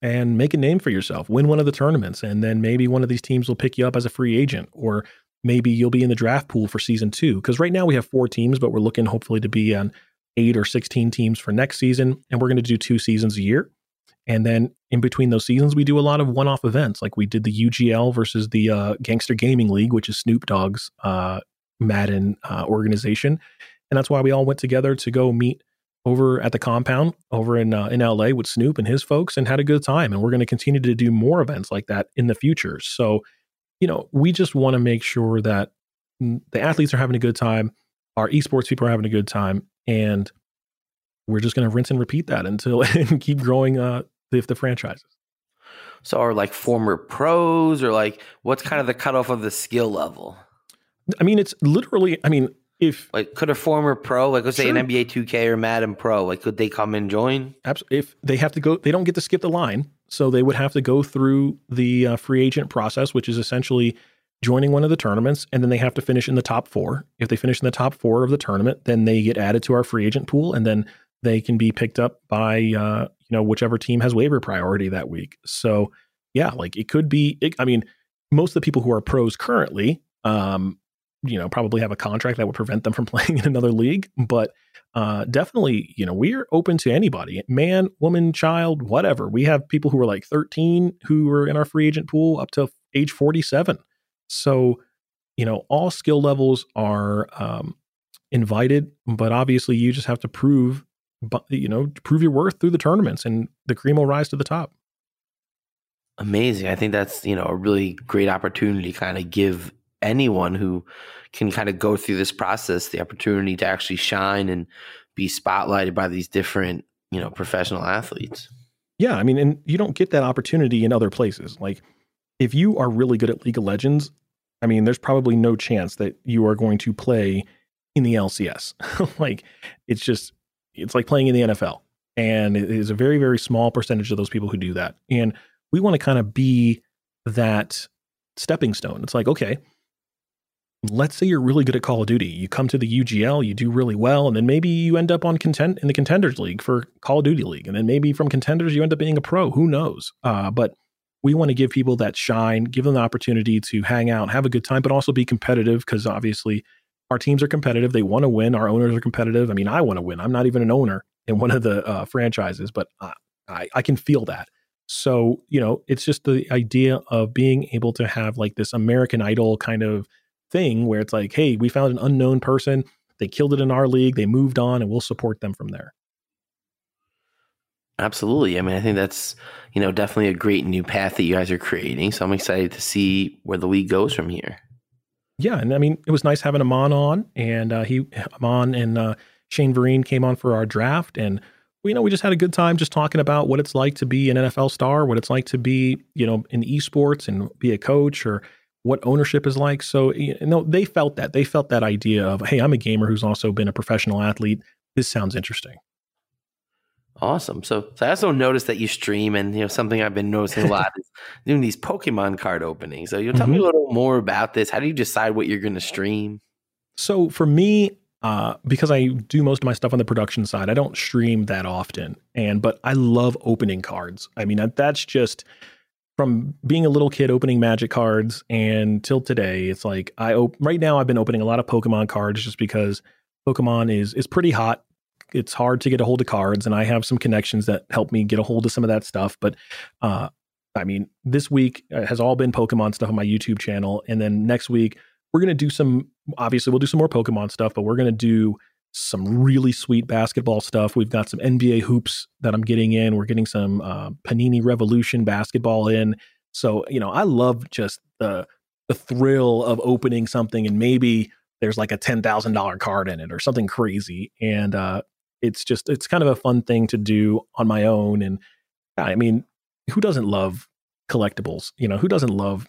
and 0.02 0.38
make 0.38 0.54
a 0.54 0.58
name 0.58 0.80
for 0.80 0.90
yourself, 0.90 1.30
win 1.30 1.48
one 1.48 1.60
of 1.60 1.66
the 1.66 1.72
tournaments, 1.72 2.24
and 2.24 2.44
then 2.44 2.60
maybe 2.60 2.88
one 2.88 3.04
of 3.04 3.10
these 3.10 3.22
teams 3.22 3.48
will 3.48 3.56
pick 3.56 3.78
you 3.78 3.86
up 3.86 3.96
as 3.96 4.06
a 4.06 4.10
free 4.10 4.36
agent, 4.36 4.68
or 4.72 5.06
maybe 5.44 5.70
you'll 5.70 5.92
be 5.92 6.02
in 6.02 6.10
the 6.10 6.16
draft 6.16 6.48
pool 6.48 6.68
for 6.68 6.80
season 6.80 7.12
two. 7.12 7.36
Because 7.36 7.60
right 7.60 7.72
now 7.72 7.86
we 7.86 7.94
have 7.94 8.06
four 8.06 8.28
teams, 8.28 8.58
but 8.58 8.72
we're 8.72 8.80
looking 8.80 9.06
hopefully 9.06 9.40
to 9.40 9.50
be 9.50 9.76
on 9.76 9.92
eight 10.38 10.58
or 10.58 10.66
16 10.66 11.12
teams 11.12 11.38
for 11.38 11.52
next 11.52 11.78
season. 11.78 12.24
And 12.32 12.42
we're 12.42 12.48
going 12.48 12.56
to 12.56 12.64
do 12.64 12.78
two 12.78 12.98
seasons 12.98 13.38
a 13.38 13.42
year. 13.42 13.70
And 14.28 14.46
then 14.46 14.74
in 14.92 15.02
between 15.02 15.30
those 15.30 15.46
seasons, 15.46 15.76
we 15.76 15.84
do 15.84 15.98
a 15.98 16.02
lot 16.02 16.22
of 16.22 16.30
one 16.30 16.48
off 16.48 16.64
events. 16.64 17.02
Like 17.02 17.18
we 17.18 17.26
did 17.26 17.44
the 17.44 17.70
UGL 17.70 18.14
versus 18.14 18.50
the 18.50 18.70
uh, 18.70 18.96
Gangster 19.02 19.34
Gaming 19.34 19.70
League, 19.70 19.94
which 19.94 20.10
is 20.10 20.18
Snoop 20.18 20.46
Dogg's 20.46 20.92
uh, 21.04 21.40
Madden 21.80 22.38
uh, 22.44 22.66
organization. 22.68 23.40
And 23.90 23.98
that's 23.98 24.10
why 24.10 24.22
we 24.22 24.32
all 24.32 24.46
went 24.46 24.60
together 24.60 24.96
to 24.96 25.12
go 25.12 25.32
meet 25.32 25.64
over 26.06 26.42
at 26.42 26.52
the 26.52 26.60
compound 26.60 27.14
over 27.32 27.58
in 27.58 27.74
uh, 27.74 27.88
in 27.88 28.00
LA 28.00 28.30
with 28.30 28.48
Snoop 28.48 28.78
and 28.78 28.88
his 28.88 29.04
folks 29.04 29.38
and 29.38 29.48
had 29.48 29.60
a 29.60 29.64
good 29.64 29.84
time. 29.84 30.14
And 30.14 30.22
we're 30.22 30.32
going 30.32 30.40
to 30.40 30.46
continue 30.46 30.80
to 30.80 30.96
do 30.96 31.12
more 31.12 31.42
events 31.42 31.72
like 31.72 31.88
that 31.88 32.08
in 32.16 32.28
the 32.28 32.36
future. 32.36 32.80
So, 32.80 33.22
you 33.80 33.88
know, 33.88 34.10
we 34.12 34.32
just 34.32 34.56
want 34.56 34.74
to 34.74 34.80
make 34.80 35.04
sure 35.04 35.42
that 35.42 35.72
the 36.20 36.62
athletes 36.62 36.94
are 36.94 36.98
having 36.98 37.16
a 37.16 37.20
good 37.20 37.36
time, 37.36 37.72
our 38.16 38.30
esports 38.30 38.68
people 38.68 38.88
are 38.88 38.92
having 38.92 39.06
a 39.06 39.10
good 39.10 39.28
time, 39.28 39.68
and 39.88 40.32
we're 41.28 41.40
just 41.40 41.56
going 41.56 41.70
to 41.70 41.74
rinse 41.74 41.92
and 41.92 42.00
repeat 42.00 42.28
that 42.28 42.46
until 42.46 42.84
and 42.96 43.20
keep 43.22 43.40
growing 43.40 43.80
uh, 43.80 44.04
the, 44.32 44.42
the 44.42 44.56
franchises. 44.56 45.06
So 46.04 46.20
are 46.20 46.34
like 46.34 46.54
former 46.54 46.98
pros 46.98 47.84
or 47.84 47.92
like 47.92 48.22
what's 48.42 48.64
kind 48.64 48.80
of 48.80 48.88
the 48.88 48.94
cutoff 48.94 49.30
of 49.30 49.42
the 49.42 49.52
skill 49.52 49.92
level? 49.92 50.38
I 51.20 51.24
mean, 51.24 51.40
it's 51.40 51.54
literally. 51.62 52.18
I 52.24 52.30
mean, 52.30 52.50
if 52.80 53.14
like 53.14 53.36
could 53.36 53.50
a 53.50 53.56
former 53.56 53.96
pro, 53.96 54.30
like 54.32 54.44
let's 54.44 54.58
say 54.58 54.70
an 54.70 54.76
NBA 54.76 55.06
2K 55.06 55.46
or 55.46 55.58
Madden 55.58 55.96
Pro, 55.96 56.26
like 56.26 56.42
could 56.42 56.58
they 56.58 56.70
come 56.70 56.96
and 56.96 57.10
join? 57.10 57.54
abs- 57.64 57.84
if 57.92 58.16
they 58.24 58.38
have 58.38 58.52
to 58.54 58.60
go, 58.60 58.78
they 58.78 58.92
don't 58.92 59.04
get 59.04 59.16
to 59.16 59.22
skip 59.22 59.42
the 59.42 59.50
line, 59.50 59.90
so 60.08 60.32
they 60.32 60.42
would 60.42 60.56
have 60.56 60.74
to 60.74 60.82
go 60.82 61.04
through 61.04 61.60
the 61.70 62.08
uh, 62.08 62.16
free 62.16 62.44
agent 62.44 62.70
process, 62.70 63.14
which 63.14 63.30
is 63.30 63.38
essentially 63.38 63.96
joining 64.44 64.72
one 64.72 64.84
of 64.84 64.90
the 64.90 64.98
tournaments, 64.98 65.46
and 65.54 65.62
then 65.62 65.70
they 65.70 65.78
have 65.78 65.94
to 65.94 66.02
finish 66.02 66.28
in 66.28 66.34
the 66.34 66.42
top 66.42 66.68
four. 66.68 67.06
If 67.20 67.30
they 67.30 67.36
finish 67.36 67.62
in 67.62 67.66
the 67.66 67.72
top 67.72 67.94
four 67.94 68.24
of 68.24 68.32
the 68.32 68.38
tournament, 68.38 68.86
then 68.86 69.06
they 69.06 69.22
get 69.22 69.38
added 69.38 69.62
to 69.64 69.74
our 69.74 69.84
free 69.84 70.08
agent 70.08 70.28
pool, 70.28 70.54
and 70.54 70.66
then 70.66 70.88
they 71.24 71.42
can 71.42 71.58
be 71.58 71.72
picked 71.72 72.00
up 72.00 72.22
by 72.28 72.56
uh, 72.58 73.08
you 73.20 73.38
know 73.38 73.44
whichever 73.44 73.78
team 73.78 74.02
has 74.02 74.16
waiver 74.16 74.40
priority 74.40 74.90
that 74.90 75.10
week. 75.10 75.38
So 75.46 75.92
yeah, 76.34 76.50
like 76.50 76.78
it 76.78 76.88
could 76.88 77.10
be. 77.10 77.38
It, 77.42 77.56
I 77.60 77.66
mean, 77.66 77.84
most 78.32 78.52
of 78.52 78.54
the 78.56 78.62
people 78.62 78.82
who 78.82 78.92
are 78.92 79.02
pros 79.02 79.36
currently, 79.36 80.02
um, 80.24 80.80
you 81.24 81.38
know, 81.38 81.50
probably 81.50 81.82
have 81.82 81.92
a 81.92 81.96
contract 81.96 82.38
that 82.38 82.48
would 82.48 82.56
prevent 82.56 82.84
them 82.84 82.94
from 82.94 83.06
playing 83.08 83.38
in 83.38 83.46
another 83.46 83.72
league, 83.72 84.10
but 84.18 84.52
uh, 84.94 85.24
definitely, 85.26 85.94
you 85.98 86.06
know, 86.06 86.14
we're 86.14 86.48
open 86.52 86.78
to 86.78 86.92
anybody, 86.92 87.42
man, 87.48 87.88
woman, 88.00 88.34
child, 88.34 88.82
whatever. 88.82 89.30
We 89.30 89.46
have 89.46 89.68
people 89.70 89.90
who 89.90 90.00
are 90.00 90.06
like 90.06 90.26
13 90.26 90.94
who 91.06 91.30
are 91.30 91.48
in 91.48 91.56
our 91.56 91.64
free 91.64 91.88
agent 91.88 92.10
pool 92.10 92.40
up 92.40 92.52
to 92.52 92.70
age 92.94 93.12
47. 93.12 93.78
So, 94.28 94.82
you 95.38 95.46
know, 95.46 95.64
all 95.70 95.92
skill 95.92 96.22
levels 96.22 96.66
are 96.76 97.28
um, 97.38 97.76
invited, 98.32 98.91
but 99.08 99.32
obviously, 99.32 99.78
you 99.78 99.93
just 99.93 100.08
have 100.08 100.20
to 100.20 100.28
prove, 100.28 100.84
you 101.49 101.67
know, 101.67 101.88
prove 102.03 102.22
your 102.22 102.32
worth 102.32 102.59
through 102.59 102.72
the 102.72 102.78
tournaments, 102.78 103.26
and 103.26 103.47
the 103.65 103.76
cream 103.76 103.95
will 103.95 104.05
rise 104.05 104.30
to 104.30 104.36
the 104.36 104.43
top. 104.43 104.74
Amazing. 106.17 106.67
I 106.67 106.76
think 106.76 106.91
that's, 106.91 107.26
you 107.26 107.36
know, 107.36 107.45
a 107.45 107.55
really 107.55 107.93
great 107.93 108.28
opportunity 108.28 108.91
to 108.91 108.99
kind 108.99 109.17
of 109.17 109.30
give 109.30 109.74
anyone 110.01 110.55
who 110.55 110.86
can 111.34 111.51
kind 111.51 111.69
of 111.69 111.80
go 111.80 111.95
through 111.95 112.17
this 112.17 112.32
process 112.32 112.89
the 112.89 112.99
opportunity 112.99 113.55
to 113.55 113.65
actually 113.65 113.95
shine 113.95 114.49
and 114.49 114.67
be 115.15 115.28
spotlighted 115.28 115.93
by 115.93 116.07
these 116.07 116.28
different, 116.28 116.86
you 117.11 117.19
know, 117.19 117.30
professional 117.30 117.84
athletes. 117.84 118.49
Yeah, 118.97 119.15
I 119.15 119.24
mean, 119.24 119.38
and 119.38 119.59
you 119.65 119.78
don't 119.78 119.95
get 119.95 120.11
that 120.11 120.24
opportunity 120.24 120.86
in 120.86 120.93
other 120.93 121.09
places. 121.09 121.59
Like, 121.59 121.82
if 122.39 122.53
you 122.53 122.78
are 122.78 122.89
really 122.89 123.17
good 123.17 123.30
at 123.30 123.45
League 123.45 123.57
of 123.57 123.63
Legends, 123.63 124.11
I 124.61 124.67
mean, 124.67 124.84
there's 124.84 124.99
probably 124.99 125.36
no 125.36 125.55
chance 125.55 125.95
that 125.95 126.17
you 126.24 126.45
are 126.45 126.55
going 126.55 126.78
to 126.80 126.93
play 126.93 127.43
in 127.95 128.03
the 128.03 128.15
LCS. 128.15 128.74
like 129.19 129.43
it's 129.88 130.01
just 130.01 130.34
it's 130.74 130.95
like 130.95 131.07
playing 131.07 131.28
in 131.28 131.36
the 131.36 131.41
NFL. 131.53 131.82
And 132.17 132.57
it 132.57 132.69
is 132.69 132.89
a 132.89 132.95
very, 132.95 133.17
very 133.17 133.39
small 133.39 133.72
percentage 133.72 134.11
of 134.11 134.17
those 134.17 134.30
people 134.30 134.49
who 134.49 134.57
do 134.57 134.74
that. 134.74 134.95
And 135.09 135.34
we 135.72 135.80
want 135.80 135.93
to 135.93 135.99
kind 135.99 136.19
of 136.19 136.34
be 136.34 136.82
that 137.26 137.88
stepping 138.38 138.74
stone. 138.74 139.01
It's 139.03 139.13
like, 139.13 139.28
okay, 139.28 139.57
let's 140.89 141.15
say 141.15 141.26
you're 141.26 141.41
really 141.41 141.63
good 141.63 141.76
at 141.76 141.84
Call 141.84 142.01
of 142.01 142.07
Duty. 142.07 142.26
You 142.26 142.47
come 142.47 142.67
to 142.67 142.78
the 142.78 143.03
UGL, 143.03 143.45
you 143.45 143.53
do 143.53 143.69
really 143.69 143.95
well, 143.95 144.28
and 144.28 144.36
then 144.36 144.45
maybe 144.45 144.67
you 144.67 144.97
end 144.97 145.11
up 145.11 145.24
on 145.24 145.38
content 145.38 145.80
in 145.82 145.88
the 145.88 145.93
contenders 145.93 146.39
league 146.39 146.61
for 146.61 146.86
Call 147.01 147.19
of 147.19 147.26
Duty 147.26 147.43
League. 147.43 147.67
And 147.67 147.78
then 147.78 147.86
maybe 147.86 148.13
from 148.13 148.30
contenders 148.30 148.76
you 148.76 148.84
end 148.84 148.93
up 148.93 148.99
being 148.99 149.17
a 149.17 149.22
pro. 149.22 149.51
Who 149.51 149.67
knows? 149.67 150.11
Uh, 150.24 150.49
but 150.51 150.74
we 151.24 151.34
want 151.34 151.49
to 151.49 151.55
give 151.55 151.69
people 151.69 151.95
that 151.97 152.17
shine, 152.17 152.63
give 152.63 152.86
them 152.86 152.95
the 152.95 152.99
opportunity 152.99 153.61
to 153.61 153.84
hang 153.84 154.09
out, 154.09 154.32
have 154.32 154.45
a 154.45 154.49
good 154.49 154.63
time, 154.63 154.82
but 154.82 154.91
also 154.91 155.11
be 155.11 155.26
competitive 155.26 155.82
because 155.86 156.07
obviously 156.07 156.63
our 157.12 157.20
teams 157.20 157.43
are 157.43 157.47
competitive. 157.47 157.91
They 157.91 158.03
want 158.03 158.24
to 158.24 158.30
win. 158.30 158.55
Our 158.55 158.70
owners 158.70 158.95
are 158.95 159.01
competitive. 159.01 159.51
I 159.51 159.53
mean, 159.53 159.68
I 159.68 159.82
want 159.82 159.97
to 159.97 160.01
win. 160.01 160.22
I'm 160.22 160.32
not 160.32 160.45
even 160.45 160.62
an 160.62 160.72
owner 160.72 161.03
in 161.28 161.39
one 161.39 161.51
of 161.51 161.62
the 161.62 161.86
uh, 161.86 162.05
franchises, 162.05 162.72
but 162.72 162.88
I, 163.49 163.68
I 163.76 163.82
can 163.82 163.97
feel 163.97 164.24
that. 164.26 164.47
So, 164.88 165.43
you 165.49 165.59
know, 165.59 165.84
it's 165.89 166.05
just 166.05 166.24
the 166.24 166.49
idea 166.51 167.01
of 167.09 167.34
being 167.34 167.68
able 167.74 167.91
to 167.93 168.07
have 168.07 168.38
like 168.38 168.55
this 168.55 168.72
American 168.72 169.22
Idol 169.22 169.57
kind 169.57 169.84
of 169.84 170.07
thing 170.51 170.88
where 170.88 171.01
it's 171.01 171.12
like, 171.12 171.34
hey, 171.34 171.57
we 171.57 171.68
found 171.68 171.91
an 171.91 171.99
unknown 172.03 172.39
person. 172.39 172.86
They 173.20 173.28
killed 173.28 173.53
it 173.53 173.59
in 173.59 173.72
our 173.72 173.89
league. 173.89 174.16
They 174.16 174.26
moved 174.26 174.57
on 174.57 174.82
and 174.82 174.89
we'll 174.89 175.01
support 175.01 175.41
them 175.41 175.53
from 175.53 175.68
there. 175.68 175.93
Absolutely. 177.99 178.57
I 178.57 178.62
mean, 178.62 178.76
I 178.76 178.80
think 178.80 178.95
that's, 178.95 179.36
you 179.74 179.82
know, 179.82 179.91
definitely 179.91 180.30
a 180.30 180.34
great 180.34 180.66
new 180.66 180.82
path 180.82 181.18
that 181.18 181.24
you 181.24 181.36
guys 181.36 181.51
are 181.51 181.57
creating. 181.57 182.14
So 182.14 182.24
I'm 182.24 182.32
excited 182.32 182.72
to 182.72 182.82
see 182.82 183.41
where 183.43 183.57
the 183.57 183.68
league 183.68 183.89
goes 183.89 184.14
from 184.14 184.30
here. 184.30 184.59
Yeah. 185.44 185.58
And 185.58 185.74
I 185.74 185.78
mean, 185.78 185.98
it 186.08 186.12
was 186.12 186.24
nice 186.24 186.42
having 186.42 186.62
Amon 186.62 186.94
on 186.94 187.26
and 187.36 187.74
uh, 187.74 187.84
he, 187.84 188.06
Amon 188.36 188.76
and 188.76 188.98
uh, 188.98 189.16
Shane 189.50 189.74
Vereen 189.74 190.06
came 190.06 190.24
on 190.24 190.36
for 190.36 190.56
our 190.56 190.66
draft. 190.66 191.18
And, 191.18 191.42
you 191.84 191.94
know, 191.94 192.02
we 192.02 192.10
just 192.10 192.24
had 192.24 192.32
a 192.32 192.36
good 192.36 192.54
time 192.54 192.78
just 192.78 192.92
talking 192.92 193.20
about 193.20 193.48
what 193.48 193.60
it's 193.60 193.74
like 193.74 193.96
to 193.96 194.06
be 194.06 194.30
an 194.30 194.38
NFL 194.38 194.72
star, 194.72 195.06
what 195.06 195.18
it's 195.18 195.30
like 195.30 195.46
to 195.46 195.58
be, 195.58 195.98
you 196.14 196.26
know, 196.26 196.44
in 196.52 196.62
esports 196.64 197.28
and 197.28 197.50
be 197.60 197.72
a 197.72 197.78
coach 197.78 198.26
or, 198.26 198.42
what 198.84 199.00
ownership 199.04 199.46
is 199.46 199.58
like. 199.58 199.84
So, 199.84 200.14
you 200.14 200.36
know, 200.42 200.64
they 200.64 200.86
felt 200.86 201.16
that. 201.16 201.34
They 201.34 201.44
felt 201.44 201.70
that 201.70 201.84
idea 201.84 202.26
of, 202.26 202.42
hey, 202.48 202.60
I'm 202.60 202.74
a 202.74 202.78
gamer 202.78 203.08
who's 203.08 203.24
also 203.24 203.52
been 203.52 203.68
a 203.68 203.74
professional 203.74 204.22
athlete. 204.22 204.62
This 204.96 205.08
sounds 205.08 205.36
interesting. 205.36 205.76
Awesome. 207.22 207.61
So, 207.61 207.88
so 207.95 208.05
I 208.05 208.09
also 208.09 208.32
noticed 208.32 208.67
that 208.67 208.78
you 208.78 208.88
stream, 208.88 209.36
and 209.36 209.53
you 209.53 209.61
know 209.61 209.67
something 209.67 210.01
I've 210.01 210.15
been 210.15 210.32
noticing 210.32 210.65
a 210.65 210.67
lot 210.67 210.91
is 210.97 211.09
doing 211.45 211.61
these 211.61 211.78
Pokemon 211.78 212.39
card 212.39 212.63
openings. 212.63 213.11
So, 213.11 213.19
you'll 213.19 213.34
tell 213.34 213.45
mm-hmm. 213.45 213.53
me 213.53 213.59
a 213.59 213.63
little 213.63 213.88
more 213.91 214.17
about 214.17 214.55
this. 214.55 214.69
How 214.69 214.80
do 214.80 214.88
you 214.88 214.93
decide 214.93 215.32
what 215.32 215.47
you're 215.47 215.59
going 215.59 215.76
to 215.76 215.82
stream? 215.82 216.41
So, 216.97 217.30
for 217.30 217.45
me, 217.45 217.91
uh, 218.24 218.55
because 218.65 218.89
I 218.89 219.07
do 219.07 219.43
most 219.43 219.63
of 219.63 219.65
my 219.65 219.74
stuff 219.74 219.93
on 219.93 219.99
the 219.99 220.05
production 220.05 220.45
side, 220.45 220.69
I 220.69 220.74
don't 220.74 220.97
stream 220.97 221.45
that 221.45 221.65
often. 221.65 222.15
And 222.34 222.61
but 222.61 222.80
I 222.84 222.93
love 222.93 223.38
opening 223.41 223.82
cards. 223.82 224.28
I 224.36 224.45
mean, 224.45 224.59
that's 224.76 225.05
just 225.05 225.45
from 226.17 226.53
being 226.65 226.86
a 226.86 226.89
little 226.89 227.09
kid 227.09 227.32
opening 227.32 227.59
magic 227.59 227.89
cards 227.89 228.43
and 228.49 229.03
till 229.03 229.22
today 229.22 229.69
it's 229.69 229.86
like 229.86 230.11
i 230.17 230.34
op- 230.34 230.55
right 230.59 230.80
now 230.80 230.99
i've 230.99 231.07
been 231.07 231.17
opening 231.17 231.41
a 231.41 231.45
lot 231.45 231.57
of 231.57 231.65
pokemon 231.65 232.07
cards 232.07 232.43
just 232.43 232.57
because 232.57 233.01
pokemon 233.47 233.91
is 233.91 234.13
is 234.13 234.28
pretty 234.28 234.51
hot 234.51 234.84
it's 235.34 235.54
hard 235.54 235.82
to 235.82 235.90
get 235.90 236.02
a 236.02 236.06
hold 236.06 236.22
of 236.22 236.28
cards 236.28 236.66
and 236.66 236.76
i 236.76 236.84
have 236.84 237.06
some 237.06 237.18
connections 237.18 237.66
that 237.66 237.84
help 237.90 238.12
me 238.12 238.24
get 238.24 238.40
a 238.40 238.44
hold 238.44 238.66
of 238.66 238.72
some 238.72 238.84
of 238.84 238.88
that 238.88 239.04
stuff 239.04 239.38
but 239.40 239.56
uh 240.02 240.30
i 240.76 240.84
mean 240.84 241.10
this 241.24 241.50
week 241.50 241.84
uh, 241.94 242.06
has 242.06 242.20
all 242.20 242.36
been 242.36 242.52
pokemon 242.52 242.94
stuff 242.94 243.10
on 243.10 243.16
my 243.16 243.26
youtube 243.26 243.60
channel 243.60 244.04
and 244.08 244.22
then 244.22 244.46
next 244.46 244.70
week 244.70 244.98
we're 245.34 245.42
to 245.48 245.54
do 245.54 245.70
some 245.70 246.08
obviously 246.38 246.72
we'll 246.72 246.80
do 246.80 246.88
some 246.88 246.98
more 246.98 247.10
pokemon 247.10 247.52
stuff 247.52 247.74
but 247.74 247.84
we're 247.84 247.96
to 248.06 248.12
do 248.12 248.56
some 248.94 249.42
really 249.42 249.72
sweet 249.72 250.06
basketball 250.06 250.62
stuff. 250.62 250.96
We've 250.96 251.10
got 251.10 251.30
some 251.30 251.40
NBA 251.40 251.82
hoops 251.82 252.28
that 252.42 252.54
I'm 252.54 252.62
getting 252.62 252.94
in. 252.94 253.16
We're 253.16 253.26
getting 253.26 253.46
some 253.46 253.82
uh, 253.82 254.12
Panini 254.28 254.64
Revolution 254.64 255.24
basketball 255.24 255.88
in. 255.88 256.16
So 256.52 256.84
you 256.90 257.00
know, 257.00 257.10
I 257.10 257.24
love 257.24 257.70
just 257.70 258.00
the 258.20 258.48
the 258.88 258.94
thrill 258.94 259.64
of 259.64 259.80
opening 259.84 260.28
something 260.28 260.68
and 260.68 260.78
maybe 260.78 261.32
there's 261.62 261.78
like 261.78 261.92
a 261.92 261.98
ten 261.98 262.22
thousand 262.22 262.54
dollar 262.54 262.78
card 262.78 263.08
in 263.08 263.20
it 263.20 263.32
or 263.32 263.40
something 263.40 263.68
crazy, 263.68 264.32
and 264.42 264.76
uh, 264.76 265.04
it's 265.42 265.64
just 265.64 265.89
it's 265.89 266.08
kind 266.08 266.24
of 266.24 266.30
a 266.30 266.36
fun 266.36 266.62
thing 266.62 266.88
to 266.88 266.98
do 266.98 267.42
on 267.56 267.68
my 267.68 267.86
own. 267.86 268.22
And 268.22 268.39
I 268.98 269.16
mean, 269.16 269.44
who 269.92 270.02
doesn't 270.02 270.26
love 270.26 270.68
collectibles? 271.10 271.72
You 271.78 271.88
know, 271.88 271.98
who 271.98 272.08
doesn't 272.08 272.30
love 272.30 272.68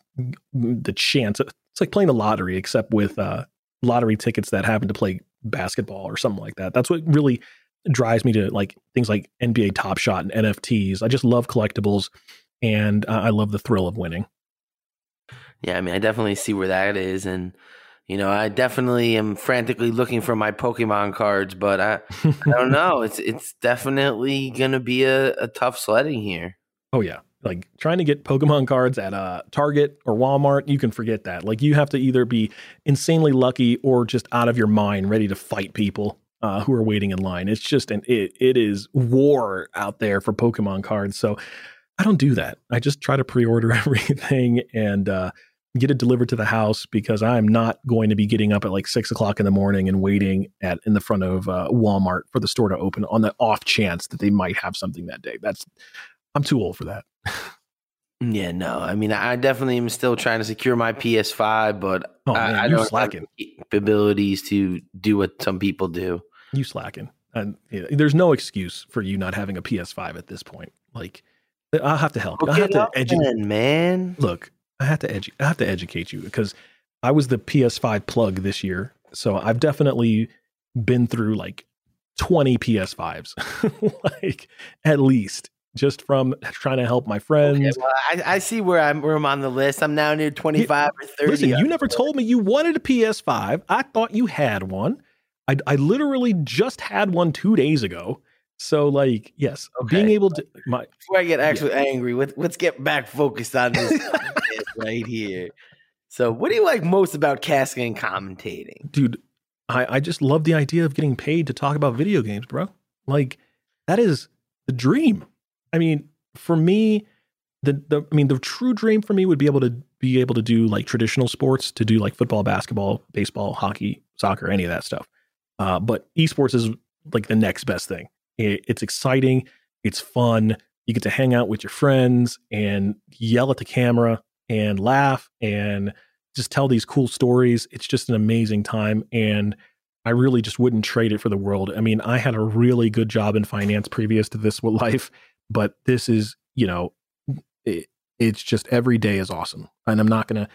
the 0.53 0.93
chance? 0.93 1.41
It's 1.41 1.81
like 1.81 1.93
playing 1.93 2.09
the 2.09 2.15
lottery, 2.15 2.57
except 2.57 2.93
with 2.93 3.19
uh, 3.19 3.45
lottery 3.83 4.17
tickets 4.17 4.51
that 4.51 4.65
happen 4.65 4.89
to 4.89 4.95
play 4.95 5.21
basketball 5.45 6.05
or 6.05 6.17
something 6.17 6.43
like 6.43 6.57
that. 6.57 6.75
That's 6.75 6.91
what 6.91 7.03
really 7.07 7.41
drives 7.91 8.25
me 8.25 8.33
to 8.33 8.51
like 8.51 8.77
things 8.95 9.09
like 9.09 9.29
NBA 9.43 9.75
Top 9.75 9.99
Shot 9.99 10.25
and 10.25 10.33
NFTs. 10.33 11.03
I 11.03 11.09
just 11.09 11.25
love 11.25 11.49
collectibles 11.49 12.11
and 12.63 13.05
uh, 13.09 13.21
I 13.25 13.31
love 13.31 13.51
the 13.51 13.59
thrill 13.59 13.89
of 13.89 13.97
winning. 13.97 14.27
Yeah, 15.63 15.79
I 15.79 15.81
mean, 15.81 15.95
I 15.95 15.99
definitely 15.99 16.35
see 16.35 16.55
where 16.55 16.69
that 16.69 16.97
is 16.97 17.27
and 17.27 17.57
you 18.09 18.17
know, 18.17 18.31
I 18.31 18.49
definitely 18.49 19.17
am 19.17 19.37
frantically 19.37 19.91
looking 19.91 20.21
for 20.21 20.37
my 20.37 20.51
Pokemon 20.53 21.15
cards, 21.15 21.55
but 21.55 21.81
I, 21.81 22.01
I 22.25 22.51
don't 22.51 22.71
know. 22.73 23.03
It's 23.03 23.19
it's 23.19 23.55
definitely 23.61 24.51
gonna 24.51 24.81
be 24.81 25.05
a, 25.05 25.33
a 25.35 25.49
tough 25.49 25.79
sledding 25.79 26.23
here. 26.23 26.59
Oh 26.93 27.01
yeah, 27.01 27.21
like 27.43 27.69
trying 27.79 27.99
to 27.99 28.05
get 28.05 28.25
Pokemon 28.25 28.67
cards 28.67 28.99
at 28.99 29.13
a 29.13 29.17
uh, 29.17 29.43
Target 29.51 29.99
or 30.05 30.15
Walmart, 30.15 30.69
you 30.69 30.79
can 30.79 30.91
forget 30.91 31.25
that. 31.25 31.45
Like 31.45 31.63
you 31.63 31.75
have 31.75 31.91
to 31.91 31.99
either 31.99 32.25
be 32.25 32.51
insanely 32.85 33.33
lucky 33.33 33.77
or 33.79 34.05
just 34.05 34.29
out 34.33 34.49
of 34.49 34.59
your 34.59 34.67
mind, 34.67 35.09
ready 35.11 35.29
to 35.29 35.35
fight 35.35 35.75
people 35.75 36.19
uh, 36.43 36.63
who 36.65 36.73
are 36.73 36.83
waiting 36.83 37.11
in 37.11 37.19
line. 37.19 37.49
It's 37.49 37.61
just 37.61 37.91
an 37.91 38.03
it 38.07 38.37
it 38.41 38.57
is 38.57 38.89
war 38.93 39.69
out 39.75 39.99
there 40.01 40.21
for 40.21 40.33
Pokemon 40.33 40.83
cards. 40.83 41.19
So 41.19 41.37
I 41.99 42.05
don't 42.05 42.19
do 42.19 42.35
that. 42.35 42.59
I 42.71 42.81
just 42.81 43.01
try 43.01 43.17
to 43.17 43.25
pre-order 43.25 43.73
everything 43.73 44.63
and 44.75 45.09
uh, 45.09 45.31
get 45.79 45.91
it 45.91 45.99
delivered 45.99 46.29
to 46.29 46.37
the 46.37 46.45
house 46.45 46.85
because 46.87 47.23
I'm 47.23 47.49
not 47.49 47.79
going 47.87 48.11
to 48.11 48.17
be 48.17 48.27
getting 48.27 48.53
up 48.53 48.65
at 48.65 48.73
like 48.73 48.87
six 48.87 49.11
o'clock 49.11 49.41
in 49.41 49.45
the 49.45 49.51
morning 49.51 49.89
and 49.89 50.03
waiting 50.03 50.49
at 50.61 50.79
in 50.85 50.93
the 50.93 51.01
front 51.01 51.23
of 51.23 51.49
uh, 51.49 51.69
Walmart 51.71 52.23
for 52.31 52.41
the 52.41 52.49
store 52.49 52.69
to 52.69 52.77
open 52.77 53.05
on 53.07 53.23
the 53.23 53.35
off 53.39 53.65
chance 53.65 54.07
that 54.09 54.21
they 54.21 54.31
might 54.31 54.57
have 54.59 54.77
something 54.77 55.07
that 55.07 55.23
day. 55.23 55.39
That's 55.41 55.65
I'm 56.35 56.43
too 56.43 56.61
old 56.61 56.77
for 56.77 56.85
that. 56.85 57.05
yeah, 58.21 58.53
no. 58.53 58.79
I 58.79 58.95
mean, 58.95 59.13
I 59.13 59.37
definitely 59.37 59.79
am 59.79 59.89
still 59.89 60.17
trying 60.17 60.41
to 60.41 60.45
secure 60.45 60.77
my 60.77 60.93
PS5, 60.93 61.81
but 61.81 62.21
oh, 62.27 62.35
man, 62.35 62.55
I, 62.55 62.65
I 62.65 62.69
don't 62.69 62.87
slacking. 62.87 63.27
have 63.39 63.83
abilities 63.83 64.43
to 64.51 64.81
do 64.99 65.17
what 65.17 65.41
some 65.43 65.59
people 65.59 65.89
do. 65.89 66.21
You 66.53 66.65
slacking, 66.65 67.11
and 67.35 67.57
yeah, 67.71 67.87
there's 67.91 68.15
no 68.15 68.33
excuse 68.33 68.87
for 68.91 69.01
you 69.01 69.17
not 69.17 69.35
having 69.35 69.57
a 69.57 69.63
PS5 69.63 70.17
at 70.17 70.27
this 70.27 70.43
point. 70.43 70.73
Like, 70.95 71.23
I'll 71.83 71.97
have 71.97 72.13
to 72.13 72.21
help. 72.21 72.47
I 72.47 72.59
have 72.59 72.71
to 72.71 72.91
educate, 72.95 73.37
man. 73.39 74.17
Look, 74.19 74.53
I 74.83 74.87
have 74.87 74.99
to 75.01 75.09
edu- 75.09 75.33
I 75.41 75.49
have 75.49 75.57
to 75.59 75.69
educate 75.69 76.13
you 76.13 76.21
because 76.21 76.55
I 77.03 77.11
was 77.11 77.29
the 77.29 77.39
PS5 77.39 78.07
plug 78.07 78.37
this 78.37 78.63
year, 78.63 78.93
so 79.13 79.37
I've 79.37 79.61
definitely 79.61 80.29
been 80.85 81.07
through 81.07 81.35
like 81.35 81.67
20 82.19 82.59
PS5s, 82.59 83.35
like 84.23 84.49
at 84.85 85.01
least 85.01 85.51
just 85.75 86.03
from 86.03 86.35
trying 86.43 86.79
to 86.79 86.87
help 86.87 87.07
my 87.07 87.19
friends. 87.19 87.59
Okay, 87.59 87.73
well, 87.79 87.93
I, 88.11 88.35
I, 88.35 88.39
see 88.39 88.61
where 88.61 88.79
I'm 88.79 89.01
where 89.01 89.17
I'm 89.17 89.25
on 89.25 89.41
the 89.41 89.49
list. 89.49 89.83
I'm 89.83 89.95
now 89.95 90.15
near 90.15 90.31
25 90.31 90.91
or 90.91 91.07
30. 91.07 91.31
Listen, 91.31 91.49
you 91.49 91.67
never 91.67 91.89
told 91.89 92.17
me 92.17 92.23
you 92.25 92.39
wanted 92.39 92.77
a 92.77 92.81
PS5. 92.81 93.63
I 93.69 93.83
thought 93.83 94.15
you 94.15 94.27
had 94.27 94.65
one. 94.71 95.03
I, 95.49 95.57
I 95.67 95.77
literally 95.77 96.35
just 96.35 96.81
had 96.81 97.13
one 97.13 97.33
two 97.33 97.57
days 97.57 97.83
ago. 97.83 98.21
So, 98.63 98.89
like, 98.89 99.33
yes, 99.37 99.69
okay. 99.83 99.97
being 99.97 100.11
able 100.11 100.31
to. 100.31 100.47
My, 100.67 100.87
Before 101.01 101.19
I 101.19 101.25
get 101.25 101.41
actually 101.41 101.73
yeah. 101.73 101.85
angry, 101.89 102.15
let, 102.15 102.39
let's 102.39 102.57
get 102.57 102.83
back 102.83 103.09
focused 103.09 103.57
on 103.57 103.73
this 103.73 104.01
right 104.77 105.05
here. 105.05 105.49
So, 106.09 106.31
what 106.31 106.49
do 106.49 106.55
you 106.55 106.65
like 106.65 106.85
most 106.85 107.17
about 107.17 107.43
casting 107.43 107.85
and 107.89 107.97
commentating? 107.97 108.91
Dude, 108.93 109.21
I, 109.69 109.97
I 109.97 110.01
just 110.01 110.23
love 110.23 110.45
the 110.45 110.55
idea 110.55 110.85
of 110.85 110.95
getting 110.95 111.17
paid 111.17 111.49
to 111.49 111.53
talk 111.53 111.75
about 111.75 111.95
video 111.95 112.23
games, 112.23 112.47
bro. 112.47 112.69
Like, 113.07 113.37
that 113.89 113.99
is 113.99 114.29
the 114.69 114.73
dream. 114.73 115.25
I 115.73 115.79
mean, 115.79 116.09
for 116.37 116.55
me, 116.55 117.05
the, 117.65 117.83
the 117.89 118.07
I 118.13 118.15
mean, 118.15 118.29
the 118.29 118.39
true 118.39 118.75
dream 118.75 119.03
for 119.03 119.13
me 119.13 119.27
would 119.27 119.39
be 119.39 119.47
able 119.47 119.61
to 119.61 119.75
be 119.99 120.21
able 120.21 120.37
to 120.37 120.43
do 120.43 120.69
like 120.69 120.87
traditional 120.87 121.27
sports, 121.27 121.73
to 121.73 121.85
do 121.85 121.99
like 121.99 122.15
football, 122.15 122.45
basketball, 122.45 123.05
baseball, 123.13 123.55
hockey, 123.55 124.03
soccer, 124.17 124.49
any 124.49 124.63
of 124.63 124.71
that 124.71 124.85
stuff. 124.85 125.09
Uh, 125.59 125.81
but 125.81 126.09
esports 126.17 126.55
is 126.55 126.71
like 127.13 127.27
the 127.27 127.35
next 127.35 127.65
best 127.65 127.89
thing. 127.89 128.09
It, 128.43 128.65
it's 128.69 128.83
exciting, 128.83 129.49
it's 129.85 130.01
fun. 130.01 130.57
You 130.87 130.95
get 130.95 131.03
to 131.05 131.11
hang 131.11 131.33
out 131.33 131.49
with 131.49 131.63
your 131.63 131.71
friends 131.71 132.39
and 132.51 132.97
yell 133.09 133.51
at 133.51 133.57
the 133.57 133.65
camera 133.65 134.23
and 134.49 134.81
laugh 134.81 135.31
and 135.41 135.93
just 136.35 136.51
tell 136.51 136.67
these 136.67 136.85
cool 136.85 137.07
stories. 137.09 137.69
It's 137.71 137.87
just 137.87 138.09
an 138.09 138.15
amazing 138.15 138.65
time. 138.65 139.05
And 139.13 139.55
I 140.05 140.11
really 140.11 140.43
just 140.43 140.59
wouldn't 140.59 140.85
trade 140.85 141.13
it 141.13 141.19
for 141.19 141.29
the 141.29 141.37
world. 141.37 141.73
I 141.77 141.81
mean, 141.81 142.01
I 142.01 142.19
had 142.19 142.35
a 142.35 142.41
really 142.41 142.91
good 142.91 143.09
job 143.09 143.37
in 143.37 143.45
finance 143.45 143.87
previous 143.87 144.29
to 144.31 144.39
this 144.39 144.63
life 144.65 145.11
but 145.53 145.75
this 145.85 146.09
is 146.09 146.37
you 146.55 146.67
know 146.67 146.93
it, 147.65 147.87
it's 148.19 148.43
just 148.43 148.67
every 148.69 148.99
day 148.99 149.19
is 149.19 149.31
awesome 149.31 149.69
and 149.87 150.01
i'm 150.01 150.09
not 150.09 150.27
gonna 150.27 150.49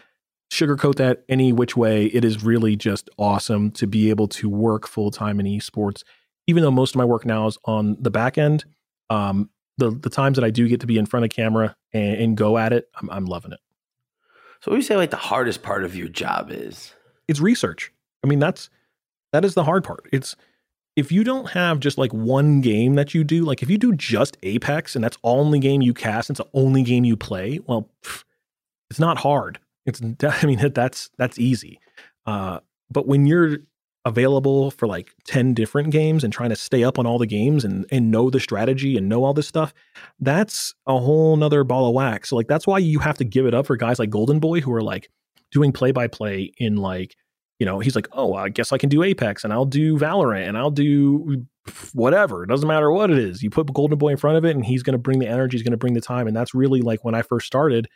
sugarcoat 0.50 0.96
that 0.96 1.24
any 1.28 1.52
which 1.52 1.76
way. 1.76 2.06
It 2.06 2.24
is 2.24 2.42
really 2.42 2.76
just 2.76 3.10
awesome 3.18 3.70
to 3.72 3.86
be 3.86 4.10
able 4.10 4.28
to 4.28 4.48
work 4.48 4.86
full 4.86 5.10
time 5.10 5.40
in 5.40 5.46
esports. 5.46 6.02
Even 6.48 6.64
though 6.64 6.72
most 6.72 6.96
of 6.96 6.96
my 6.96 7.04
work 7.04 7.24
now 7.24 7.46
is 7.46 7.56
on 7.64 7.96
the 8.00 8.10
back 8.10 8.36
end, 8.36 8.64
um, 9.10 9.50
the 9.76 9.90
the 9.90 10.10
times 10.10 10.36
that 10.36 10.44
I 10.44 10.50
do 10.50 10.66
get 10.66 10.80
to 10.80 10.86
be 10.86 10.98
in 10.98 11.06
front 11.06 11.24
of 11.24 11.30
camera 11.30 11.76
and, 11.92 12.16
and 12.16 12.36
go 12.36 12.58
at 12.58 12.72
it, 12.72 12.88
I'm, 13.00 13.08
I'm 13.10 13.24
loving 13.26 13.52
it. 13.52 13.60
So, 14.60 14.70
what 14.70 14.74
do 14.74 14.78
you 14.78 14.82
say 14.82 14.96
like 14.96 15.10
the 15.10 15.16
hardest 15.16 15.62
part 15.62 15.84
of 15.84 15.94
your 15.94 16.08
job 16.08 16.50
is? 16.50 16.92
It's 17.28 17.38
research. 17.38 17.92
I 18.24 18.26
mean, 18.26 18.40
that's 18.40 18.70
that 19.32 19.44
is 19.44 19.54
the 19.54 19.64
hard 19.64 19.84
part. 19.84 20.08
It's 20.12 20.34
if 20.96 21.12
you 21.12 21.22
don't 21.22 21.50
have 21.50 21.78
just 21.78 21.96
like 21.96 22.12
one 22.12 22.60
game 22.60 22.94
that 22.94 23.14
you 23.14 23.22
do, 23.22 23.44
like 23.44 23.62
if 23.62 23.70
you 23.70 23.78
do 23.78 23.94
just 23.94 24.36
Apex 24.42 24.96
and 24.96 25.04
that's 25.04 25.16
only 25.22 25.60
game 25.60 25.80
you 25.80 25.94
cast, 25.94 26.28
it's 26.28 26.38
the 26.38 26.48
only 26.54 26.82
game 26.82 27.04
you 27.04 27.16
play. 27.16 27.60
Well, 27.66 27.88
pff, 28.02 28.24
it's 28.90 28.98
not 28.98 29.18
hard. 29.18 29.60
It's 29.86 30.02
I 30.22 30.44
mean 30.44 30.72
that's 30.74 31.10
that's 31.16 31.38
easy. 31.38 31.78
Uh, 32.26 32.60
but 32.90 33.06
when 33.06 33.26
you're 33.26 33.58
available 34.04 34.70
for 34.70 34.86
like 34.86 35.12
10 35.24 35.54
different 35.54 35.90
games 35.90 36.24
and 36.24 36.32
trying 36.32 36.50
to 36.50 36.56
stay 36.56 36.84
up 36.84 36.98
on 36.98 37.06
all 37.06 37.18
the 37.18 37.26
games 37.26 37.64
and 37.64 37.84
and 37.90 38.10
know 38.10 38.30
the 38.30 38.40
strategy 38.40 38.96
and 38.96 39.08
know 39.08 39.24
all 39.24 39.34
this 39.34 39.46
stuff 39.48 39.74
that's 40.20 40.74
a 40.86 40.98
whole 40.98 41.36
nother 41.36 41.64
ball 41.64 41.88
of 41.88 41.94
wax. 41.94 42.30
So 42.30 42.36
like 42.36 42.48
that's 42.48 42.66
why 42.66 42.78
you 42.78 43.00
have 43.00 43.18
to 43.18 43.24
give 43.24 43.46
it 43.46 43.54
up 43.54 43.66
for 43.66 43.76
guys 43.76 43.98
like 43.98 44.10
golden 44.10 44.40
boy 44.40 44.60
who 44.60 44.72
are 44.72 44.82
like 44.82 45.10
doing 45.50 45.72
play 45.72 45.92
by 45.92 46.06
play 46.06 46.52
in 46.58 46.76
like 46.76 47.16
you 47.58 47.66
know 47.66 47.80
he's 47.80 47.96
like 47.96 48.08
oh 48.12 48.34
i 48.34 48.48
guess 48.48 48.72
i 48.72 48.78
can 48.78 48.88
do 48.88 49.02
apex 49.02 49.42
and 49.42 49.52
i'll 49.52 49.64
do 49.64 49.98
valorant 49.98 50.46
and 50.46 50.56
i'll 50.56 50.70
do 50.70 51.44
whatever 51.92 52.44
it 52.44 52.48
doesn't 52.48 52.68
matter 52.68 52.90
what 52.90 53.10
it 53.10 53.18
is. 53.18 53.42
You 53.42 53.50
put 53.50 53.72
golden 53.74 53.98
boy 53.98 54.08
in 54.08 54.16
front 54.16 54.38
of 54.38 54.44
it 54.44 54.56
and 54.56 54.64
he's 54.64 54.82
going 54.82 54.94
to 54.94 54.98
bring 54.98 55.18
the 55.18 55.28
energy 55.28 55.56
he's 55.56 55.62
going 55.62 55.72
to 55.72 55.78
bring 55.78 55.94
the 55.94 56.00
time 56.00 56.26
and 56.26 56.36
that's 56.36 56.54
really 56.54 56.80
like 56.80 57.04
when 57.04 57.14
i 57.14 57.22
first 57.22 57.46
started 57.46 57.88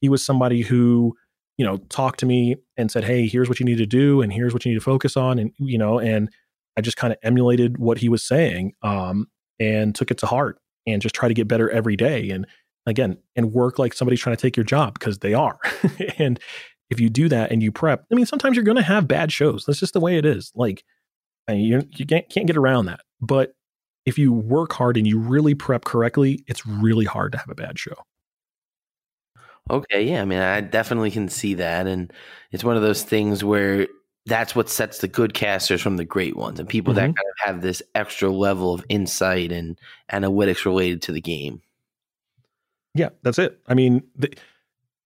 he 0.00 0.08
was 0.08 0.24
somebody 0.24 0.62
who 0.62 1.14
you 1.58 1.66
know, 1.66 1.76
talked 1.88 2.20
to 2.20 2.26
me 2.26 2.56
and 2.76 2.90
said, 2.90 3.04
"Hey, 3.04 3.26
here's 3.26 3.48
what 3.48 3.60
you 3.60 3.66
need 3.66 3.78
to 3.78 3.86
do, 3.86 4.22
and 4.22 4.32
here's 4.32 4.54
what 4.54 4.64
you 4.64 4.70
need 4.72 4.78
to 4.78 4.84
focus 4.84 5.16
on," 5.16 5.38
and 5.38 5.52
you 5.58 5.76
know, 5.76 5.98
and 5.98 6.30
I 6.76 6.80
just 6.80 6.96
kind 6.96 7.12
of 7.12 7.18
emulated 7.22 7.78
what 7.78 7.98
he 7.98 8.08
was 8.08 8.22
saying, 8.22 8.72
um, 8.82 9.26
and 9.60 9.94
took 9.94 10.10
it 10.10 10.18
to 10.18 10.26
heart, 10.26 10.58
and 10.86 11.02
just 11.02 11.14
try 11.14 11.28
to 11.28 11.34
get 11.34 11.48
better 11.48 11.68
every 11.68 11.96
day, 11.96 12.30
and 12.30 12.46
again, 12.86 13.18
and 13.36 13.52
work 13.52 13.78
like 13.78 13.92
somebody's 13.92 14.20
trying 14.20 14.36
to 14.36 14.40
take 14.40 14.56
your 14.56 14.64
job 14.64 14.94
because 14.94 15.18
they 15.18 15.34
are, 15.34 15.58
and 16.18 16.40
if 16.90 17.00
you 17.00 17.10
do 17.10 17.28
that 17.28 17.50
and 17.50 17.62
you 17.62 17.70
prep, 17.70 18.06
I 18.10 18.14
mean, 18.14 18.24
sometimes 18.24 18.56
you're 18.56 18.64
going 18.64 18.76
to 18.76 18.82
have 18.82 19.06
bad 19.06 19.30
shows. 19.30 19.64
That's 19.66 19.80
just 19.80 19.92
the 19.92 20.00
way 20.00 20.16
it 20.16 20.24
is. 20.24 20.52
Like, 20.54 20.84
you 21.48 21.86
you 21.96 22.06
can't, 22.06 22.28
can't 22.30 22.46
get 22.46 22.56
around 22.56 22.86
that, 22.86 23.00
but 23.20 23.52
if 24.06 24.16
you 24.16 24.32
work 24.32 24.72
hard 24.72 24.96
and 24.96 25.06
you 25.06 25.18
really 25.18 25.54
prep 25.54 25.84
correctly, 25.84 26.44
it's 26.46 26.64
really 26.66 27.04
hard 27.04 27.32
to 27.32 27.38
have 27.38 27.50
a 27.50 27.54
bad 27.54 27.78
show. 27.78 27.94
Okay, 29.70 30.02
yeah, 30.04 30.22
I 30.22 30.24
mean, 30.24 30.38
I 30.38 30.60
definitely 30.60 31.10
can 31.10 31.28
see 31.28 31.54
that, 31.54 31.86
and 31.86 32.12
it's 32.52 32.64
one 32.64 32.76
of 32.76 32.82
those 32.82 33.02
things 33.02 33.44
where 33.44 33.86
that's 34.26 34.54
what 34.54 34.68
sets 34.68 34.98
the 34.98 35.08
good 35.08 35.34
casters 35.34 35.80
from 35.80 35.96
the 35.96 36.04
great 36.04 36.36
ones, 36.36 36.58
and 36.58 36.68
people 36.68 36.94
mm-hmm. 36.94 37.06
that 37.06 37.16
kind 37.16 37.16
of 37.16 37.46
have 37.46 37.62
this 37.62 37.82
extra 37.94 38.30
level 38.30 38.74
of 38.74 38.84
insight 38.88 39.52
and 39.52 39.78
analytics 40.12 40.64
related 40.64 41.02
to 41.02 41.12
the 41.12 41.20
game. 41.20 41.60
Yeah, 42.94 43.10
that's 43.22 43.38
it. 43.38 43.60
I 43.66 43.74
mean, 43.74 44.02
the, 44.16 44.32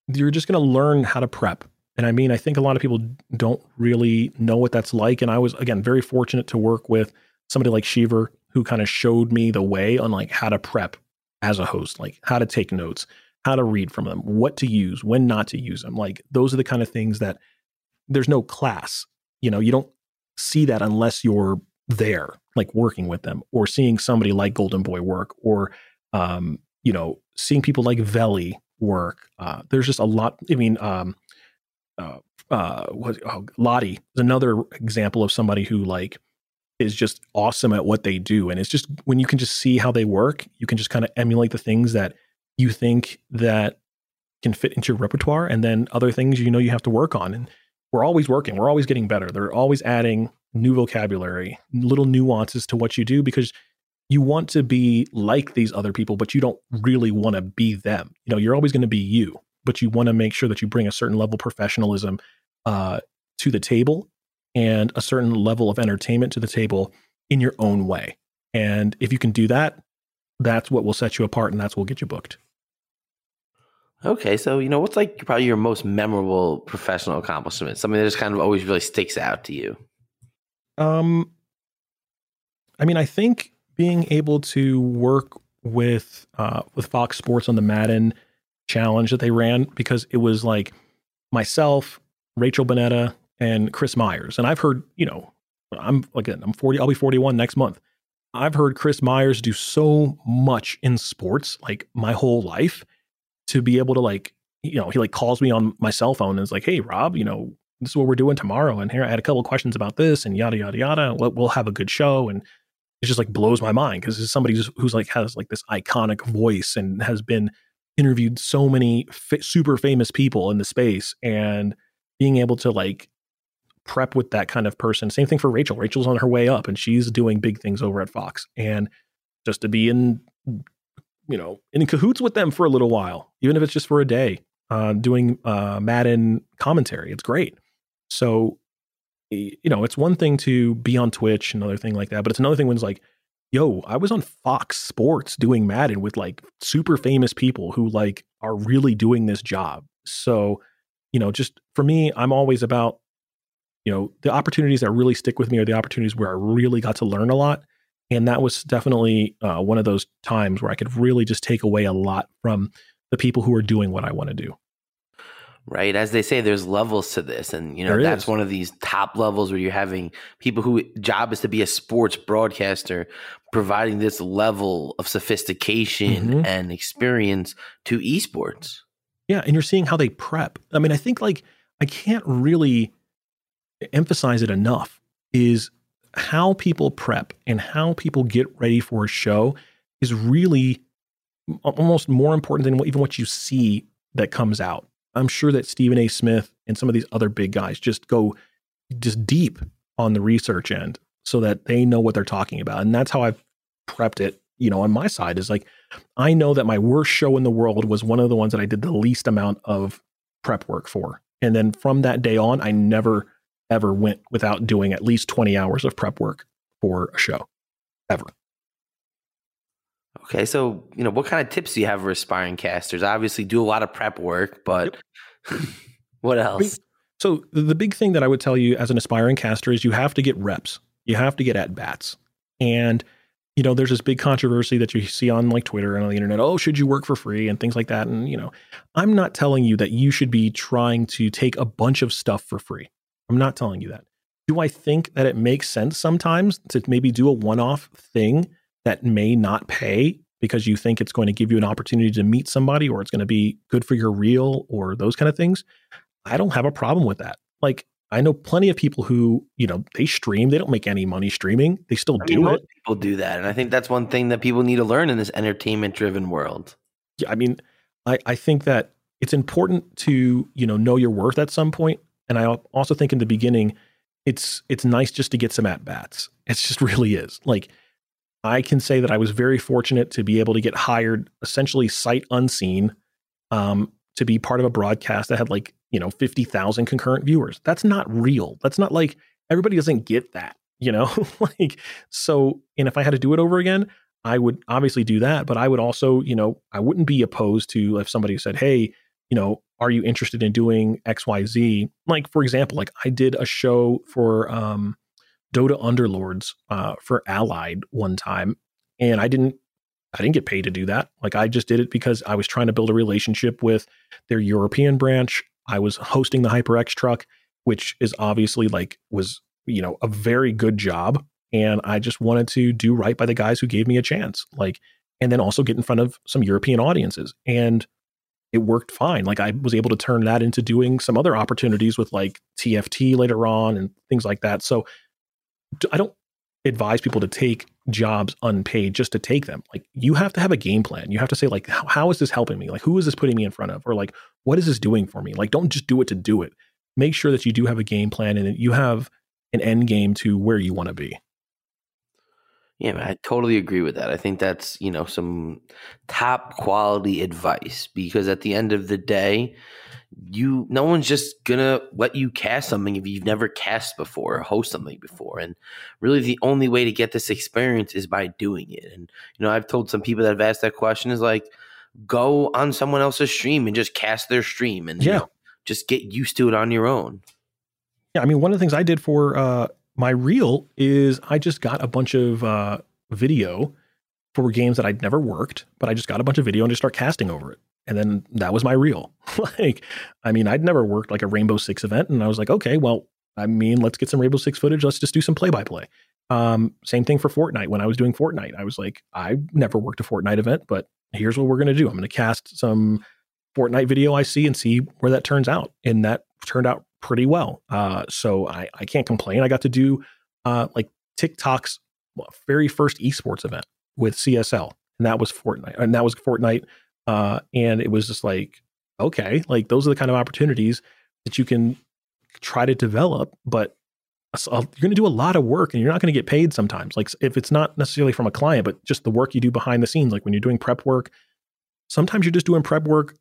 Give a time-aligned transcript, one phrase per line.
[0.08, 1.64] you're just going to learn how to prep.
[1.96, 3.00] And I mean, I think a lot of people
[3.36, 5.20] don't really know what that's like.
[5.20, 7.12] And I was, again, very fortunate to work with
[7.48, 10.96] somebody like Sheever who kind of showed me the way on like how to prep
[11.42, 13.06] as a host, like how to take notes,
[13.44, 15.94] how to read from them, what to use, when not to use them.
[15.94, 17.38] Like those are the kind of things that
[18.08, 19.06] there's no class.
[19.40, 19.88] You know, you don't
[20.36, 25.00] see that unless you're there, like working with them or seeing somebody like Golden Boy
[25.00, 25.72] work or,
[26.12, 29.28] um, you know, seeing people like Veli work.
[29.38, 30.38] Uh, there's just a lot.
[30.50, 31.16] I mean, um,
[31.98, 32.18] uh,
[32.50, 36.18] uh, what, oh, Lottie is another example of somebody who like
[36.78, 38.50] is just awesome at what they do.
[38.50, 41.04] And it's just when you can just see how they work, you can just kind
[41.04, 42.14] of emulate the things that
[42.58, 43.78] you think that
[44.42, 47.14] can fit into your repertoire and then other things you know you have to work
[47.14, 47.32] on.
[47.32, 47.50] And
[47.92, 48.56] we're always working.
[48.56, 49.30] We're always getting better.
[49.30, 53.52] They're always adding new vocabulary little nuances to what you do because
[54.08, 57.74] you want to be like these other people but you don't really want to be
[57.74, 58.14] them.
[58.26, 60.60] You know you're always going to be you but you want to make sure that
[60.60, 62.18] you bring a certain level of professionalism
[62.66, 63.00] uh,
[63.38, 64.08] to the table
[64.54, 66.92] and a certain level of entertainment to the table
[67.30, 68.18] in your own way.
[68.52, 69.78] And if you can do that
[70.42, 72.38] that's what will set you apart and that's what will get you booked.
[74.04, 77.78] Okay, so you know what's like probably your most memorable professional accomplishment?
[77.78, 79.76] Something that just kind of always really sticks out to you.
[80.76, 81.30] Um,
[82.80, 87.62] I mean, I think being able to work with uh, with Fox Sports on the
[87.62, 88.12] Madden
[88.68, 90.72] challenge that they ran because it was like
[91.30, 92.00] myself,
[92.36, 95.32] Rachel Bonnetta, and Chris Myers, and I've heard you know
[95.78, 97.80] I'm again I'm 40 I'll be 41 next month.
[98.34, 102.84] I've heard Chris Myers do so much in sports, like my whole life,
[103.48, 106.38] to be able to like, you know, he like calls me on my cell phone
[106.38, 109.04] and is like, "Hey, Rob, you know, this is what we're doing tomorrow, and here
[109.04, 111.14] I had a couple questions about this, and yada yada yada.
[111.18, 112.42] We'll, we'll have a good show." And
[113.02, 115.64] it just like blows my mind because it's somebody who's, who's, like has like this
[115.70, 117.50] iconic voice and has been
[117.96, 121.74] interviewed so many f- super famous people in the space, and
[122.18, 123.08] being able to like
[123.84, 125.10] prep with that kind of person.
[125.10, 125.76] Same thing for Rachel.
[125.76, 128.46] Rachel's on her way up and she's doing big things over at Fox.
[128.56, 128.88] And
[129.44, 133.56] just to be in, you know, in cahoots with them for a little while, even
[133.56, 137.58] if it's just for a day, uh, doing uh, Madden commentary, it's great.
[138.10, 138.58] So,
[139.30, 142.38] you know, it's one thing to be on Twitch, another thing like that, but it's
[142.38, 143.00] another thing when it's like,
[143.50, 148.24] yo, I was on Fox Sports doing Madden with like super famous people who like
[148.40, 149.84] are really doing this job.
[150.06, 150.60] So,
[151.12, 152.98] you know, just for me, I'm always about
[153.84, 156.80] you know, the opportunities that really stick with me are the opportunities where I really
[156.80, 157.62] got to learn a lot.
[158.10, 161.62] And that was definitely uh, one of those times where I could really just take
[161.62, 162.70] away a lot from
[163.10, 164.56] the people who are doing what I want to do.
[165.64, 165.94] Right.
[165.94, 167.52] As they say, there's levels to this.
[167.52, 168.28] And, you know, there that's is.
[168.28, 170.10] one of these top levels where you're having
[170.40, 173.06] people who job is to be a sports broadcaster,
[173.52, 176.44] providing this level of sophistication mm-hmm.
[176.44, 177.54] and experience
[177.84, 178.78] to esports.
[179.28, 179.42] Yeah.
[179.44, 180.58] And you're seeing how they prep.
[180.72, 181.44] I mean, I think like
[181.80, 182.92] I can't really
[183.94, 185.00] emphasize it enough
[185.32, 185.70] is
[186.14, 189.54] how people prep and how people get ready for a show
[190.00, 190.82] is really
[191.62, 194.86] almost more important than even what you see that comes out.
[195.14, 196.08] I'm sure that Stephen A.
[196.08, 198.34] Smith and some of these other big guys just go
[198.98, 199.58] just deep
[199.98, 202.80] on the research end so that they know what they're talking about.
[202.80, 203.42] And that's how I've
[203.88, 205.66] prepped it, you know, on my side is like,
[206.16, 208.60] I know that my worst show in the world was one of the ones that
[208.60, 210.02] I did the least amount of
[210.42, 211.20] prep work for.
[211.40, 213.26] And then from that day on, I never
[213.70, 216.46] ever went without doing at least 20 hours of prep work
[216.80, 217.46] for a show
[218.10, 218.26] ever.
[220.24, 223.02] Okay, so you know, what kind of tips do you have for aspiring casters?
[223.02, 224.96] Obviously, do a lot of prep work, but
[225.50, 225.60] yep.
[226.20, 226.78] what else?
[227.18, 229.92] So the big thing that I would tell you as an aspiring caster is you
[229.92, 230.80] have to get reps.
[231.04, 232.16] You have to get at bats.
[232.60, 233.02] And
[233.56, 236.16] you know, there's this big controversy that you see on like Twitter and on the
[236.16, 236.40] internet.
[236.40, 238.06] Oh, should you work for free and things like that?
[238.06, 238.50] And you know,
[238.94, 242.42] I'm not telling you that you should be trying to take a bunch of stuff
[242.42, 242.88] for free.
[243.28, 244.04] I'm not telling you that.
[244.48, 248.48] Do I think that it makes sense sometimes to maybe do a one-off thing
[248.84, 252.22] that may not pay because you think it's going to give you an opportunity to
[252.24, 255.36] meet somebody or it's going to be good for your reel or those kind of
[255.36, 255.64] things,
[256.24, 257.38] I don't have a problem with that.
[257.62, 261.06] Like I know plenty of people who, you know, they stream, they don't make any
[261.06, 261.78] money streaming.
[261.88, 262.68] They still I do mean, it.
[262.74, 263.38] People do that.
[263.38, 266.28] And I think that's one thing that people need to learn in this entertainment driven
[266.28, 266.76] world.
[267.18, 267.58] Yeah, I mean,
[268.04, 272.00] I, I think that it's important to, you know, know your worth at some point.
[272.28, 273.74] And I also think in the beginning,
[274.24, 276.28] it's it's nice just to get some at bats.
[276.46, 277.40] It just really is.
[277.44, 277.68] Like
[278.44, 281.88] I can say that I was very fortunate to be able to get hired essentially
[281.88, 282.94] sight unseen
[283.50, 287.60] um, to be part of a broadcast that had like, you know, 50,000 concurrent viewers.
[287.64, 288.58] That's not real.
[288.62, 289.16] That's not like
[289.50, 291.10] everybody doesn't get that, you know?
[291.40, 291.78] like,
[292.10, 293.88] so, and if I had to do it over again,
[294.24, 297.70] I would obviously do that, but I would also, you know, I wouldn't be opposed
[297.70, 298.92] to if somebody said, hey,
[299.30, 301.90] you know, are you interested in doing XYZ?
[302.06, 304.96] Like, for example, like I did a show for, um,
[305.52, 308.56] Dota Underlords uh, for Allied one time,
[308.98, 309.56] and I didn't
[310.14, 311.10] I didn't get paid to do that.
[311.22, 313.86] Like I just did it because I was trying to build a relationship with
[314.28, 315.42] their European branch.
[315.68, 317.26] I was hosting the HyperX truck,
[317.64, 322.48] which is obviously like was you know a very good job, and I just wanted
[322.48, 324.46] to do right by the guys who gave me a chance.
[324.56, 324.80] Like,
[325.20, 327.86] and then also get in front of some European audiences, and
[328.52, 329.24] it worked fine.
[329.24, 333.16] Like I was able to turn that into doing some other opportunities with like TFT
[333.16, 334.62] later on and things like that.
[334.62, 334.86] So
[335.90, 336.12] I don't
[336.64, 339.62] advise people to take jobs unpaid just to take them.
[339.74, 341.10] Like you have to have a game plan.
[341.10, 342.70] You have to say like, how, how is this helping me?
[342.70, 343.82] Like, who is this putting me in front of?
[343.86, 345.34] Or like, what is this doing for me?
[345.34, 346.52] Like, don't just do it to do it.
[346.96, 349.10] Make sure that you do have a game plan and you have
[349.52, 351.18] an end game to where you want to be.
[352.82, 354.10] Yeah, man, I totally agree with that.
[354.10, 355.60] I think that's, you know, some
[356.08, 359.54] top quality advice because at the end of the day,
[360.32, 364.40] you no one's just gonna let you cast something if you've never cast before or
[364.40, 365.38] host something before.
[365.38, 365.54] And
[366.00, 368.92] really the only way to get this experience is by doing it.
[368.92, 369.08] And
[369.38, 371.46] you know i've told some people that have asked that question is like
[372.04, 375.12] go on someone else's stream and just cast their stream and yeah.
[375.12, 375.30] you know,
[375.64, 377.22] just get used to it on your own.
[378.12, 381.38] Yeah i mean one of the things i did for uh my reel is i
[381.38, 382.78] just got a bunch of uh
[383.10, 383.74] video
[384.34, 386.70] for games that i'd never worked but i just got a bunch of video and
[386.70, 389.12] just start casting over it and then that was my reel.
[389.58, 389.84] like,
[390.24, 392.76] I mean, I'd never worked like a Rainbow Six event, and I was like, okay,
[392.76, 394.84] well, I mean, let's get some Rainbow Six footage.
[394.84, 395.88] Let's just do some play by play.
[396.84, 397.68] Same thing for Fortnite.
[397.68, 400.88] When I was doing Fortnite, I was like, I never worked a Fortnite event, but
[401.12, 401.86] here's what we're going to do.
[401.86, 403.04] I'm going to cast some
[403.56, 405.72] Fortnite video I see and see where that turns out.
[405.84, 407.62] And that turned out pretty well.
[407.68, 409.42] Uh, so I, I can't complain.
[409.42, 410.02] I got to do
[410.44, 411.80] uh, like TikTok's
[412.46, 415.78] very first esports event with CSL, and that was Fortnite.
[415.78, 416.64] And that was Fortnite
[417.06, 418.62] uh, and it was just like,
[419.00, 420.82] okay, like those are the kind of opportunities
[421.24, 421.76] that you can
[422.40, 423.76] try to develop, but
[424.50, 426.54] you're going to do a lot of work and you're not going to get paid
[426.54, 426.96] sometimes.
[426.96, 429.82] Like if it's not necessarily from a client, but just the work you do behind
[429.82, 431.10] the scenes, like when you're doing prep work,
[431.88, 433.16] sometimes you're just doing prep work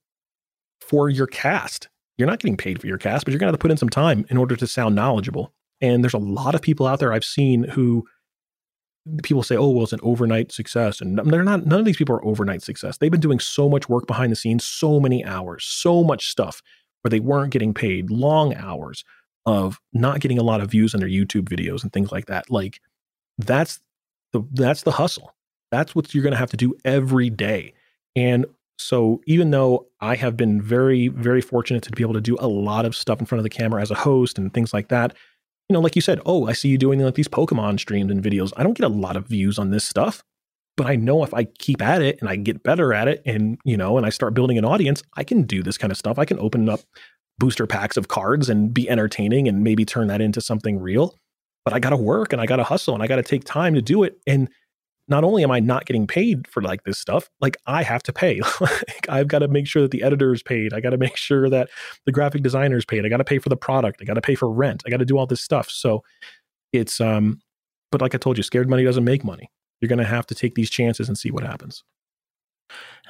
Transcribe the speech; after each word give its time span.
for 0.79 1.09
your 1.09 1.27
cast. 1.27 1.89
You're 2.17 2.27
not 2.27 2.39
getting 2.39 2.57
paid 2.57 2.79
for 2.79 2.87
your 2.87 2.97
cast, 2.97 3.25
but 3.25 3.31
you're 3.31 3.39
going 3.39 3.47
to 3.47 3.53
have 3.53 3.59
to 3.59 3.61
put 3.61 3.71
in 3.71 3.77
some 3.77 3.89
time 3.89 4.25
in 4.29 4.37
order 4.37 4.55
to 4.55 4.67
sound 4.67 4.95
knowledgeable. 4.95 5.53
And 5.79 6.03
there's 6.03 6.13
a 6.13 6.19
lot 6.19 6.55
of 6.55 6.61
people 6.61 6.85
out 6.85 6.99
there 6.99 7.13
I've 7.13 7.25
seen 7.25 7.63
who 7.63 8.05
people 9.23 9.41
say, 9.43 9.57
oh, 9.57 9.69
well, 9.69 9.83
it's 9.83 9.93
an 9.93 9.99
overnight 10.03 10.51
success. 10.51 11.01
And 11.01 11.17
they're 11.17 11.43
not, 11.43 11.65
none 11.65 11.79
of 11.79 11.85
these 11.85 11.97
people 11.97 12.15
are 12.15 12.25
overnight 12.25 12.61
success. 12.61 12.97
They've 12.97 13.11
been 13.11 13.19
doing 13.19 13.39
so 13.39 13.67
much 13.67 13.89
work 13.89 14.05
behind 14.05 14.31
the 14.31 14.35
scenes, 14.35 14.63
so 14.63 14.99
many 14.99 15.25
hours, 15.25 15.65
so 15.65 16.03
much 16.03 16.29
stuff 16.29 16.61
where 17.01 17.09
they 17.09 17.19
weren't 17.19 17.51
getting 17.51 17.73
paid, 17.73 18.11
long 18.11 18.53
hours 18.53 19.03
of 19.47 19.79
not 19.91 20.19
getting 20.19 20.37
a 20.37 20.43
lot 20.43 20.61
of 20.61 20.69
views 20.69 20.93
on 20.93 20.99
their 20.99 21.09
YouTube 21.09 21.49
videos 21.49 21.81
and 21.81 21.91
things 21.91 22.11
like 22.11 22.27
that. 22.27 22.51
Like 22.51 22.79
that's 23.39 23.79
the, 24.33 24.43
that's 24.51 24.83
the 24.83 24.91
hustle. 24.91 25.33
That's 25.71 25.95
what 25.95 26.13
you're 26.13 26.23
going 26.23 26.33
to 26.33 26.37
have 26.37 26.51
to 26.51 26.57
do 26.57 26.75
every 26.85 27.31
day. 27.31 27.73
And 28.15 28.45
so 28.81 29.21
even 29.27 29.51
though 29.51 29.87
I 29.99 30.15
have 30.15 30.35
been 30.35 30.61
very, 30.61 31.07
very 31.07 31.41
fortunate 31.41 31.83
to 31.83 31.91
be 31.91 32.03
able 32.03 32.13
to 32.13 32.21
do 32.21 32.37
a 32.39 32.47
lot 32.47 32.85
of 32.85 32.95
stuff 32.95 33.19
in 33.19 33.25
front 33.25 33.39
of 33.39 33.43
the 33.43 33.49
camera 33.49 33.81
as 33.81 33.91
a 33.91 33.95
host 33.95 34.37
and 34.37 34.53
things 34.53 34.73
like 34.73 34.89
that, 34.89 35.15
you 35.69 35.73
know, 35.73 35.79
like 35.79 35.95
you 35.95 36.01
said, 36.01 36.19
oh, 36.25 36.47
I 36.47 36.53
see 36.53 36.69
you 36.69 36.77
doing 36.77 36.99
like 36.99 37.15
these 37.15 37.27
Pokemon 37.27 37.79
streams 37.79 38.11
and 38.11 38.21
videos. 38.21 38.51
I 38.57 38.63
don't 38.63 38.77
get 38.77 38.85
a 38.85 38.93
lot 38.93 39.15
of 39.15 39.27
views 39.27 39.57
on 39.57 39.69
this 39.69 39.85
stuff, 39.85 40.23
but 40.75 40.87
I 40.87 40.95
know 40.95 41.23
if 41.23 41.33
I 41.33 41.45
keep 41.45 41.81
at 41.81 42.01
it 42.01 42.19
and 42.19 42.29
I 42.29 42.35
get 42.35 42.63
better 42.63 42.93
at 42.93 43.07
it 43.07 43.21
and, 43.25 43.57
you 43.63 43.77
know, 43.77 43.97
and 43.97 44.05
I 44.05 44.09
start 44.09 44.33
building 44.33 44.57
an 44.57 44.65
audience, 44.65 45.03
I 45.15 45.23
can 45.23 45.43
do 45.43 45.63
this 45.63 45.77
kind 45.77 45.91
of 45.91 45.97
stuff. 45.97 46.19
I 46.19 46.25
can 46.25 46.39
open 46.39 46.67
up 46.67 46.81
booster 47.37 47.67
packs 47.67 47.97
of 47.97 48.07
cards 48.07 48.49
and 48.49 48.73
be 48.73 48.89
entertaining 48.89 49.47
and 49.47 49.63
maybe 49.63 49.85
turn 49.85 50.07
that 50.07 50.21
into 50.21 50.41
something 50.41 50.79
real. 50.79 51.15
But 51.63 51.73
I 51.73 51.79
got 51.79 51.91
to 51.91 51.97
work 51.97 52.33
and 52.33 52.41
I 52.41 52.45
got 52.45 52.57
to 52.57 52.63
hustle 52.63 52.93
and 52.93 53.03
I 53.03 53.07
got 53.07 53.17
to 53.17 53.23
take 53.23 53.43
time 53.43 53.75
to 53.75 53.81
do 53.81 54.03
it. 54.03 54.19
And 54.27 54.49
not 55.07 55.23
only 55.23 55.43
am 55.43 55.51
I 55.51 55.59
not 55.59 55.85
getting 55.85 56.07
paid 56.07 56.47
for 56.47 56.61
like 56.61 56.83
this 56.83 56.99
stuff, 56.99 57.29
like 57.41 57.57
I 57.65 57.83
have 57.83 58.03
to 58.03 58.13
pay. 58.13 58.41
like 58.61 59.09
I've 59.09 59.27
got 59.27 59.39
to 59.39 59.47
make 59.47 59.67
sure 59.67 59.81
that 59.81 59.91
the 59.91 60.03
editor 60.03 60.33
is 60.33 60.43
paid. 60.43 60.73
I 60.73 60.79
got 60.79 60.91
to 60.91 60.97
make 60.97 61.17
sure 61.17 61.49
that 61.49 61.69
the 62.05 62.11
graphic 62.11 62.43
designer 62.43 62.77
is 62.77 62.85
paid. 62.85 63.05
I 63.05 63.09
got 63.09 63.17
to 63.17 63.23
pay 63.23 63.39
for 63.39 63.49
the 63.49 63.57
product. 63.57 63.99
I 64.01 64.05
got 64.05 64.13
to 64.13 64.21
pay 64.21 64.35
for 64.35 64.49
rent. 64.49 64.83
I 64.85 64.89
got 64.89 64.97
to 64.97 65.05
do 65.05 65.17
all 65.17 65.25
this 65.25 65.41
stuff. 65.41 65.69
So 65.69 66.03
it's 66.71 67.01
um, 67.01 67.41
but 67.91 68.01
like 68.01 68.15
I 68.15 68.17
told 68.17 68.37
you, 68.37 68.43
scared 68.43 68.69
money 68.69 68.83
doesn't 68.83 69.03
make 69.03 69.23
money. 69.23 69.49
You're 69.79 69.89
going 69.89 69.99
to 69.99 70.05
have 70.05 70.27
to 70.27 70.35
take 70.35 70.55
these 70.55 70.69
chances 70.69 71.07
and 71.07 71.17
see 71.17 71.31
what 71.31 71.43
happens. 71.43 71.83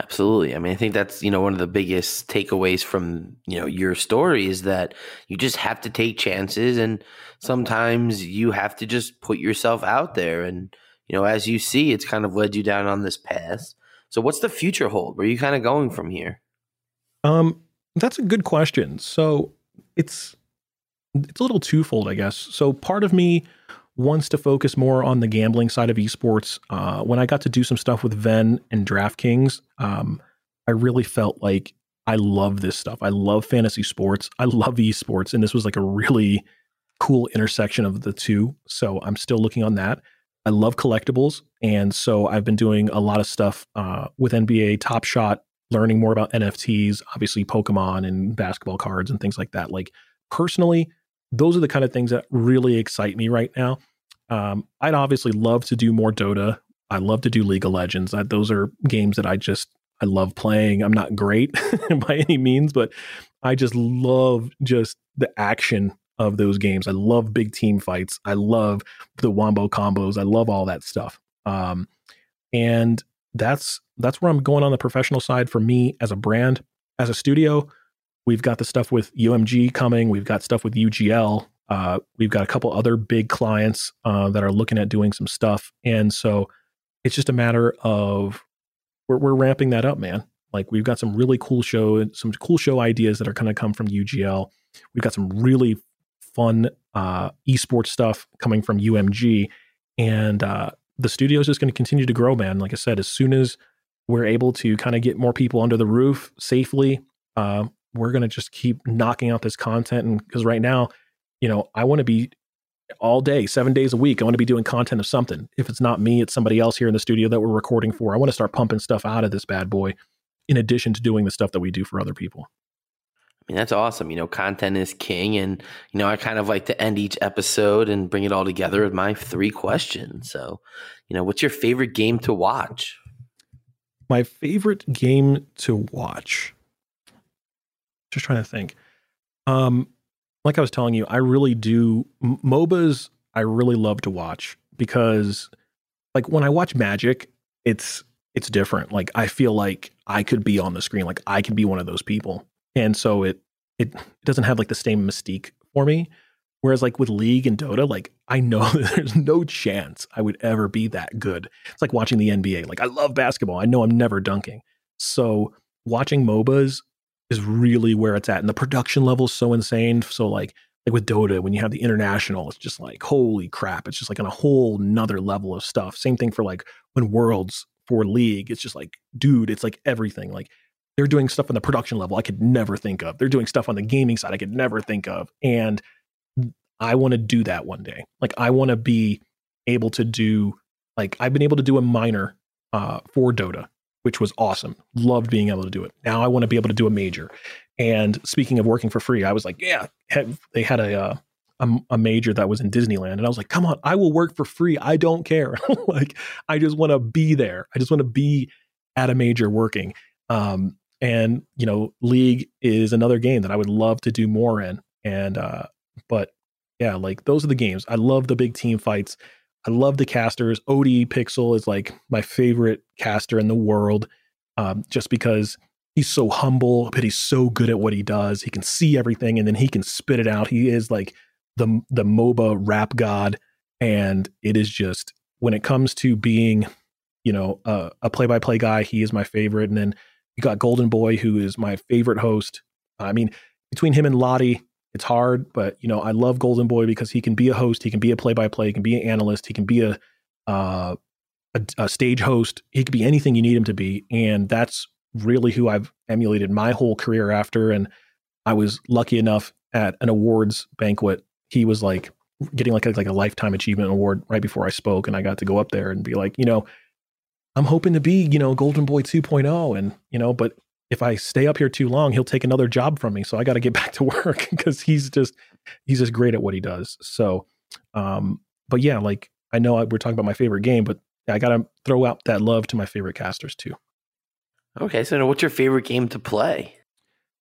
Absolutely. 0.02 0.56
I 0.56 0.60
mean, 0.60 0.72
I 0.72 0.76
think 0.76 0.94
that's, 0.94 1.22
you 1.22 1.30
know, 1.30 1.42
one 1.42 1.54
of 1.54 1.60
the 1.60 1.68
biggest 1.68 2.28
takeaways 2.28 2.84
from, 2.84 3.36
you 3.46 3.60
know, 3.60 3.68
your 3.68 3.94
story 3.94 4.48
is 4.48 4.64
that 4.64 4.94
you 5.28 5.38
just 5.38 5.58
have 5.58 5.82
to 5.82 5.90
take 5.90 6.18
chances 6.18 6.78
and 6.78 7.04
sometimes 7.40 8.26
you 8.26 8.52
have 8.52 8.76
to 8.78 8.86
just 8.86 9.22
put 9.22 9.38
yourself 9.38 9.84
out 9.84 10.16
there 10.16 10.44
and 10.44 10.76
you 11.12 11.18
know, 11.18 11.26
as 11.26 11.46
you 11.46 11.60
see, 11.60 11.92
it's 11.92 12.06
kind 12.06 12.24
of 12.24 12.36
led 12.36 12.56
you 12.56 12.64
down 12.64 12.88
on 12.88 13.04
this 13.04 13.18
path. 13.18 13.74
So 14.08 14.22
what's 14.22 14.40
the 14.40 14.48
future 14.48 14.88
hold? 14.88 15.18
Where 15.18 15.28
are 15.28 15.30
you 15.30 15.38
kind 15.38 15.56
of 15.56 15.62
going 15.62 15.90
from 15.90 16.10
here? 16.10 16.40
Um, 17.26 17.62
that's 17.98 18.18
a 18.18 18.22
good 18.22 18.46
question. 18.46 18.98
So 18.98 19.52
it's 19.98 20.38
it's 21.14 21.42
a 21.42 21.44
little 21.44 21.60
twofold, 21.60 22.08
I 22.08 22.14
guess. 22.14 22.38
So 22.38 22.72
part 22.72 23.04
of 23.04 23.12
me 23.12 23.44
wants 23.98 24.30
to 24.30 24.38
focus 24.38 24.78
more 24.78 25.04
on 25.04 25.20
the 25.20 25.28
gambling 25.28 25.68
side 25.68 25.90
of 25.90 25.98
esports. 25.98 26.60
Uh, 26.70 27.04
when 27.04 27.20
I 27.20 27.26
got 27.26 27.42
to 27.42 27.50
do 27.50 27.66
some 27.66 27.76
stuff 27.76 28.04
with 28.04 28.14
Ven 28.14 28.62
and 28.72 28.88
DraftKings, 28.88 29.60
um, 29.80 30.22
I 30.66 30.72
really 30.72 31.04
felt 31.04 31.42
like 31.42 31.74
I 32.08 32.16
love 32.16 32.62
this 32.62 32.78
stuff. 32.78 33.00
I 33.02 33.10
love 33.10 33.44
fantasy 33.44 33.84
sports. 33.84 34.30
I 34.40 34.46
love 34.46 34.76
esports, 34.76 35.34
and 35.34 35.44
this 35.44 35.54
was 35.54 35.66
like 35.66 35.76
a 35.76 35.82
really 35.82 36.46
cool 37.02 37.28
intersection 37.36 37.86
of 37.86 38.02
the 38.02 38.14
two. 38.14 38.56
So 38.66 39.02
I'm 39.02 39.18
still 39.18 39.40
looking 39.40 39.66
on 39.66 39.76
that. 39.76 40.00
I 40.46 40.50
love 40.50 40.76
collectibles, 40.76 41.42
and 41.62 41.94
so 41.94 42.28
I've 42.28 42.44
been 42.44 42.56
doing 42.56 42.90
a 42.90 43.00
lot 43.00 43.20
of 43.20 43.28
stuff 43.28 43.68
uh, 43.76 44.08
with 44.18 44.32
NBA 44.32 44.80
Top 44.80 45.04
Shot, 45.04 45.44
learning 45.70 46.00
more 46.00 46.12
about 46.12 46.32
NFTs, 46.32 47.02
obviously 47.14 47.46
Pokemon 47.46 48.08
and 48.08 48.36
basketball 48.36 48.78
cards 48.78 49.12
and 49.12 49.20
things 49.20 49.38
like 49.38 49.52
that. 49.52 49.72
Like 49.72 49.92
personally, 50.32 50.90
those 51.32 51.56
are 51.56 51.60
the 51.62 51.68
kind 51.68 51.86
of 51.86 51.94
things 51.94 52.12
that 52.12 52.26
really 52.30 52.78
excite 52.78 53.16
me 53.18 53.30
right 53.30 53.52
now. 53.56 53.78
Um, 54.30 54.68
I'd 54.80 54.94
obviously 54.94 55.32
love 55.32 55.66
to 55.66 55.76
do 55.76 55.94
more 55.94 56.12
Dota. 56.12 56.60
I 56.90 56.98
love 56.98 57.22
to 57.22 57.30
do 57.30 57.44
League 57.44 57.66
of 57.66 57.72
Legends. 57.72 58.14
I, 58.14 58.24
those 58.24 58.50
are 58.50 58.72
games 58.88 59.18
that 59.18 59.26
I 59.26 59.38
just 59.38 59.70
I 60.02 60.06
love 60.06 60.36
playing. 60.36 60.82
I'm 60.82 60.94
not 60.94 61.16
great 61.16 61.54
by 62.08 62.24
any 62.28 62.38
means, 62.38 62.74
but 62.74 62.92
I 63.44 63.56
just 63.56 63.76
love 63.76 64.50
just 64.64 64.98
the 65.16 65.30
action 65.38 65.94
of 66.22 66.38
those 66.38 66.58
games. 66.58 66.88
I 66.88 66.92
love 66.92 67.34
big 67.34 67.54
team 67.54 67.80
fights. 67.80 68.20
I 68.26 68.34
love 68.34 68.82
the 69.18 69.32
wombo 69.32 69.68
combos. 69.68 70.18
I 70.18 70.24
love 70.24 70.50
all 70.50 70.66
that 70.66 70.84
stuff. 70.84 71.20
Um, 71.46 71.88
and 72.54 73.04
that's 73.34 73.80
that's 73.98 74.22
where 74.22 74.32
I'm 74.32 74.42
going 74.42 74.64
on 74.64 74.72
the 74.72 74.78
professional 74.78 75.20
side 75.20 75.50
for 75.50 75.60
me 75.60 75.96
as 76.02 76.12
a 76.12 76.16
brand, 76.16 76.64
as 77.00 77.10
a 77.10 77.14
studio. 77.14 77.68
We've 78.26 78.42
got 78.42 78.58
the 78.58 78.66
stuff 78.66 78.92
with 78.92 79.16
UMG 79.16 79.74
coming. 79.74 80.10
We've 80.10 80.26
got 80.26 80.44
stuff 80.44 80.64
with 80.64 80.76
UGL. 80.76 81.48
Uh, 81.70 82.00
we've 82.18 82.30
got 82.30 82.44
a 82.44 82.48
couple 82.48 82.74
other 82.74 82.98
big 82.98 83.30
clients 83.30 83.94
uh, 84.04 84.30
that 84.30 84.44
are 84.44 84.52
looking 84.52 84.78
at 84.78 84.90
doing 84.90 85.14
some 85.14 85.28
stuff, 85.28 85.72
and 85.84 86.14
so 86.14 86.50
it's 87.04 87.16
just 87.16 87.30
a 87.30 87.34
matter 87.34 87.74
of 87.82 88.44
we're, 89.08 89.18
we're 89.18 89.34
ramping 89.34 89.70
that 89.72 89.86
up, 89.86 89.98
man. 89.98 90.24
Like 90.54 90.72
we've 90.72 90.84
got 90.84 91.00
some 91.00 91.16
really 91.16 91.38
cool 91.40 91.62
show, 91.62 92.06
some 92.12 92.32
cool 92.34 92.58
show 92.58 92.80
ideas 92.80 93.20
that 93.20 93.28
are 93.28 93.34
going 93.34 93.48
to 93.48 93.54
come 93.54 93.74
from 93.74 93.88
UGL. 93.88 94.50
We've 94.94 95.02
got 95.02 95.14
some 95.14 95.30
really 95.30 95.78
fun 96.34 96.70
uh, 96.94 97.32
esports 97.48 97.88
stuff 97.88 98.28
coming 98.40 98.62
from 98.62 98.80
UMG, 98.80 99.50
and 99.98 100.44
uh, 100.44 100.72
the 100.98 101.10
studio 101.10 101.40
is 101.40 101.48
just 101.48 101.60
going 101.60 101.70
to 101.70 101.76
continue 101.76 102.06
to 102.06 102.14
grow, 102.14 102.36
man. 102.36 102.60
Like 102.60 102.74
I 102.74 102.78
said, 102.78 103.00
as 103.00 103.08
soon 103.08 103.34
as 103.34 103.58
we're 104.08 104.26
able 104.26 104.54
to 104.54 104.78
kind 104.78 104.96
of 104.96 105.02
get 105.02 105.18
more 105.18 105.34
people 105.34 105.62
under 105.62 105.78
the 105.78 105.86
roof 105.86 106.32
safely, 106.40 107.00
uh, 107.36 107.66
we're 107.94 108.12
going 108.12 108.22
to 108.22 108.28
just 108.28 108.52
keep 108.52 108.86
knocking 108.86 109.30
out 109.30 109.42
this 109.42 109.56
content. 109.56 110.06
And 110.06 110.26
because 110.26 110.46
right 110.46 110.62
now, 110.62 110.90
you 111.40 111.50
know, 111.50 111.70
I 111.76 111.84
want 111.84 112.00
to 112.00 112.04
be 112.04 112.32
all 113.00 113.22
day, 113.22 113.46
seven 113.46 113.74
days 113.74 113.94
a 113.94 113.98
week. 113.98 114.22
I 114.22 114.26
want 114.26 114.34
to 114.34 114.40
be 114.40 114.46
doing 114.46 114.64
content 114.64 115.00
of 115.00 115.06
something. 115.06 115.48
If 115.58 115.70
it's 115.70 115.82
not 115.82 116.02
me, 116.02 116.22
it's 116.22 116.34
somebody 116.34 116.60
else 116.60 116.78
here 116.78 116.88
in 116.88 116.94
the 116.94 117.00
studio 117.00 117.30
that 117.30 117.40
we're 117.40 117.48
recording 117.48 117.92
for. 117.92 118.14
I 118.14 118.18
want 118.18 118.30
to 118.30 118.34
start 118.34 118.54
pumping 118.54 118.80
stuff 118.80 119.06
out 119.06 119.24
of 119.24 119.32
this 119.32 119.46
bad 119.46 119.70
boy, 119.70 119.96
in 120.48 120.58
addition 120.58 120.94
to 120.94 121.02
doing 121.02 121.26
the 121.26 121.32
stuff 121.32 121.52
that 121.52 121.60
we 121.60 121.72
do 121.72 121.86
for 121.86 122.00
other 122.00 122.14
people. 122.14 122.48
I 123.42 123.44
mean, 123.48 123.58
that's 123.58 123.72
awesome. 123.72 124.12
You 124.12 124.18
know, 124.18 124.28
content 124.28 124.78
is 124.78 124.94
king. 124.94 125.36
And, 125.38 125.62
you 125.92 125.98
know, 125.98 126.08
I 126.08 126.16
kind 126.16 126.38
of 126.38 126.48
like 126.48 126.68
to 126.68 126.82
end 126.82 127.00
each 127.00 127.18
episode 127.22 127.90
and 127.90 128.10
bring 128.10 128.24
it 128.24 128.32
all 128.32 128.46
together 128.46 128.84
with 128.84 128.94
my 128.94 129.14
three 129.14 129.50
questions. 129.50 130.32
So, 130.32 130.60
you 131.10 131.16
know, 131.16 131.24
what's 131.24 131.42
your 131.42 131.50
favorite 131.50 131.94
game 131.94 132.20
to 132.20 132.34
watch? 132.34 132.98
My 134.10 134.24
favorite 134.24 134.92
game 134.94 135.48
to 135.60 135.88
watch. 135.92 136.54
Just 138.12 138.26
trying 138.26 138.44
to 138.44 138.50
think. 138.50 138.76
Um, 139.48 139.88
like 140.46 140.58
I 140.58 140.62
was 140.62 140.72
telling 140.72 140.94
you, 140.94 141.06
I 141.08 141.18
really 141.18 141.56
do 141.56 142.06
MOBAs. 142.24 143.10
I 143.34 143.42
really 143.42 143.76
love 143.76 144.02
to 144.02 144.10
watch 144.10 144.58
because, 144.78 145.50
like, 146.14 146.28
when 146.30 146.44
I 146.44 146.50
watch 146.50 146.76
Magic, 146.76 147.30
it's 147.66 148.04
it's 148.36 148.50
different. 148.50 148.92
Like, 148.92 149.10
I 149.16 149.28
feel 149.28 149.54
like 149.54 149.92
I 150.08 150.24
could 150.24 150.44
be 150.44 150.60
on 150.60 150.74
the 150.74 150.82
screen. 150.82 151.06
Like, 151.06 151.22
I 151.26 151.42
could 151.42 151.56
be 151.56 151.66
one 151.66 151.80
of 151.80 151.86
those 151.86 152.02
people 152.02 152.46
and 152.76 152.96
so 152.96 153.24
it 153.24 153.40
it 153.80 153.94
doesn't 154.26 154.44
have 154.44 154.60
like 154.60 154.68
the 154.68 154.76
same 154.76 155.08
mystique 155.08 155.52
for 155.74 155.86
me. 155.86 156.10
Whereas 156.62 156.84
like 156.84 157.00
with 157.00 157.10
League 157.10 157.48
and 157.48 157.58
Dota, 157.58 157.90
like 157.90 158.12
I 158.28 158.40
know 158.40 158.70
there's 158.96 159.16
no 159.16 159.44
chance 159.44 160.08
I 160.16 160.22
would 160.22 160.38
ever 160.42 160.68
be 160.68 160.88
that 160.90 161.20
good. 161.20 161.50
It's 161.72 161.82
like 161.82 161.94
watching 161.94 162.18
the 162.18 162.30
NBA. 162.30 162.68
Like 162.68 162.82
I 162.82 162.86
love 162.86 163.16
basketball. 163.16 163.60
I 163.60 163.66
know 163.66 163.84
I'm 163.84 163.98
never 163.98 164.20
dunking. 164.20 164.62
So 164.98 165.54
watching 165.86 166.24
MOBAs 166.24 166.82
is 167.32 167.42
really 167.42 167.96
where 167.96 168.16
it's 168.16 168.30
at. 168.30 168.40
And 168.40 168.50
the 168.50 168.54
production 168.54 169.04
level 169.04 169.26
is 169.26 169.34
so 169.34 169.54
insane. 169.54 170.04
So 170.04 170.28
like 170.28 170.54
like 170.86 170.94
with 170.94 171.06
Dota, 171.06 171.42
when 171.42 171.54
you 171.54 171.62
have 171.62 171.72
the 171.72 171.82
international, 171.82 172.50
it's 172.50 172.58
just 172.58 172.80
like, 172.80 173.04
holy 173.04 173.48
crap. 173.48 173.88
It's 173.88 174.00
just 174.00 174.10
like 174.10 174.20
on 174.20 174.26
a 174.26 174.32
whole 174.32 174.80
nother 174.80 175.22
level 175.22 175.56
of 175.56 175.64
stuff. 175.64 175.96
Same 175.96 176.18
thing 176.18 176.32
for 176.32 176.44
like 176.44 176.66
when 176.94 177.12
Worlds 177.12 177.68
for 177.88 178.04
League, 178.06 178.50
it's 178.50 178.62
just 178.62 178.76
like, 178.76 178.98
dude, 179.18 179.50
it's 179.50 179.64
like 179.64 179.80
everything. 179.86 180.32
Like 180.32 180.48
they're 180.98 181.08
doing 181.08 181.30
stuff 181.30 181.50
on 181.50 181.56
the 181.56 181.62
production 181.62 181.98
level 181.98 182.18
I 182.18 182.22
could 182.22 182.42
never 182.42 182.78
think 182.78 183.02
of. 183.02 183.18
They're 183.18 183.30
doing 183.30 183.48
stuff 183.48 183.70
on 183.70 183.76
the 183.76 183.82
gaming 183.82 184.18
side 184.18 184.34
I 184.34 184.38
could 184.38 184.54
never 184.54 184.82
think 184.82 185.08
of. 185.08 185.32
And 185.44 185.82
I 186.80 186.96
want 186.96 187.14
to 187.14 187.18
do 187.18 187.44
that 187.44 187.66
one 187.66 187.84
day. 187.84 188.04
Like 188.20 188.34
I 188.38 188.50
want 188.50 188.70
to 188.70 188.76
be 188.76 189.22
able 189.68 189.90
to 189.92 190.04
do 190.04 190.56
like 190.98 191.16
I've 191.20 191.34
been 191.34 191.42
able 191.42 191.58
to 191.58 191.64
do 191.64 191.78
a 191.78 191.82
minor 191.82 192.36
uh, 192.74 193.00
for 193.12 193.32
Dota, 193.32 193.68
which 194.04 194.20
was 194.20 194.34
awesome. 194.38 194.76
Loved 194.96 195.30
being 195.30 195.50
able 195.50 195.64
to 195.64 195.70
do 195.70 195.84
it. 195.84 195.92
Now 196.04 196.22
I 196.22 196.28
want 196.28 196.44
to 196.44 196.48
be 196.48 196.56
able 196.56 196.70
to 196.70 196.76
do 196.76 196.88
a 196.88 196.92
major. 196.92 197.30
And 197.78 198.20
speaking 198.28 198.60
of 198.60 198.66
working 198.66 198.90
for 198.90 199.00
free, 199.00 199.24
I 199.24 199.32
was 199.32 199.46
like, 199.46 199.62
yeah, 199.62 199.88
they 200.54 200.64
had 200.64 200.80
a, 200.80 201.00
uh, 201.02 201.16
a 201.60 201.80
a 201.92 201.98
major 201.98 202.34
that 202.34 202.50
was 202.50 202.60
in 202.60 202.72
Disneyland, 202.72 203.14
and 203.14 203.26
I 203.26 203.28
was 203.28 203.38
like, 203.38 203.50
come 203.50 203.66
on, 203.66 203.80
I 203.84 203.96
will 203.96 204.12
work 204.12 204.36
for 204.36 204.46
free. 204.46 204.78
I 204.80 204.98
don't 204.98 205.24
care. 205.24 205.56
like 205.88 206.18
I 206.50 206.58
just 206.58 206.76
want 206.76 206.92
to 206.92 207.00
be 207.00 207.36
there. 207.36 207.68
I 207.76 207.80
just 207.80 207.92
want 207.92 208.00
to 208.00 208.06
be 208.06 208.50
at 208.96 209.10
a 209.10 209.16
major 209.16 209.50
working. 209.50 209.94
Um, 210.30 210.78
and 211.02 211.42
you 211.58 211.66
know 211.66 211.94
league 212.02 212.48
is 212.62 212.94
another 212.94 213.18
game 213.18 213.42
that 213.42 213.52
i 213.52 213.56
would 213.56 213.70
love 213.70 214.00
to 214.02 214.12
do 214.12 214.28
more 214.28 214.62
in. 214.62 214.82
And 215.04 215.38
uh 215.38 215.64
but 216.08 216.32
yeah 216.80 216.96
like 216.96 217.26
those 217.26 217.44
are 217.44 217.48
the 217.48 217.56
games. 217.56 217.86
I 217.88 217.96
love 217.96 218.28
the 218.28 218.36
big 218.36 218.54
team 218.54 218.78
fights. 218.78 219.18
I 219.68 219.72
love 219.72 219.98
the 219.98 220.06
casters. 220.06 220.60
ODPixel 220.62 221.56
is 221.56 221.68
like 221.68 221.94
my 222.10 222.22
favorite 222.22 222.84
caster 222.98 223.38
in 223.40 223.48
the 223.48 223.56
world 223.56 224.08
um, 224.58 224.84
just 224.90 225.10
because 225.10 225.58
he's 225.96 226.08
so 226.08 226.30
humble 226.30 226.90
but 226.92 227.04
he's 227.04 227.18
so 227.18 227.50
good 227.50 227.70
at 227.70 227.80
what 227.80 227.94
he 227.94 228.04
does. 228.04 228.44
He 228.44 228.50
can 228.50 228.64
see 228.64 228.98
everything 228.98 229.38
and 229.38 229.48
then 229.48 229.56
he 229.56 229.68
can 229.68 229.84
spit 229.84 230.20
it 230.20 230.28
out. 230.28 230.48
He 230.48 230.70
is 230.70 230.92
like 230.92 231.14
the 231.58 231.82
the 231.90 232.04
moba 232.04 232.58
rap 232.60 232.96
god. 232.96 233.40
And 233.80 234.30
it 234.44 234.56
is 234.56 234.70
just 234.70 235.14
when 235.40 235.56
it 235.56 235.64
comes 235.64 235.96
to 235.96 236.16
being 236.16 236.68
you 237.24 237.34
know 237.34 237.60
a 237.66 238.10
play-by-play 238.10 238.60
guy 238.60 238.84
he 238.84 239.02
is 239.02 239.12
my 239.12 239.24
favorite. 239.24 239.70
And 239.70 239.78
then 239.78 239.96
you 240.38 240.42
got 240.42 240.60
Golden 240.60 240.90
Boy, 240.90 241.18
who 241.18 241.38
is 241.38 241.58
my 241.58 241.76
favorite 241.76 242.20
host. 242.20 242.62
I 243.00 243.14
mean, 243.14 243.32
between 243.70 243.94
him 243.94 244.06
and 244.06 244.16
Lottie, 244.16 244.62
it's 244.94 245.04
hard, 245.04 245.52
but 245.54 245.78
you 245.80 245.88
know, 245.88 246.02
I 246.02 246.12
love 246.12 246.40
Golden 246.40 246.68
Boy 246.68 246.86
because 246.86 247.12
he 247.12 247.22
can 247.22 247.36
be 247.36 247.50
a 247.50 247.54
host, 247.54 247.84
he 247.84 247.92
can 247.92 248.00
be 248.00 248.12
a 248.12 248.18
play-by-play, 248.18 248.68
he 248.68 248.74
can 248.74 248.84
be 248.84 248.96
an 248.96 249.08
analyst, 249.08 249.48
he 249.48 249.54
can 249.54 249.66
be 249.66 249.82
a, 249.82 249.98
uh, 250.48 250.96
a, 251.54 251.62
a 251.78 251.90
stage 251.90 252.20
host. 252.20 252.62
He 252.72 252.84
could 252.84 252.92
be 252.92 253.04
anything 253.04 253.36
you 253.36 253.42
need 253.42 253.56
him 253.56 253.64
to 253.66 253.74
be, 253.74 254.06
and 254.12 254.50
that's 254.50 254.88
really 255.14 255.52
who 255.52 255.68
I've 255.68 255.92
emulated 256.10 256.52
my 256.52 256.72
whole 256.72 256.96
career 256.96 257.32
after. 257.32 257.72
And 257.72 257.88
I 258.46 258.54
was 258.54 258.80
lucky 258.88 259.18
enough 259.18 259.54
at 259.74 259.96
an 260.02 260.10
awards 260.10 260.68
banquet. 260.78 261.24
He 261.50 261.66
was 261.66 261.84
like 261.84 262.12
getting 262.56 262.74
like 262.74 262.86
a, 262.86 262.92
like 262.92 263.08
a 263.08 263.14
lifetime 263.14 263.54
achievement 263.54 263.90
award 263.90 264.24
right 264.28 264.42
before 264.42 264.66
I 264.66 264.70
spoke, 264.70 265.08
and 265.08 265.16
I 265.16 265.22
got 265.22 265.38
to 265.40 265.46
go 265.46 265.58
up 265.58 265.72
there 265.72 265.92
and 265.92 266.04
be 266.04 266.14
like, 266.14 266.38
you 266.38 266.46
know, 266.46 266.66
I'm 267.56 267.66
hoping 267.66 267.94
to 267.94 268.00
be, 268.00 268.28
you 268.32 268.40
know, 268.40 268.56
Golden 268.56 268.86
Boy 268.86 269.02
2.0. 269.02 269.78
And, 269.78 269.94
you 270.10 270.20
know, 270.20 270.34
but 270.34 270.54
if 270.90 271.02
I 271.02 271.16
stay 271.16 271.48
up 271.48 271.58
here 271.58 271.70
too 271.70 271.90
long, 271.90 272.12
he'll 272.12 272.24
take 272.24 272.44
another 272.44 272.68
job 272.68 273.00
from 273.00 273.14
me. 273.14 273.24
So 273.24 273.38
I 273.38 273.44
got 273.44 273.54
to 273.54 273.60
get 273.60 273.74
back 273.82 273.94
to 273.94 274.04
work 274.04 274.48
because 274.50 274.82
he's 274.82 275.10
just, 275.10 275.36
he's 275.86 276.00
just 276.00 276.14
great 276.14 276.34
at 276.34 276.42
what 276.42 276.54
he 276.54 276.60
does. 276.60 276.98
So, 277.02 277.46
um, 277.94 278.40
but 278.70 278.82
yeah, 278.82 279.00
like 279.00 279.30
I 279.52 279.60
know 279.60 279.76
we're 279.76 279.98
talking 279.98 280.14
about 280.14 280.26
my 280.26 280.34
favorite 280.34 280.62
game, 280.62 280.84
but 280.84 281.00
I 281.28 281.40
got 281.40 281.50
to 281.50 281.66
throw 281.86 282.06
out 282.06 282.24
that 282.26 282.42
love 282.42 282.68
to 282.68 282.76
my 282.76 282.86
favorite 282.86 283.16
casters 283.16 283.56
too. 283.56 283.74
Okay, 284.80 285.04
so 285.04 285.26
what's 285.26 285.42
your 285.42 285.52
favorite 285.52 285.86
game 285.86 286.08
to 286.10 286.20
play? 286.20 286.76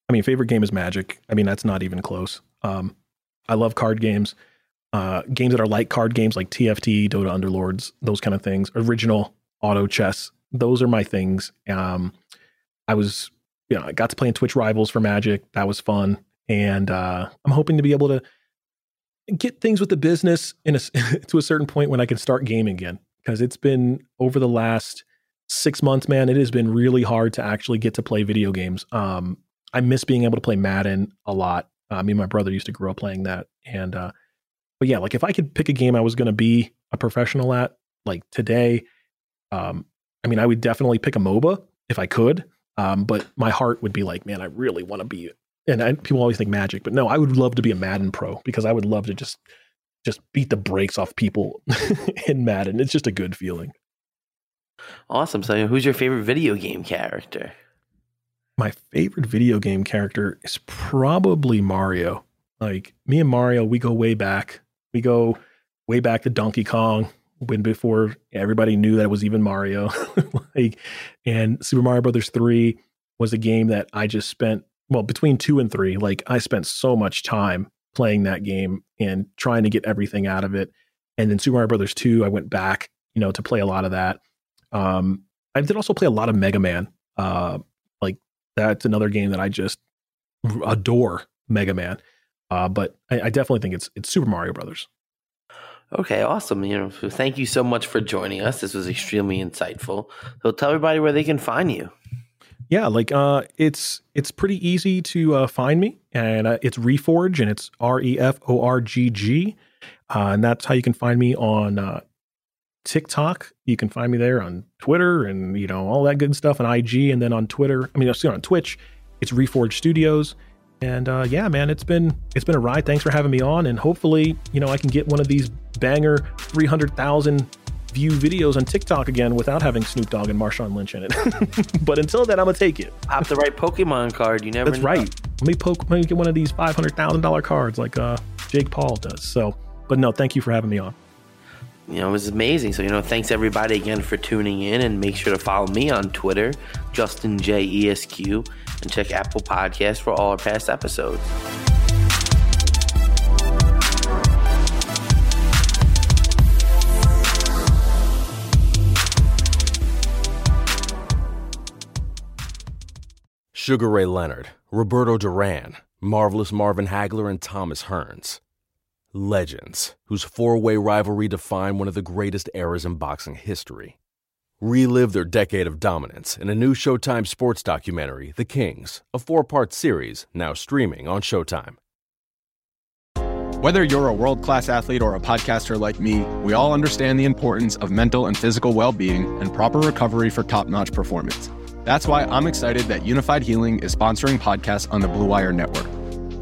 I 0.08 0.12
mean, 0.12 0.24
favorite 0.24 0.48
game 0.48 0.64
is 0.64 0.72
Magic. 0.72 1.20
I 1.28 1.34
mean, 1.34 1.46
that's 1.46 1.64
not 1.64 1.84
even 1.84 2.02
close. 2.02 2.40
Um, 2.62 2.96
I 3.48 3.54
love 3.54 3.76
card 3.76 4.00
games, 4.00 4.34
uh, 4.92 5.22
games 5.32 5.52
that 5.52 5.60
are 5.60 5.66
like 5.66 5.88
card 5.88 6.14
games, 6.14 6.34
like 6.34 6.50
TFT, 6.50 7.08
Dota 7.08 7.30
Underlords, 7.30 7.92
those 8.02 8.20
kind 8.20 8.34
of 8.34 8.42
things. 8.42 8.70
Original 8.74 9.34
auto 9.62 9.86
chess, 9.86 10.30
those 10.52 10.82
are 10.82 10.88
my 10.88 11.02
things. 11.02 11.52
Um, 11.68 12.12
I 12.88 12.94
was, 12.94 13.30
you 13.68 13.78
know, 13.78 13.84
I 13.84 13.92
got 13.92 14.10
to 14.10 14.16
play 14.16 14.28
in 14.28 14.34
Twitch 14.34 14.56
Rivals 14.56 14.90
for 14.90 15.00
Magic. 15.00 15.50
That 15.52 15.68
was 15.68 15.80
fun, 15.80 16.18
and 16.48 16.90
uh, 16.90 17.28
I'm 17.44 17.52
hoping 17.52 17.76
to 17.76 17.82
be 17.82 17.92
able 17.92 18.08
to 18.08 18.22
get 19.36 19.60
things 19.60 19.80
with 19.80 19.88
the 19.88 19.96
business 19.96 20.54
in 20.64 20.76
a, 20.76 20.78
to 21.28 21.38
a 21.38 21.42
certain 21.42 21.66
point 21.66 21.90
when 21.90 22.00
I 22.00 22.06
can 22.06 22.18
start 22.18 22.44
gaming 22.44 22.74
again. 22.74 22.98
Because 23.24 23.40
it's 23.40 23.56
been 23.56 24.00
over 24.18 24.38
the 24.38 24.48
last 24.48 25.04
six 25.48 25.82
months, 25.82 26.08
man, 26.08 26.28
it 26.28 26.36
has 26.36 26.50
been 26.50 26.72
really 26.72 27.02
hard 27.02 27.34
to 27.34 27.44
actually 27.44 27.78
get 27.78 27.94
to 27.94 28.02
play 28.02 28.22
video 28.22 28.50
games. 28.50 28.86
Um, 28.92 29.36
I 29.72 29.80
miss 29.80 30.04
being 30.04 30.24
able 30.24 30.36
to 30.36 30.40
play 30.40 30.56
Madden 30.56 31.12
a 31.26 31.32
lot. 31.32 31.68
Uh, 31.90 32.02
me 32.02 32.12
and 32.12 32.18
my 32.18 32.26
brother 32.26 32.50
used 32.50 32.66
to 32.66 32.72
grow 32.72 32.92
up 32.92 32.96
playing 32.96 33.24
that, 33.24 33.48
and 33.66 33.94
uh, 33.94 34.12
but 34.78 34.88
yeah, 34.88 34.98
like 34.98 35.14
if 35.14 35.24
I 35.24 35.32
could 35.32 35.54
pick 35.54 35.68
a 35.68 35.72
game 35.72 35.96
I 35.96 36.00
was 36.00 36.14
going 36.14 36.26
to 36.26 36.32
be 36.32 36.72
a 36.92 36.96
professional 36.96 37.52
at, 37.52 37.76
like 38.06 38.22
today, 38.30 38.84
um, 39.52 39.84
I 40.24 40.28
mean, 40.28 40.38
I 40.38 40.46
would 40.46 40.60
definitely 40.60 40.98
pick 40.98 41.16
a 41.16 41.18
MOBA 41.18 41.62
if 41.88 41.98
I 41.98 42.06
could. 42.06 42.44
Um, 42.76 43.04
but 43.04 43.26
my 43.36 43.50
heart 43.50 43.82
would 43.82 43.92
be 43.92 44.02
like, 44.02 44.24
man, 44.26 44.40
I 44.40 44.46
really 44.46 44.82
want 44.82 45.00
to 45.00 45.04
be. 45.04 45.30
And 45.66 45.82
I, 45.82 45.92
people 45.92 46.20
always 46.20 46.38
think 46.38 46.50
Magic, 46.50 46.82
but 46.82 46.92
no, 46.92 47.08
I 47.08 47.18
would 47.18 47.36
love 47.36 47.54
to 47.56 47.62
be 47.62 47.70
a 47.70 47.76
Madden 47.76 48.10
pro 48.10 48.40
because 48.44 48.64
I 48.64 48.72
would 48.72 48.86
love 48.86 49.06
to 49.06 49.14
just 49.14 49.38
just 50.04 50.20
beat 50.32 50.48
the 50.48 50.56
brakes 50.56 50.96
off 50.96 51.14
people 51.14 51.60
in 52.26 52.44
Madden. 52.44 52.80
It's 52.80 52.92
just 52.92 53.06
a 53.06 53.12
good 53.12 53.36
feeling. 53.36 53.72
Awesome. 55.10 55.42
So, 55.42 55.66
who's 55.66 55.84
your 55.84 55.92
favorite 55.92 56.22
video 56.22 56.54
game 56.54 56.82
character? 56.82 57.52
My 58.56 58.70
favorite 58.70 59.26
video 59.26 59.58
game 59.58 59.84
character 59.84 60.38
is 60.42 60.58
probably 60.66 61.60
Mario. 61.60 62.24
Like 62.60 62.94
me 63.06 63.20
and 63.20 63.28
Mario, 63.28 63.62
we 63.62 63.78
go 63.78 63.92
way 63.92 64.14
back. 64.14 64.60
We 64.94 65.02
go 65.02 65.36
way 65.86 66.00
back 66.00 66.22
to 66.22 66.30
Donkey 66.30 66.64
Kong 66.64 67.10
when 67.40 67.62
before 67.62 68.14
everybody 68.32 68.76
knew 68.76 68.96
that 68.96 69.04
it 69.04 69.10
was 69.10 69.24
even 69.24 69.42
Mario. 69.42 69.90
like, 70.54 70.78
and 71.24 71.64
Super 71.64 71.82
Mario 71.82 72.02
Brothers 72.02 72.30
3 72.30 72.78
was 73.18 73.32
a 73.32 73.38
game 73.38 73.68
that 73.68 73.88
I 73.92 74.06
just 74.06 74.28
spent 74.28 74.64
well 74.88 75.02
between 75.02 75.38
2 75.38 75.58
and 75.58 75.70
3, 75.70 75.96
like 75.96 76.22
I 76.26 76.38
spent 76.38 76.66
so 76.66 76.94
much 76.94 77.22
time 77.22 77.70
playing 77.94 78.24
that 78.24 78.42
game 78.42 78.84
and 78.98 79.26
trying 79.36 79.64
to 79.64 79.70
get 79.70 79.86
everything 79.86 80.26
out 80.26 80.44
of 80.44 80.54
it. 80.54 80.70
And 81.18 81.30
then 81.30 81.38
Super 81.38 81.54
Mario 81.54 81.68
Brothers 81.68 81.94
2, 81.94 82.24
I 82.24 82.28
went 82.28 82.50
back, 82.50 82.90
you 83.14 83.20
know, 83.20 83.32
to 83.32 83.42
play 83.42 83.60
a 83.60 83.66
lot 83.66 83.84
of 83.84 83.90
that. 83.92 84.20
Um, 84.72 85.24
I 85.54 85.62
did 85.62 85.76
also 85.76 85.94
play 85.94 86.06
a 86.06 86.10
lot 86.10 86.28
of 86.28 86.36
Mega 86.36 86.60
Man. 86.60 86.88
Uh, 87.16 87.58
like 88.00 88.16
that's 88.56 88.84
another 88.84 89.08
game 89.08 89.30
that 89.30 89.40
I 89.40 89.48
just 89.48 89.78
adore 90.64 91.24
Mega 91.48 91.74
Man. 91.74 91.98
Uh, 92.50 92.68
but 92.68 92.98
I, 93.10 93.22
I, 93.22 93.30
definitely 93.30 93.60
think 93.60 93.74
it's 93.74 93.90
it's 93.94 94.10
Super 94.10 94.28
Mario 94.28 94.52
Brothers. 94.52 94.88
Okay, 95.98 96.22
awesome. 96.22 96.64
You 96.64 96.78
know, 96.78 96.90
thank 96.90 97.36
you 97.36 97.46
so 97.46 97.64
much 97.64 97.86
for 97.86 98.00
joining 98.00 98.40
us. 98.42 98.60
This 98.60 98.74
was 98.74 98.88
extremely 98.88 99.38
insightful. 99.38 100.08
So 100.42 100.52
tell 100.52 100.70
everybody 100.70 101.00
where 101.00 101.12
they 101.12 101.24
can 101.24 101.38
find 101.38 101.70
you. 101.70 101.90
Yeah, 102.68 102.86
like 102.86 103.10
uh, 103.10 103.42
it's 103.58 104.00
it's 104.14 104.30
pretty 104.30 104.66
easy 104.66 105.02
to 105.02 105.34
uh, 105.34 105.46
find 105.48 105.80
me, 105.80 105.98
and 106.12 106.46
uh, 106.46 106.58
it's 106.62 106.78
Reforge, 106.78 107.40
and 107.40 107.50
it's 107.50 107.68
R 107.80 108.00
E 108.00 108.16
F 108.20 108.38
O 108.46 108.62
R 108.62 108.80
G 108.80 109.10
G, 109.10 109.56
uh, 110.14 110.28
and 110.28 110.44
that's 110.44 110.64
how 110.66 110.74
you 110.74 110.82
can 110.82 110.92
find 110.92 111.18
me 111.18 111.34
on 111.34 111.80
uh, 111.80 112.02
TikTok. 112.84 113.52
You 113.64 113.76
can 113.76 113.88
find 113.88 114.12
me 114.12 114.18
there 114.18 114.40
on 114.40 114.66
Twitter, 114.78 115.24
and 115.24 115.58
you 115.58 115.66
know 115.66 115.88
all 115.88 116.04
that 116.04 116.18
good 116.18 116.36
stuff 116.36 116.60
on 116.60 116.72
IG, 116.72 117.10
and 117.10 117.20
then 117.20 117.32
on 117.32 117.48
Twitter. 117.48 117.90
I 117.92 117.98
mean, 117.98 118.08
on 118.08 118.40
Twitch, 118.40 118.78
it's 119.20 119.32
Reforge 119.32 119.72
Studios. 119.72 120.36
And 120.82 121.08
uh, 121.08 121.26
yeah, 121.28 121.48
man, 121.48 121.68
it's 121.68 121.84
been 121.84 122.14
it's 122.34 122.44
been 122.44 122.54
a 122.54 122.60
ride. 122.60 122.86
Thanks 122.86 123.02
for 123.02 123.10
having 123.10 123.30
me 123.30 123.40
on, 123.40 123.66
and 123.66 123.78
hopefully, 123.78 124.36
you 124.52 124.60
know, 124.60 124.68
I 124.68 124.78
can 124.78 124.88
get 124.88 125.06
one 125.08 125.20
of 125.20 125.28
these 125.28 125.50
banger 125.78 126.26
three 126.38 126.66
hundred 126.66 126.96
thousand 126.96 127.46
view 127.92 128.12
videos 128.12 128.56
on 128.56 128.64
TikTok 128.64 129.08
again 129.08 129.34
without 129.34 129.60
having 129.60 129.82
Snoop 129.84 130.08
Dogg 130.08 130.30
and 130.30 130.40
Marshawn 130.40 130.74
Lynch 130.74 130.94
in 130.94 131.02
it. 131.02 131.12
but 131.84 131.98
until 131.98 132.24
then, 132.24 132.38
I'm 132.38 132.46
gonna 132.46 132.56
take 132.56 132.80
it. 132.80 132.98
Pop 133.02 133.26
the 133.26 133.36
right 133.36 133.54
Pokemon 133.54 134.14
card. 134.14 134.44
You 134.44 134.52
never. 134.52 134.70
That's 134.70 134.82
know. 134.82 134.88
right. 134.88 135.20
Let 135.40 135.46
me 135.48 135.54
poke. 135.54 135.90
Let 135.90 135.98
me 135.98 136.04
get 136.04 136.16
one 136.16 136.28
of 136.28 136.34
these 136.34 136.50
five 136.50 136.74
hundred 136.74 136.96
thousand 136.96 137.20
dollar 137.20 137.42
cards 137.42 137.78
like 137.78 137.98
uh, 137.98 138.16
Jake 138.48 138.70
Paul 138.70 138.96
does. 138.96 139.22
So, 139.22 139.54
but 139.88 139.98
no, 139.98 140.12
thank 140.12 140.34
you 140.34 140.40
for 140.40 140.52
having 140.52 140.70
me 140.70 140.78
on 140.78 140.94
you 141.90 141.98
know, 141.98 142.08
it 142.08 142.12
was 142.12 142.28
amazing. 142.28 142.72
So, 142.72 142.82
you 142.82 142.88
know, 142.88 143.02
thanks 143.02 143.30
everybody 143.30 143.74
again 143.74 144.00
for 144.00 144.16
tuning 144.16 144.62
in 144.62 144.80
and 144.80 145.00
make 145.00 145.16
sure 145.16 145.32
to 145.32 145.38
follow 145.38 145.66
me 145.66 145.90
on 145.90 146.10
Twitter, 146.10 146.52
Justin 146.92 147.38
J 147.38 147.62
E 147.62 147.90
S 147.90 148.06
Q, 148.06 148.44
and 148.82 148.90
check 148.90 149.10
Apple 149.10 149.40
Podcasts 149.40 150.00
for 150.00 150.12
all 150.12 150.30
our 150.30 150.36
past 150.36 150.68
episodes. 150.68 151.20
Sugar 163.52 163.90
Ray 163.90 164.06
Leonard, 164.06 164.48
Roberto 164.70 165.18
Duran, 165.18 165.76
Marvelous 166.00 166.50
Marvin 166.50 166.86
Hagler, 166.86 167.28
and 167.28 167.40
Thomas 167.40 167.84
Hearns 167.84 168.40
legends 169.12 169.96
whose 170.06 170.22
four 170.22 170.58
way 170.58 170.76
rivalry 170.76 171.28
defined 171.28 171.78
one 171.78 171.88
of 171.88 171.94
the 171.94 172.02
greatest 172.02 172.48
eras 172.54 172.84
in 172.84 172.94
boxing 172.94 173.34
history. 173.34 173.98
Relive 174.60 175.12
their 175.12 175.24
decade 175.24 175.66
of 175.66 175.80
dominance 175.80 176.36
in 176.36 176.50
a 176.50 176.54
new 176.54 176.74
Showtime 176.74 177.26
sports 177.26 177.62
documentary, 177.62 178.32
The 178.36 178.44
Kings, 178.44 179.02
a 179.14 179.18
four 179.18 179.42
part 179.42 179.72
series 179.72 180.26
now 180.34 180.52
streaming 180.52 181.08
on 181.08 181.22
Showtime. 181.22 181.76
Whether 183.60 183.84
you're 183.84 184.08
a 184.08 184.14
world 184.14 184.42
class 184.42 184.68
athlete 184.68 185.02
or 185.02 185.14
a 185.14 185.20
podcaster 185.20 185.78
like 185.78 186.00
me, 186.00 186.20
we 186.44 186.52
all 186.52 186.72
understand 186.72 187.18
the 187.18 187.24
importance 187.24 187.76
of 187.76 187.90
mental 187.90 188.26
and 188.26 188.36
physical 188.36 188.72
well 188.72 188.92
being 188.92 189.26
and 189.40 189.52
proper 189.52 189.80
recovery 189.80 190.30
for 190.30 190.42
top 190.42 190.66
notch 190.66 190.92
performance. 190.92 191.50
That's 191.84 192.06
why 192.06 192.24
I'm 192.24 192.46
excited 192.46 192.84
that 192.84 193.02
Unifyd 193.02 193.42
Healing 193.42 193.78
is 193.80 193.94
sponsoring 193.94 194.38
podcasts 194.38 194.90
on 194.92 195.00
the 195.00 195.08
Blue 195.08 195.26
Wire 195.26 195.52
Network. 195.52 195.99